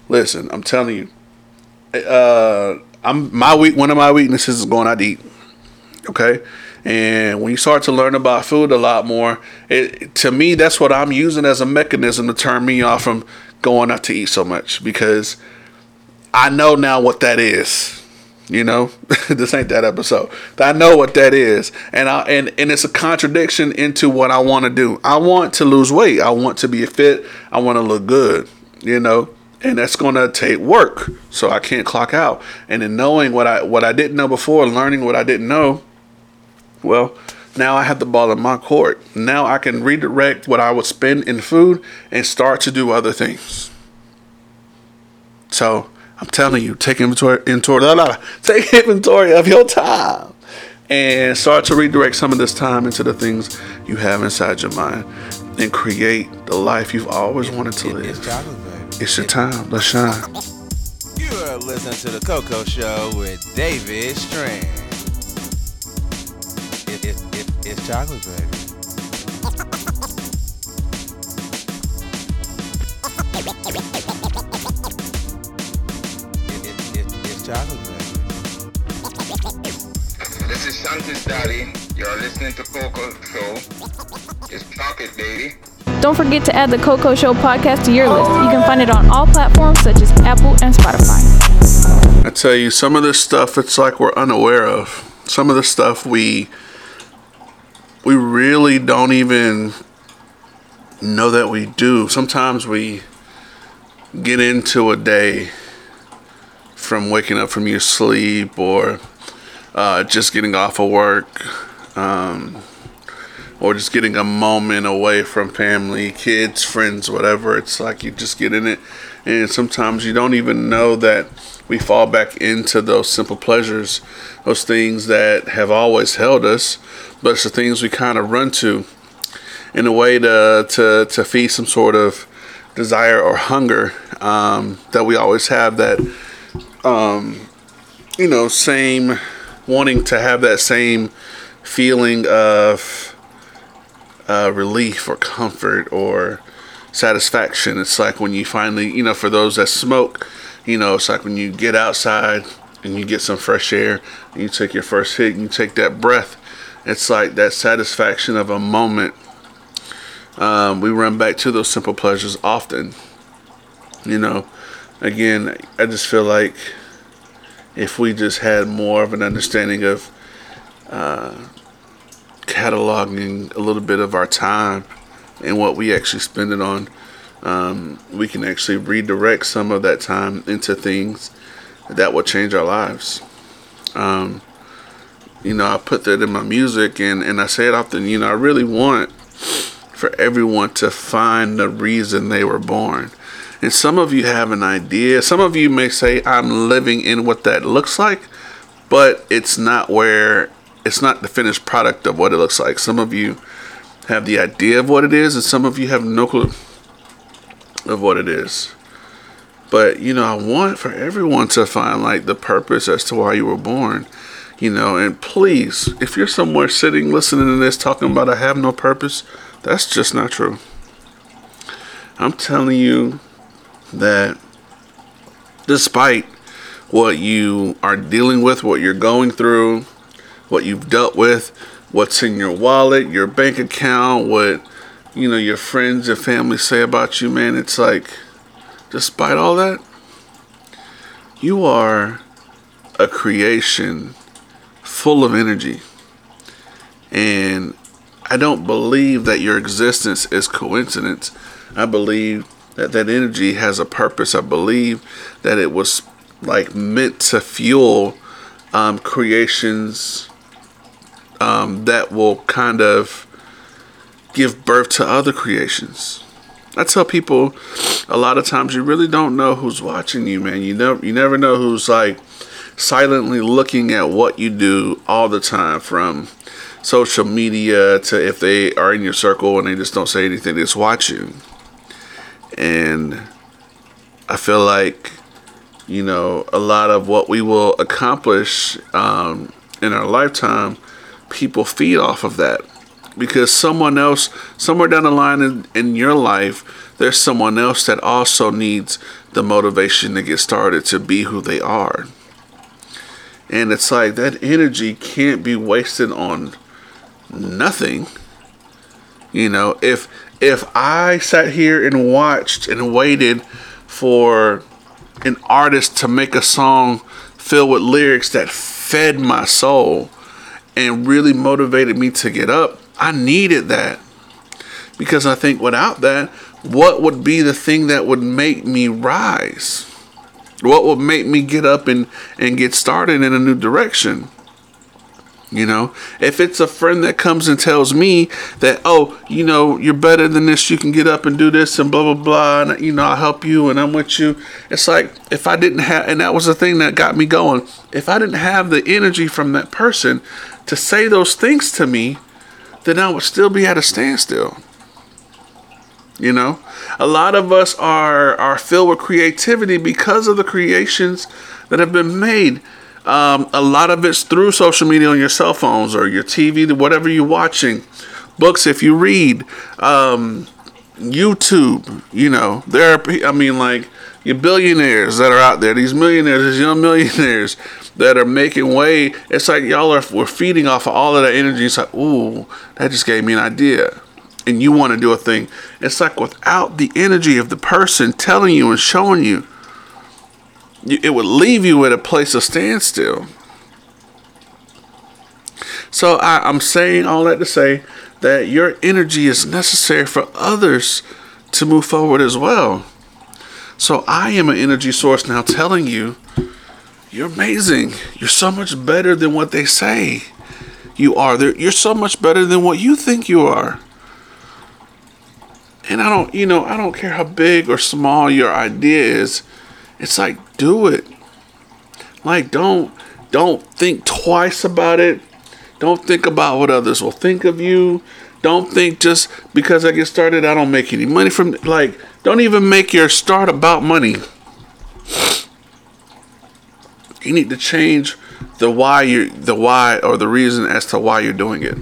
listen, 0.09 0.49
I'm 0.51 0.63
telling 0.63 0.97
you, 0.97 2.01
uh, 2.01 2.79
I'm 3.05 3.37
my 3.37 3.55
weak. 3.55 3.77
One 3.77 3.91
of 3.91 3.97
my 3.97 4.13
weaknesses 4.13 4.61
is 4.61 4.65
going 4.65 4.87
out 4.87 4.99
to 4.99 5.05
eat. 5.05 5.21
Okay, 6.09 6.41
and 6.85 7.41
when 7.41 7.53
you 7.53 7.57
start 7.57 7.85
to 7.85 7.93
learn 7.93 8.15
about 8.15 8.45
food 8.45 8.73
a 8.73 8.77
lot 8.77 9.07
more, 9.07 9.41
it 9.69 10.15
to 10.17 10.31
me 10.31 10.55
that's 10.55 10.81
what 10.81 10.93
I'm 10.93 11.13
using 11.13 11.45
as 11.45 11.61
a 11.61 11.67
mechanism 11.67 12.27
to 12.27 12.35
turn 12.35 12.65
me 12.65 12.83
off 12.83 13.05
from 13.05 13.25
going 13.63 13.91
out 13.91 14.03
to 14.05 14.13
eat 14.13 14.27
so 14.27 14.45
much 14.45 14.83
because 14.83 15.37
I 16.35 16.51
know 16.51 16.75
now 16.75 17.01
what 17.01 17.21
that 17.21 17.39
is. 17.39 17.99
You 18.49 18.65
know, 18.65 18.91
this 19.29 19.55
ain't 19.55 19.69
that 19.69 19.85
episode. 19.85 20.29
I 20.59 20.73
know 20.73 20.97
what 20.97 21.15
that 21.15 21.33
is, 21.33 21.71
and 21.93 22.09
I 22.09 22.23
and 22.23 22.53
and 22.59 22.73
it's 22.73 22.85
a 22.85 22.89
contradiction 22.89 23.73
into 23.73 24.11
what 24.11 24.31
I 24.31 24.41
want 24.41 24.65
to 24.65 24.71
do. 24.71 25.01
I 25.05 25.17
want 25.17 25.55
to 25.55 25.65
lose 25.65 25.93
weight. 25.93 26.21
I 26.21 26.31
want 26.31 26.59
to 26.59 26.69
be 26.69 26.85
fit. 26.85 27.25
I 27.53 27.61
want 27.61 27.77
to 27.77 27.81
look 27.81 28.05
good. 28.05 28.49
You 28.81 28.99
know, 28.99 29.31
and 29.63 29.79
that's 29.79 29.95
to 29.97 30.31
take 30.35 30.59
work. 30.59 31.13
So 31.31 31.51
I 31.51 31.61
can't 31.61 31.87
clock 31.87 32.13
out. 32.13 32.43
And 32.69 32.83
in 32.83 32.97
knowing 32.97 33.33
what 33.33 33.47
I 33.47 33.63
what 33.63 33.85
I 33.85 33.93
didn't 33.93 34.17
know 34.17 34.29
before, 34.29 34.67
learning 34.67 35.05
what 35.05 35.15
I 35.15 35.23
didn't 35.23 35.49
know, 35.49 35.83
well, 36.83 37.17
now 37.57 37.77
I 37.77 37.85
have 37.85 37.99
the 37.99 38.07
ball 38.07 38.33
in 38.33 38.41
my 38.41 38.57
court. 38.57 39.01
Now 39.15 39.45
I 39.47 39.59
can 39.59 39.85
redirect 39.85 40.49
what 40.49 40.61
I 40.61 40.71
would 40.71 40.87
spend 40.87 41.29
in 41.29 41.41
food 41.41 41.83
and 42.11 42.25
start 42.25 42.61
to 42.63 42.71
do 42.71 42.91
other 42.91 43.13
things. 43.13 43.71
So 45.51 45.91
I'm 46.19 46.29
telling 46.29 46.63
you, 46.63 46.75
take 46.75 47.01
inventory, 47.01 47.39
inventory, 47.47 47.81
blah, 47.81 47.95
blah, 47.95 48.17
take 48.43 48.73
inventory 48.73 49.35
of 49.35 49.47
your 49.47 49.65
time 49.65 50.33
and 50.89 51.37
start 51.37 51.65
to 51.67 51.75
redirect 51.75 52.17
some 52.17 52.33
of 52.33 52.39
this 52.39 52.55
time 52.55 52.87
into 52.87 53.03
the 53.03 53.15
things 53.15 53.61
you 53.87 53.97
have 53.97 54.23
inside 54.23 54.63
your 54.63 54.73
mind 54.73 55.05
and 55.59 55.73
create 55.73 56.31
the 56.47 56.57
life 56.57 56.95
you've 56.95 57.09
always 57.09 57.51
wanted 57.51 57.73
to 57.75 57.89
live. 57.89 58.19
It's, 58.19 59.01
it's 59.01 59.17
your 59.17 59.27
time. 59.27 59.71
Let's 59.71 59.85
shine. 59.85 60.23
You 61.17 61.37
are 61.47 61.59
listening 61.59 61.95
to 61.95 62.19
the 62.19 62.25
Coco 62.25 62.65
Show 62.65 63.11
with 63.17 63.55
David 63.55 64.17
Strand. 64.17 64.82
It, 67.83 67.89
it's 67.89 67.89
chocolate, 67.89 68.23
baby. 68.25 68.63
chocolate, 77.45 77.81
This 80.49 80.67
is 80.67 80.77
Shanta's 80.77 81.25
daddy. 81.25 81.73
You're 81.97 82.17
listening 82.19 82.53
to 82.55 82.63
Coco 82.63 83.11
Show. 83.25 83.55
It's 84.55 84.69
chocolate, 84.71 85.17
baby. 85.17 85.55
Don't 86.01 86.17
forget 86.17 86.45
to 86.47 86.55
add 86.55 86.71
the 86.71 86.79
Coco 86.79 87.15
Show 87.15 87.35
podcast 87.35 87.85
to 87.87 87.93
your 87.93 88.09
list. 88.09 88.31
You 88.31 88.51
can 88.51 88.63
find 88.67 88.81
it 88.81 88.91
on 88.91 89.09
all 89.11 89.27
platforms 89.27 89.81
such 89.81 90.01
as 90.01 90.11
Apple 90.21 90.53
and 90.63 90.75
Spotify. 90.75 92.27
I 92.27 92.31
tell 92.31 92.55
you, 92.55 92.71
some 92.71 92.95
of 92.97 93.03
this 93.03 93.21
stuff 93.21 93.59
it's 93.59 93.77
like 93.77 93.99
we're 93.99 94.13
unaware 94.15 94.67
of. 94.67 95.09
Some 95.25 95.51
of 95.51 95.57
the 95.57 95.63
stuff 95.63 96.07
we 96.07 96.49
we 98.05 98.15
really 98.17 98.79
don't 98.79 99.13
even 99.13 99.73
know 101.01 101.31
that 101.31 101.49
we 101.49 101.67
do. 101.67 102.09
Sometimes 102.09 102.67
we 102.67 103.03
get 104.23 104.41
into 104.41 104.91
a 104.91 104.97
day 104.97 105.51
from 106.75 107.11
waking 107.11 107.39
up 107.39 107.49
from 107.49 107.67
your 107.67 107.81
sleep 107.81 108.59
or 108.59 109.01
uh, 109.75 110.05
just 110.05 110.33
getting 110.33 110.55
off 110.55 110.81
of 110.81 110.91
work 110.91 111.97
um, 111.97 112.61
or 113.61 113.73
just 113.73 113.93
getting 113.93 114.17
a 114.17 114.25
moment 114.25 114.87
away 114.87 115.23
from 115.23 115.49
family, 115.49 116.11
kids, 116.11 116.65
friends, 116.65 117.09
whatever. 117.09 117.57
It's 117.57 117.79
like 117.79 118.03
you 118.03 118.11
just 118.11 118.37
get 118.37 118.53
in 118.53 118.67
it. 118.67 118.81
And 119.25 119.49
sometimes 119.49 120.05
you 120.05 120.13
don't 120.13 120.35
even 120.35 120.69
know 120.69 120.97
that 120.97 121.29
we 121.69 121.79
fall 121.79 122.07
back 122.07 122.37
into 122.37 122.83
those 122.83 123.09
simple 123.09 123.37
pleasures, 123.37 124.01
those 124.45 124.65
things 124.65 125.07
that 125.07 125.49
have 125.49 125.71
always 125.71 126.17
held 126.17 126.45
us, 126.45 126.79
but 127.23 127.31
it's 127.31 127.45
the 127.45 127.51
things 127.51 127.83
we 127.83 127.89
kind 127.89 128.19
of 128.19 128.31
run 128.31 128.51
to 128.51 128.85
in 129.75 129.87
a 129.87 129.93
way 129.93 130.19
to, 130.19 130.67
to, 130.69 131.07
to 131.07 131.25
feed 131.25 131.49
some 131.49 131.67
sort 131.67 131.95
of 131.95 132.27
desire 132.75 133.21
or 133.21 133.37
hunger 133.37 133.93
um, 134.21 134.79
that 134.93 135.05
we 135.05 135.17
always 135.17 135.49
have 135.49 135.77
that 135.77 135.99
um, 136.85 137.49
you 138.19 138.29
know, 138.29 138.49
same 138.49 139.19
wanting 139.67 140.05
to 140.05 140.19
have 140.19 140.41
that 140.43 140.61
same 140.61 141.09
feeling 141.63 142.27
of 142.29 143.17
uh, 144.29 144.51
relief 144.53 145.09
or 145.09 145.17
comfort 145.17 145.91
or 145.93 146.41
satisfaction. 146.93 147.79
It's 147.79 147.99
like 147.99 148.21
when 148.21 148.33
you 148.33 148.45
finally, 148.45 148.91
you 148.91 149.03
know, 149.03 149.15
for 149.15 149.31
those 149.31 149.57
that 149.57 149.69
smoke, 149.69 150.27
you 150.65 150.79
know, 150.79 150.95
it's 150.95 151.09
like 151.09 151.25
when 151.25 151.37
you 151.37 151.51
get 151.51 151.75
outside 151.75 152.45
and 152.83 152.95
you 152.95 153.05
get 153.05 153.21
some 153.21 153.37
fresh 153.37 153.73
air 153.73 154.01
and 154.33 154.43
you 154.43 154.49
take 154.49 154.75
your 154.75 154.83
first 154.83 155.17
hit 155.17 155.33
and 155.33 155.43
you 155.43 155.49
take 155.49 155.75
that 155.75 156.01
breath. 156.01 156.37
It's 156.85 157.09
like 157.09 157.35
that 157.37 157.53
satisfaction 157.53 158.37
of 158.37 158.51
a 158.51 158.59
moment. 158.59 159.15
Um, 160.37 160.81
we 160.81 160.91
run 160.91 161.19
back 161.19 161.37
to 161.39 161.53
those 161.53 161.69
simple 161.69 161.95
pleasures 161.95 162.37
often, 162.43 162.95
you 164.05 164.19
know 164.19 164.47
again, 165.03 165.57
I 165.79 165.87
just 165.87 166.07
feel 166.07 166.23
like 166.23 166.55
if 167.75 167.99
we 167.99 168.15
just 168.15 168.39
had 168.39 168.69
more 168.69 169.03
of 169.03 169.13
an 169.13 169.23
understanding 169.23 169.83
of 169.83 170.11
uh, 170.89 171.49
cataloging 172.43 173.55
a 173.57 173.59
little 173.59 173.83
bit 173.83 173.99
of 173.99 174.15
our 174.15 174.27
time 174.27 174.85
and 175.45 175.59
what 175.59 175.77
we 175.77 175.93
actually 175.93 176.21
spend 176.21 176.53
it 176.53 176.63
on, 176.63 176.89
um, 177.43 177.99
we 178.13 178.29
can 178.29 178.45
actually 178.45 178.79
redirect 178.79 179.47
some 179.47 179.71
of 179.71 179.83
that 179.83 180.01
time 180.01 180.45
into 180.47 180.75
things 180.75 181.31
that 181.91 182.13
will 182.13 182.23
change 182.23 182.55
our 182.55 182.65
lives. 182.65 183.21
Um, 183.95 184.41
you 185.43 185.55
know, 185.55 185.67
I 185.67 185.79
put 185.79 186.05
that 186.05 186.23
in 186.23 186.31
my 186.31 186.43
music 186.43 187.01
and, 187.01 187.23
and 187.23 187.41
I 187.41 187.47
say 187.47 187.67
it 187.67 187.75
often, 187.75 188.07
you 188.07 188.19
know, 188.19 188.29
I 188.29 188.33
really 188.33 188.65
want 188.65 189.11
for 189.13 190.15
everyone 190.21 190.71
to 190.75 190.91
find 190.91 191.59
the 191.59 191.69
reason 191.69 192.29
they 192.29 192.45
were 192.45 192.59
born. 192.59 193.11
And 193.61 193.73
some 193.73 193.99
of 193.99 194.13
you 194.13 194.25
have 194.25 194.51
an 194.51 194.63
idea. 194.63 195.23
Some 195.23 195.41
of 195.41 195.55
you 195.55 195.69
may 195.71 195.89
say, 195.89 196.23
I'm 196.25 196.69
living 196.69 197.01
in 197.01 197.25
what 197.25 197.45
that 197.45 197.65
looks 197.65 197.99
like, 197.99 198.23
but 198.89 199.25
it's 199.31 199.59
not 199.59 199.91
where, 199.91 200.51
it's 200.85 201.03
not 201.03 201.23
the 201.23 201.29
finished 201.29 201.65
product 201.65 202.07
of 202.07 202.19
what 202.19 202.33
it 202.33 202.39
looks 202.39 202.59
like. 202.59 202.79
Some 202.79 202.99
of 202.99 203.13
you 203.13 203.41
have 204.09 204.27
the 204.27 204.39
idea 204.39 204.81
of 204.81 204.89
what 204.89 205.05
it 205.05 205.13
is, 205.13 205.35
and 205.35 205.45
some 205.45 205.65
of 205.65 205.79
you 205.79 205.89
have 205.89 206.05
no 206.05 206.27
clue 206.27 206.53
of 207.87 208.01
what 208.01 208.17
it 208.17 208.29
is. 208.29 208.75
But, 209.71 210.01
you 210.01 210.13
know, 210.13 210.25
I 210.25 210.35
want 210.35 210.79
for 210.79 210.93
everyone 210.93 211.49
to 211.49 211.65
find 211.67 212.03
like 212.03 212.27
the 212.27 212.35
purpose 212.35 212.89
as 212.89 213.05
to 213.05 213.15
why 213.15 213.35
you 213.35 213.47
were 213.47 213.57
born. 213.57 214.07
You 214.59 214.71
know, 214.71 214.97
and 214.97 215.21
please, 215.21 215.89
if 216.01 216.17
you're 216.17 216.27
somewhere 216.27 216.69
sitting 216.69 217.11
listening 217.11 217.47
to 217.47 217.57
this 217.57 217.77
talking 217.77 218.13
about 218.13 218.29
I 218.29 218.37
have 218.37 218.57
no 218.57 218.71
purpose, 218.71 219.25
that's 219.63 219.91
just 219.91 220.15
not 220.15 220.31
true. 220.31 220.59
I'm 222.19 222.33
telling 222.33 222.79
you, 222.79 223.19
that 223.93 224.39
despite 225.67 226.25
what 226.91 227.19
you 227.19 227.77
are 227.83 227.97
dealing 227.97 228.43
with, 228.43 228.65
what 228.65 228.81
you're 228.81 228.95
going 228.95 229.31
through, 229.31 229.83
what 230.49 230.65
you've 230.65 230.89
dealt 230.89 231.17
with, 231.17 231.49
what's 231.93 232.23
in 232.23 232.37
your 232.37 232.53
wallet, 232.53 233.09
your 233.09 233.27
bank 233.27 233.59
account, 233.59 234.29
what 234.29 234.65
you 235.15 235.29
know 235.29 235.37
your 235.37 235.57
friends 235.57 236.07
your 236.07 236.17
family 236.17 236.59
say 236.59 236.83
about 236.83 237.21
you, 237.21 237.29
man, 237.31 237.57
it's 237.57 237.79
like 237.79 238.11
despite 238.91 239.37
all 239.37 239.57
that, 239.57 239.81
you 241.41 241.65
are 241.65 242.21
a 242.99 243.09
creation 243.09 244.15
full 244.83 245.25
of 245.25 245.35
energy. 245.35 245.81
And 247.11 247.75
I 248.27 248.37
don't 248.37 248.67
believe 248.67 249.25
that 249.25 249.41
your 249.41 249.59
existence 249.59 250.25
is 250.27 250.49
coincidence. 250.49 251.33
I 251.77 251.87
believe 251.87 252.47
that 252.77 252.93
that 252.93 253.09
energy 253.09 253.55
has 253.55 253.79
a 253.79 253.85
purpose. 253.85 254.35
I 254.35 254.41
believe 254.41 255.03
that 255.43 255.59
it 255.59 255.73
was 255.73 256.03
like 256.41 256.75
meant 256.75 257.21
to 257.21 257.41
fuel 257.41 258.17
um, 258.73 258.99
creations 258.99 260.29
um, 261.41 261.85
that 261.85 262.13
will 262.13 262.37
kind 262.43 262.81
of 262.81 263.27
give 264.33 264.65
birth 264.65 264.89
to 264.91 265.07
other 265.07 265.33
creations. 265.33 266.23
I 266.77 266.85
tell 266.85 267.05
people 267.05 267.55
a 268.09 268.17
lot 268.17 268.39
of 268.39 268.47
times 268.47 268.75
you 268.75 268.83
really 268.83 269.09
don't 269.09 269.37
know 269.37 269.55
who's 269.55 269.83
watching 269.83 270.27
you, 270.27 270.41
man. 270.41 270.63
You 270.63 270.75
never 270.75 271.05
you 271.05 271.13
never 271.13 271.37
know 271.37 271.57
who's 271.57 271.89
like 271.89 272.19
silently 272.77 273.41
looking 273.41 273.93
at 273.93 274.09
what 274.09 274.39
you 274.39 274.49
do 274.49 275.01
all 275.07 275.29
the 275.29 275.41
time 275.41 275.81
from 275.81 276.29
social 276.83 277.25
media 277.25 277.99
to 278.01 278.27
if 278.27 278.41
they 278.41 278.75
are 278.75 278.93
in 278.93 279.03
your 279.03 279.13
circle 279.13 279.59
and 279.59 279.67
they 279.67 279.75
just 279.75 279.95
don't 279.95 280.09
say 280.09 280.25
anything, 280.25 280.55
they 280.55 280.63
just 280.63 280.77
watch 280.77 281.11
you. 281.11 281.33
And 282.59 283.21
I 284.29 284.37
feel 284.37 284.65
like, 284.65 285.13
you 285.87 286.03
know, 286.03 286.47
a 286.53 286.59
lot 286.59 286.91
of 286.91 287.09
what 287.09 287.29
we 287.29 287.43
will 287.43 287.75
accomplish 287.75 288.79
um, 288.95 289.53
in 289.81 289.93
our 289.93 290.07
lifetime, 290.07 290.77
people 291.29 291.65
feed 291.65 291.99
off 291.99 292.25
of 292.25 292.37
that. 292.39 292.61
Because 293.17 293.53
someone 293.53 293.99
else, 293.99 294.31
somewhere 294.57 294.89
down 294.89 295.03
the 295.03 295.11
line 295.11 295.43
in, 295.43 295.67
in 295.75 295.97
your 295.97 296.15
life, 296.15 296.95
there's 296.99 297.19
someone 297.19 297.59
else 297.59 297.87
that 297.87 298.01
also 298.03 298.51
needs 298.51 298.99
the 299.33 299.43
motivation 299.43 300.15
to 300.15 300.23
get 300.23 300.39
started 300.39 300.85
to 300.87 300.99
be 300.99 301.25
who 301.25 301.41
they 301.41 301.61
are. 301.61 302.07
And 303.51 303.71
it's 303.71 303.91
like 303.91 304.15
that 304.15 304.43
energy 304.43 304.95
can't 304.95 305.43
be 305.43 305.57
wasted 305.57 306.11
on 306.11 306.55
nothing. 307.31 308.07
You 309.33 309.49
know, 309.49 309.79
if 309.83 310.09
if 310.41 310.65
I 310.75 311.19
sat 311.19 311.53
here 311.53 311.87
and 311.87 312.13
watched 312.13 312.67
and 312.67 312.95
waited 312.95 313.43
for 313.87 314.63
an 315.25 315.37
artist 315.45 315.97
to 315.99 316.09
make 316.09 316.35
a 316.35 316.43
song 316.43 316.99
filled 317.37 317.71
with 317.71 317.83
lyrics 317.83 318.31
that 318.31 318.49
fed 318.49 319.21
my 319.21 319.45
soul 319.45 320.11
and 320.75 321.07
really 321.07 321.33
motivated 321.33 321.97
me 321.97 322.11
to 322.11 322.31
get 322.31 322.51
up, 322.51 322.82
I 323.03 323.11
needed 323.11 323.67
that. 323.67 323.99
Because 324.97 325.27
I 325.27 325.35
think 325.35 325.61
without 325.61 326.01
that, 326.03 326.29
what 326.63 327.03
would 327.03 327.25
be 327.25 327.41
the 327.41 327.53
thing 327.53 327.89
that 327.89 328.07
would 328.07 328.23
make 328.23 328.65
me 328.65 328.87
rise? 328.87 329.91
What 330.61 330.85
would 330.85 331.01
make 331.01 331.27
me 331.27 331.43
get 331.43 331.67
up 331.67 331.89
and, 331.89 332.07
and 332.39 332.57
get 332.57 332.75
started 332.75 333.23
in 333.23 333.33
a 333.33 333.41
new 333.41 333.57
direction? 333.57 334.29
You 335.51 335.67
know, 335.67 335.93
if 336.21 336.39
it's 336.39 336.61
a 336.61 336.69
friend 336.69 337.03
that 337.03 337.19
comes 337.19 337.49
and 337.49 337.59
tells 337.59 337.93
me 337.93 338.31
that, 338.61 338.81
oh, 338.85 339.21
you 339.29 339.45
know, 339.45 339.77
you're 339.79 339.93
better 339.93 340.29
than 340.29 340.47
this, 340.47 340.71
you 340.71 340.79
can 340.79 340.93
get 340.93 341.09
up 341.09 341.27
and 341.27 341.37
do 341.37 341.51
this 341.51 341.81
and 341.81 341.91
blah, 341.91 342.15
blah, 342.15 342.23
blah, 342.23 342.63
and, 342.63 342.81
you 342.81 342.93
know, 342.93 343.03
I'll 343.03 343.17
help 343.17 343.45
you 343.45 343.69
and 343.69 343.81
I'm 343.81 343.93
with 343.93 344.19
you. 344.21 344.41
It's 344.71 344.87
like 344.87 345.13
if 345.33 345.49
I 345.49 345.57
didn't 345.57 345.81
have, 345.81 346.09
and 346.09 346.21
that 346.21 346.33
was 346.33 346.47
the 346.47 346.55
thing 346.55 346.79
that 346.79 346.95
got 346.95 347.17
me 347.17 347.27
going, 347.27 347.67
if 347.93 348.09
I 348.09 348.19
didn't 348.21 348.37
have 348.37 348.71
the 348.71 348.83
energy 348.87 349.27
from 349.27 349.53
that 349.53 349.73
person 349.73 350.23
to 350.67 350.77
say 350.77 351.09
those 351.09 351.35
things 351.35 351.73
to 351.73 351.87
me, 351.87 352.17
then 352.85 352.99
I 352.99 353.11
would 353.11 353.23
still 353.23 353.51
be 353.51 353.67
at 353.67 353.79
a 353.79 353.83
standstill. 353.83 354.59
You 356.19 356.33
know, 356.33 356.61
a 356.99 357.07
lot 357.07 357.35
of 357.35 357.51
us 357.53 357.75
are 357.77 358.37
are 358.37 358.59
filled 358.59 358.91
with 358.91 358.99
creativity 358.99 359.77
because 359.77 360.29
of 360.29 360.37
the 360.37 360.45
creations 360.45 361.27
that 361.69 361.81
have 361.81 361.93
been 361.93 362.21
made 362.21 362.61
um, 363.05 363.51
a 363.53 363.61
lot 363.61 363.91
of 363.91 364.05
it's 364.05 364.23
through 364.23 364.53
social 364.53 364.87
media 364.87 365.09
on 365.09 365.19
your 365.19 365.29
cell 365.29 365.55
phones 365.55 365.95
or 365.95 366.07
your 366.07 366.23
TV, 366.23 366.71
whatever 366.73 367.09
you're 367.09 367.27
watching. 367.27 367.83
Books, 368.39 368.67
if 368.67 368.83
you 368.83 368.95
read, 368.97 369.43
um, 369.81 370.47
YouTube. 370.97 372.03
You 372.13 372.31
know, 372.31 372.63
there 372.69 372.95
are. 372.95 373.27
I 373.27 373.33
mean, 373.33 373.59
like 373.59 373.89
your 374.25 374.37
billionaires 374.37 375.19
that 375.19 375.33
are 375.33 375.39
out 375.39 375.61
there, 375.61 375.75
these 375.75 375.95
millionaires, 375.95 376.45
these 376.45 376.61
young 376.61 376.81
millionaires 376.81 377.57
that 377.97 378.17
are 378.17 378.25
making 378.25 378.75
way. 378.75 379.15
It's 379.31 379.49
like 379.49 379.65
y'all 379.65 379.93
are 379.93 380.03
we're 380.13 380.27
feeding 380.27 380.67
off 380.67 380.87
of 380.87 380.95
all 380.95 381.17
of 381.17 381.25
that 381.25 381.35
energy. 381.35 381.67
It's 381.67 381.79
like, 381.79 381.93
ooh, 381.95 382.47
that 382.77 382.91
just 382.91 383.07
gave 383.07 383.25
me 383.25 383.33
an 383.33 383.39
idea. 383.39 384.01
And 384.47 384.61
you 384.61 384.73
want 384.73 384.93
to 384.93 384.99
do 384.99 385.13
a 385.13 385.17
thing. 385.17 385.49
It's 385.81 386.01
like 386.01 386.19
without 386.19 386.79
the 386.79 386.91
energy 386.97 387.39
of 387.39 387.49
the 387.49 387.57
person 387.57 388.13
telling 388.13 388.55
you 388.55 388.71
and 388.71 388.79
showing 388.79 389.25
you, 389.25 389.47
it 390.85 391.15
would 391.15 391.27
leave 391.27 391.65
you 391.65 391.85
at 391.85 391.93
a 391.93 391.99
place 391.99 392.35
of 392.35 392.43
standstill. 392.43 393.27
So 395.93 396.17
I, 396.17 396.49
am 396.49 396.61
saying 396.61 397.07
all 397.07 397.23
that 397.25 397.39
to 397.39 397.45
say 397.45 397.83
that 398.21 398.49
your 398.49 398.77
energy 398.83 399.27
is 399.27 399.47
necessary 399.47 400.07
for 400.07 400.27
others 400.35 401.03
to 401.53 401.67
move 401.67 401.85
forward 401.85 402.21
as 402.21 402.37
well. 402.37 402.85
So 403.83 404.05
I 404.07 404.31
am 404.31 404.49
an 404.49 404.57
energy 404.57 404.93
source 404.93 405.27
now 405.27 405.43
telling 405.43 405.89
you, 405.89 406.15
you're 407.11 407.27
amazing. 407.27 407.95
You're 408.15 408.29
so 408.29 408.53
much 408.53 408.87
better 408.87 409.17
than 409.17 409.35
what 409.35 409.51
they 409.51 409.65
say 409.65 410.23
you 410.95 411.17
are. 411.17 411.37
You're 411.37 411.73
so 411.73 411.93
much 411.93 412.23
better 412.23 412.47
than 412.47 412.63
what 412.63 412.79
you 412.79 412.95
think 412.95 413.29
you 413.29 413.41
are. 413.41 413.81
And 415.89 416.01
I 416.01 416.09
don't, 416.09 416.33
you 416.33 416.47
know, 416.47 416.65
I 416.65 416.77
don't 416.77 416.93
care 416.93 417.15
how 417.15 417.25
big 417.25 417.69
or 417.69 417.77
small 417.77 418.31
your 418.31 418.55
idea 418.55 419.03
is. 419.03 419.43
It's 419.99 420.17
like 420.17 420.57
do 420.57 420.87
it. 420.87 421.05
Like 422.23 422.53
don't 422.53 422.95
don't 423.33 423.67
think 423.75 424.05
twice 424.05 424.63
about 424.63 425.01
it. 425.01 425.21
Don't 425.81 426.07
think 426.07 426.25
about 426.25 426.61
what 426.61 426.71
others 426.71 427.03
will 427.03 427.11
think 427.11 427.45
of 427.45 427.61
you. 427.61 428.01
Don't 428.43 428.73
think 428.73 429.01
just 429.01 429.29
because 429.53 429.85
I 429.85 429.91
get 429.91 430.07
started 430.07 430.45
I 430.45 430.55
don't 430.55 430.71
make 430.71 430.93
any 430.93 431.05
money 431.05 431.31
from 431.31 431.57
like 431.65 431.99
don't 432.23 432.41
even 432.41 432.69
make 432.69 432.93
your 432.93 433.09
start 433.09 433.49
about 433.49 433.83
money. 433.83 434.17
You 437.23 437.33
need 437.33 437.51
to 437.51 437.57
change 437.57 438.17
the 438.59 438.71
why 438.71 439.03
you 439.03 439.31
the 439.31 439.55
why 439.55 439.99
or 439.99 440.17
the 440.17 440.29
reason 440.29 440.67
as 440.67 440.87
to 440.87 440.99
why 440.99 441.21
you're 441.21 441.33
doing 441.33 441.63
it. 441.63 441.79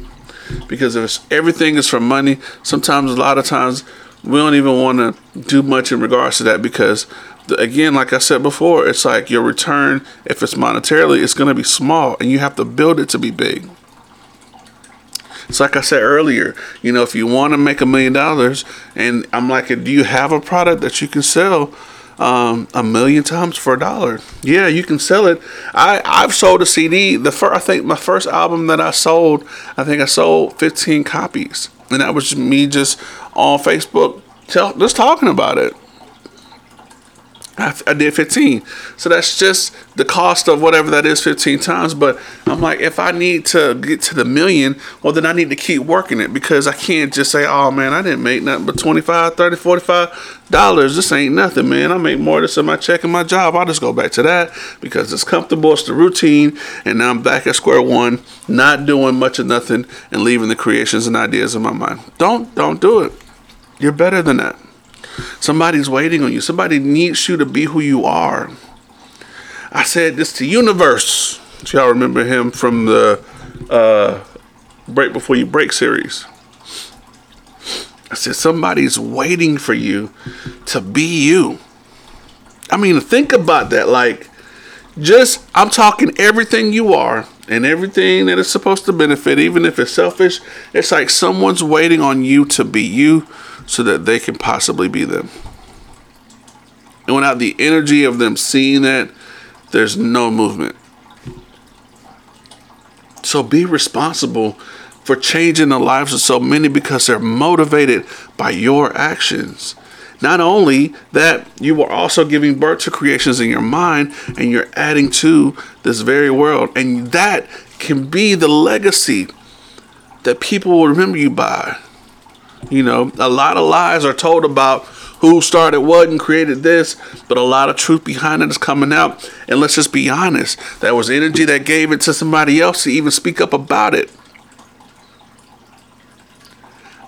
Because 0.69 0.97
if 0.97 1.33
everything 1.33 1.77
is 1.77 1.89
for 1.89 2.01
money, 2.01 2.39
sometimes 2.63 3.13
a 3.13 3.17
lot 3.17 3.39
of 3.39 3.45
times 3.45 3.85
we 4.23 4.33
don't 4.33 4.55
even 4.55 4.83
want 4.83 4.99
to 4.99 5.41
do 5.41 5.63
much 5.63 5.93
in 5.93 6.01
regards 6.01 6.39
to 6.39 6.45
that 6.45 6.61
because 6.61 7.07
again, 7.59 7.95
like 7.95 8.13
I 8.13 8.19
said 8.19 8.43
before, 8.43 8.87
it's 8.87 9.05
like 9.05 9.31
your 9.31 9.43
return, 9.43 10.05
if 10.25 10.43
it's 10.43 10.55
monetarily, 10.55 11.23
it's 11.23 11.35
going 11.35 11.49
to 11.49 11.55
be 11.55 11.63
small 11.63 12.17
and 12.21 12.31
you 12.31 12.39
have 12.39 12.57
to 12.57 12.65
build 12.65 13.01
it 13.01 13.09
to 13.11 13.19
be 13.19 13.31
big. 13.31 13.69
It's 15.51 15.59
like 15.59 15.75
I 15.75 15.81
said 15.81 16.01
earlier, 16.01 16.55
you 16.81 16.93
know, 16.93 17.03
if 17.03 17.13
you 17.17 17.27
want 17.27 17.55
to 17.55 17.59
make 17.59 17.81
a 17.81 17.87
million 17.87 18.13
dollars, 18.13 18.65
and 18.95 19.27
I'm 19.33 19.49
like, 19.49 19.67
do 19.67 19.91
you 19.91 20.05
have 20.05 20.31
a 20.31 20.41
product 20.41 20.81
that 20.83 21.01
you 21.01 21.09
can 21.09 21.23
sell 21.23 21.75
um, 22.21 22.69
a 22.73 22.85
million 22.85 23.25
times 23.25 23.57
for 23.57 23.75
a 23.75 23.79
dollar? 23.81 24.21
Yeah, 24.45 24.69
you 24.69 24.85
can 24.85 25.01
sell 25.01 25.27
it. 25.27 25.43
I 25.75 26.03
I've 26.05 26.37
sold 26.37 26.63
a 26.63 26.67
CD. 26.67 27.17
The 27.17 27.33
first, 27.33 27.53
I 27.53 27.59
think 27.59 27.85
my 27.85 27.97
first 27.97 28.29
album 28.29 28.69
that 28.69 28.81
I 28.81 28.93
sold, 28.93 29.45
I 29.77 29.83
think 29.83 30.01
I 30.01 30.05
sold 30.05 30.57
15 30.61 31.03
copies, 31.03 31.69
and 31.91 32.01
that 32.01 32.15
was 32.15 32.37
me 32.37 32.69
just 32.69 33.01
on 33.35 33.59
Facebook, 33.59 34.23
tell, 34.47 34.73
just 34.79 34.95
talking 34.95 35.29
about 35.29 35.59
it. 35.59 35.75
I, 37.61 37.95
did 37.95 38.15
15. 38.15 38.63
So 38.97 39.09
that's 39.09 39.39
just 39.39 39.75
the 39.97 40.05
cost 40.05 40.49
of 40.49 40.63
whatever 40.63 40.91
that 40.91 41.07
is 41.07 41.23
15 41.23 41.59
times. 41.59 41.95
But 41.95 42.19
I'm 42.47 42.61
like, 42.61 42.81
if 42.81 42.99
I 42.99 43.11
need 43.13 43.47
to 43.47 43.75
get 43.75 44.03
to 44.03 44.15
the 44.15 44.25
million, 44.25 44.81
well, 45.03 45.13
then 45.13 45.27
I 45.27 45.33
need 45.33 45.51
to 45.51 45.57
keep 45.57 45.83
working 45.83 46.21
it 46.21 46.33
because 46.33 46.67
I 46.67 46.73
can't 46.73 47.13
just 47.13 47.31
say, 47.31 47.47
oh 47.47 47.71
man, 47.71 47.93
I 47.93 48.03
didn't 48.03 48.23
make 48.23 48.43
nothing 48.43 48.67
but 48.67 48.79
25, 48.79 49.35
30, 49.35 49.57
45 49.57 50.41
dollars. 50.51 50.97
This 50.97 51.13
ain't 51.13 51.35
nothing, 51.35 51.69
man. 51.69 51.93
I 51.93 51.97
make 51.97 52.19
more 52.19 52.41
this 52.41 52.59
in 52.59 52.67
my 52.67 52.77
check 52.77 53.05
and 53.05 53.13
my 53.13 53.23
job. 53.23 53.55
I'll 53.55 53.65
just 53.65 53.81
go 53.81 53.93
back 53.93 54.11
to 54.13 54.23
that 54.23 54.51
because 54.81 55.13
it's 55.13 55.25
comfortable, 55.25 55.73
it's 55.73 55.85
the 55.85 55.95
routine. 55.95 56.59
And 56.85 56.99
now 56.99 57.11
I'm 57.11 57.23
back 57.23 57.47
at 57.47 57.57
square 57.57 57.81
one, 57.81 58.23
not 58.49 58.87
doing 58.87 59.15
much 59.17 59.39
of 59.39 59.47
nothing 59.47 59.87
and 60.11 60.23
leaving 60.23 60.49
the 60.49 60.57
creations 60.57 61.07
and 61.07 61.17
ideas 61.17 61.55
in 61.55 61.63
my 61.63 61.73
mind. 61.73 62.01
Don't, 62.19 62.55
don't 62.55 62.81
do 62.81 63.01
it. 63.01 63.13
You're 63.79 63.93
better 63.93 64.23
than 64.23 64.39
that. 64.39 64.57
Somebody's 65.41 65.89
waiting 65.89 66.23
on 66.23 66.33
you. 66.33 66.41
Somebody 66.41 66.79
needs 66.79 67.29
you 67.29 67.37
to 67.37 67.47
be 67.47 67.65
who 67.65 67.81
you 67.81 68.05
are. 68.05 68.51
I 69.73 69.85
said 69.85 70.17
this 70.17 70.33
to 70.35 70.47
Universe. 70.47 71.41
Do 71.65 71.77
y'all 71.77 71.89
remember 71.89 72.25
him 72.25 72.51
from 72.51 72.87
the 72.87 73.23
uh, 73.69 74.25
Break 74.89 75.13
Before 75.13 75.37
You 75.37 75.47
Break 75.47 75.73
series? 75.73 76.27
I 78.11 78.17
said, 78.17 78.35
somebody's 78.35 78.99
waiting 78.99 79.57
for 79.57 79.73
you 79.73 80.13
to 80.67 80.81
be 80.81 81.27
you. 81.27 81.59
I 82.71 82.77
mean, 82.77 83.01
think 83.01 83.33
about 83.33 83.71
that. 83.71 83.89
Like, 83.89 84.29
just, 84.99 85.49
I'm 85.55 85.71
talking 85.71 86.13
everything 86.19 86.73
you 86.73 86.93
are 86.93 87.27
and 87.49 87.65
everything 87.65 88.27
that 88.27 88.39
is 88.39 88.51
supposed 88.51 88.85
to 88.87 88.93
benefit, 88.93 89.39
even 89.39 89.65
if 89.65 89.79
it's 89.79 89.93
selfish. 89.93 90.41
It's 90.73 90.91
like 90.91 91.09
someone's 91.09 91.63
waiting 91.63 92.01
on 92.01 92.25
you 92.25 92.45
to 92.47 92.65
be 92.65 92.83
you 92.83 93.29
so 93.71 93.85
that 93.85 94.05
they 94.05 94.19
can 94.19 94.35
possibly 94.35 94.89
be 94.89 95.05
them. 95.05 95.29
And 97.07 97.15
without 97.15 97.39
the 97.39 97.55
energy 97.61 98.03
of 98.03 98.19
them 98.19 98.37
seeing 98.37 98.83
that, 98.83 99.13
there's 99.71 99.97
no 99.97 100.29
movement. 100.29 100.75
So 103.23 103.45
be 103.45 103.65
responsible 103.65 104.55
for 105.05 105.15
changing 105.15 105.69
the 105.69 105.79
lives 105.79 106.13
of 106.13 106.19
so 106.19 106.41
many 106.41 106.67
because 106.67 107.07
they're 107.07 107.21
motivated 107.21 108.07
by 108.37 108.51
your 108.51 108.93
actions. 108.97 109.77
Not 110.21 110.41
only 110.41 110.93
that, 111.13 111.47
you 111.61 111.81
are 111.81 111.91
also 111.93 112.25
giving 112.25 112.59
birth 112.59 112.81
to 112.81 112.91
creations 112.91 113.39
in 113.39 113.49
your 113.51 113.63
mind 113.63 114.13
and 114.37 114.51
you're 114.51 114.69
adding 114.75 115.13
to 115.13 115.57
this 115.85 116.01
very 116.01 116.31
world. 116.31 116.71
And 116.77 117.13
that 117.13 117.47
can 117.79 118.11
be 118.11 118.35
the 118.35 118.49
legacy 118.49 119.29
that 120.25 120.41
people 120.41 120.73
will 120.73 120.89
remember 120.89 121.19
you 121.19 121.31
by. 121.31 121.79
You 122.69 122.83
know, 122.83 123.11
a 123.19 123.29
lot 123.29 123.57
of 123.57 123.69
lies 123.69 124.05
are 124.05 124.13
told 124.13 124.45
about 124.45 124.85
who 125.21 125.41
started 125.41 125.81
what 125.81 126.09
and 126.09 126.19
created 126.19 126.63
this, 126.63 126.97
but 127.29 127.37
a 127.37 127.43
lot 127.43 127.69
of 127.69 127.77
truth 127.77 128.05
behind 128.05 128.43
it 128.43 128.51
is 128.51 128.59
coming 128.59 128.93
out. 128.93 129.31
And 129.49 129.61
let's 129.61 129.75
just 129.75 129.93
be 129.93 130.09
honest, 130.09 130.59
that 130.81 130.95
was 130.95 131.11
energy 131.11 131.45
that 131.45 131.65
gave 131.65 131.93
it 131.93 132.01
to 132.03 132.15
somebody 132.15 132.61
else 132.61 132.85
to 132.85 132.91
even 132.91 133.11
speak 133.11 133.41
up 133.41 133.53
about 133.53 133.95
it. 133.95 134.11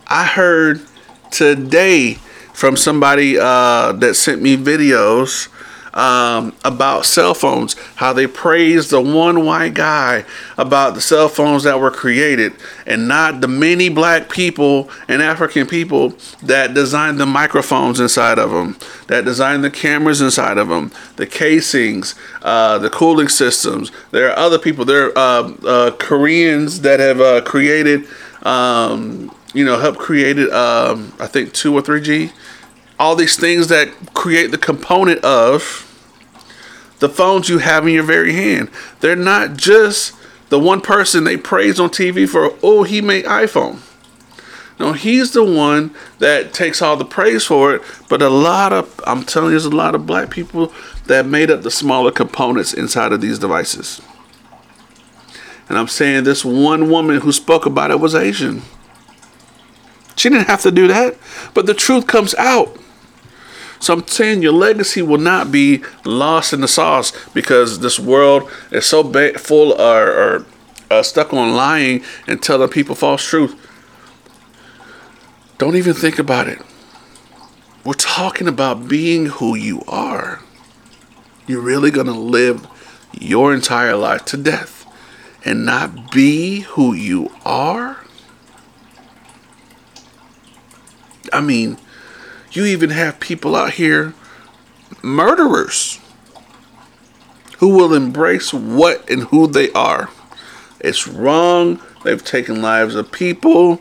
I 0.07 0.25
heard 0.25 0.83
today 1.31 2.15
from 2.53 2.77
somebody 2.77 3.39
uh, 3.39 3.93
that 3.93 4.15
sent 4.15 4.43
me 4.43 4.57
videos 4.57 5.49
um, 5.95 6.55
about 6.65 7.05
cell 7.05 7.35
phones, 7.35 7.75
how 7.97 8.13
they 8.13 8.27
praised 8.27 8.91
the 8.91 9.01
one 9.01 9.45
white 9.45 9.75
guy 9.75 10.25
about 10.57 10.95
the 10.95 11.01
cell 11.01 11.29
phones 11.29 11.65
that 11.65 11.79
were 11.79 11.91
created, 11.91 12.53
and 12.87 13.09
not 13.09 13.41
the 13.41 13.49
many 13.49 13.89
black 13.89 14.31
people 14.31 14.91
and 15.09 15.23
African 15.23 15.67
people 15.67 16.15
that 16.43 16.75
designed 16.75 17.19
the 17.19 17.27
microphones 17.27 18.01
inside 18.01 18.39
of 18.39 18.51
them, 18.51 18.77
that 19.09 19.25
designed 19.25 19.65
the 19.65 19.71
cameras 19.71 20.21
inside 20.21 20.59
of 20.59 20.69
them, 20.69 20.91
the 21.17 21.27
casings, 21.27 22.15
uh, 22.43 22.79
the 22.79 22.91
cooling 22.91 23.29
systems. 23.29 23.91
There 24.11 24.31
are 24.31 24.39
other 24.39 24.59
people. 24.59 24.85
There 24.85 25.17
are 25.17 25.45
uh, 25.45 25.67
uh, 25.67 25.91
Koreans 25.93 26.81
that 26.83 27.01
have 27.01 27.21
uh, 27.21 27.43
created. 27.43 28.07
Um, 28.43 29.31
you 29.55 29.67
know, 29.67 29.79
help 29.79 29.99
created, 29.99 30.51
um, 30.51 31.13
I 31.21 31.27
think, 31.27 31.53
2 31.53 31.77
or 31.77 31.83
3G 31.83 32.33
all 32.99 33.17
these 33.17 33.37
things 33.37 33.69
that 33.69 34.15
create 34.15 34.51
the 34.51 34.59
component 34.59 35.25
of 35.25 35.89
the 36.99 37.09
phones 37.09 37.49
you 37.49 37.59
have 37.59 37.87
in 37.87 37.95
your 37.95 38.05
very 38.05 38.33
hand. 38.33 38.71
They're 39.01 39.17
not 39.17 39.57
just 39.57 40.15
the 40.51 40.59
one 40.59 40.81
person 40.81 41.25
they 41.25 41.37
praise 41.37 41.81
on 41.81 41.89
TV 41.89 42.29
for, 42.29 42.55
oh, 42.63 42.85
he 42.85 43.01
made 43.01 43.25
iPhone. 43.25 43.81
No, 44.79 44.93
he's 44.93 45.33
the 45.33 45.45
one 45.45 45.95
that 46.19 46.53
takes 46.53 46.83
all 46.83 46.97
the 46.97 47.05
praise 47.05 47.45
for 47.45 47.75
it. 47.75 47.83
But 48.09 48.21
a 48.21 48.29
lot 48.29 48.73
of, 48.73 49.01
I'm 49.07 49.23
telling 49.25 49.49
you, 49.49 49.53
there's 49.53 49.65
a 49.65 49.71
lot 49.71 49.95
of 49.95 50.07
black 50.07 50.31
people 50.31 50.73
that 51.07 51.27
made 51.27 51.51
up 51.51 51.63
the 51.63 51.71
smaller 51.71 52.11
components 52.11 52.73
inside 52.73 53.13
of 53.13 53.21
these 53.21 53.39
devices. 53.39 54.01
And 55.69 55.79
I'm 55.79 55.89
saying 55.89 56.25
this 56.25 56.45
one 56.45 56.91
woman 56.91 57.21
who 57.21 57.33
spoke 57.33 57.65
about 57.65 57.91
it 57.91 58.01
was 58.01 58.15
Asian. 58.15 58.63
She 60.17 60.29
didn't 60.29 60.49
have 60.49 60.63
to 60.63 60.71
do 60.71 60.87
that, 60.89 61.17
but 61.55 61.67
the 61.67 61.75
truth 61.75 62.07
comes 62.07 62.35
out. 62.35 62.77
So 63.83 63.95
I'm 63.95 64.07
saying 64.07 64.43
your 64.43 64.53
legacy 64.53 65.03
will 65.03 65.19
not 65.19 65.51
be 65.51 65.83
lost 66.05 66.53
in 66.53 66.61
the 66.61 66.69
sauce 66.69 67.13
because 67.31 67.81
this 67.81 67.99
world 67.99 68.49
is 68.71 68.87
so 68.87 69.03
ba- 69.03 69.37
full 69.37 69.73
or, 69.73 70.13
or 70.13 70.47
uh, 70.89 71.03
stuck 71.03 71.35
on 71.35 71.57
lying 71.57 72.05
and 72.29 72.41
telling 72.41 72.69
people 72.69 72.95
false 72.95 73.29
truth. 73.29 73.57
Don't 75.59 75.75
even 75.75 75.95
think 75.95 76.21
about 76.21 76.47
it. 76.47 76.63
We're 77.85 77.95
talking 77.95 78.47
about 78.47 78.89
being 78.89 79.27
who 79.27 79.57
you 79.57 79.83
are. 79.89 80.43
You're 81.49 81.61
really 81.61 81.91
going 81.91 82.07
to 82.07 82.13
live 82.13 82.65
your 83.19 83.53
entire 83.53 83.97
life 83.97 84.25
to 84.27 84.37
death 84.37 84.87
and 85.45 85.67
not 85.67 86.13
be 86.13 86.61
who 86.61 86.95
you 86.95 87.33
are? 87.45 88.05
I 91.33 91.41
mean, 91.41 91.79
you 92.53 92.65
even 92.65 92.91
have 92.91 93.21
people 93.21 93.57
out 93.57 93.75
here, 93.75 94.15
murderers, 95.03 95.99
who 97.59 97.69
will 97.69 97.95
embrace 97.95 98.53
what 98.53 99.09
and 99.09 99.25
who 99.25 99.47
they 99.47 99.71
are. 99.73 100.11
It's 100.81 101.07
wrong. 101.07 101.81
They've 102.05 102.25
taken 102.25 102.61
lives 102.61 102.95
of 102.95 103.13
people, 103.13 103.81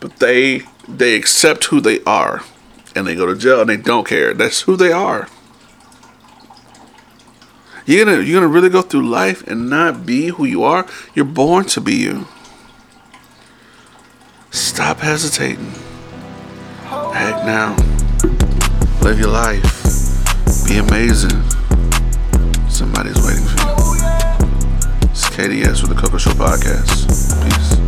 but 0.00 0.16
they 0.16 0.62
they 0.88 1.14
accept 1.14 1.64
who 1.66 1.80
they 1.80 2.02
are, 2.04 2.42
and 2.94 3.06
they 3.06 3.14
go 3.14 3.26
to 3.26 3.36
jail 3.36 3.60
and 3.60 3.70
they 3.70 3.76
don't 3.76 4.06
care. 4.06 4.34
That's 4.34 4.62
who 4.62 4.76
they 4.76 4.92
are. 4.92 5.28
You're 7.86 8.06
gonna 8.06 8.22
you're 8.22 8.40
gonna 8.40 8.52
really 8.52 8.70
go 8.70 8.80
through 8.82 9.08
life 9.08 9.46
and 9.46 9.68
not 9.68 10.06
be 10.06 10.28
who 10.28 10.44
you 10.44 10.64
are. 10.64 10.86
You're 11.14 11.26
born 11.26 11.66
to 11.66 11.80
be 11.80 11.94
you. 11.94 12.26
Stop 14.50 15.00
hesitating. 15.00 15.72
Act 17.16 17.46
now. 17.46 17.76
Live 19.00 19.18
your 19.20 19.28
life. 19.30 19.62
Be 20.66 20.78
amazing. 20.78 21.30
Somebody's 22.68 23.16
waiting 23.24 23.44
for 23.44 23.60
you. 23.62 25.10
It's 25.10 25.28
KDS 25.30 25.82
with 25.82 25.90
the 25.90 26.00
Coco 26.00 26.18
Show 26.18 26.30
Podcast. 26.32 27.08
Peace. 27.44 27.83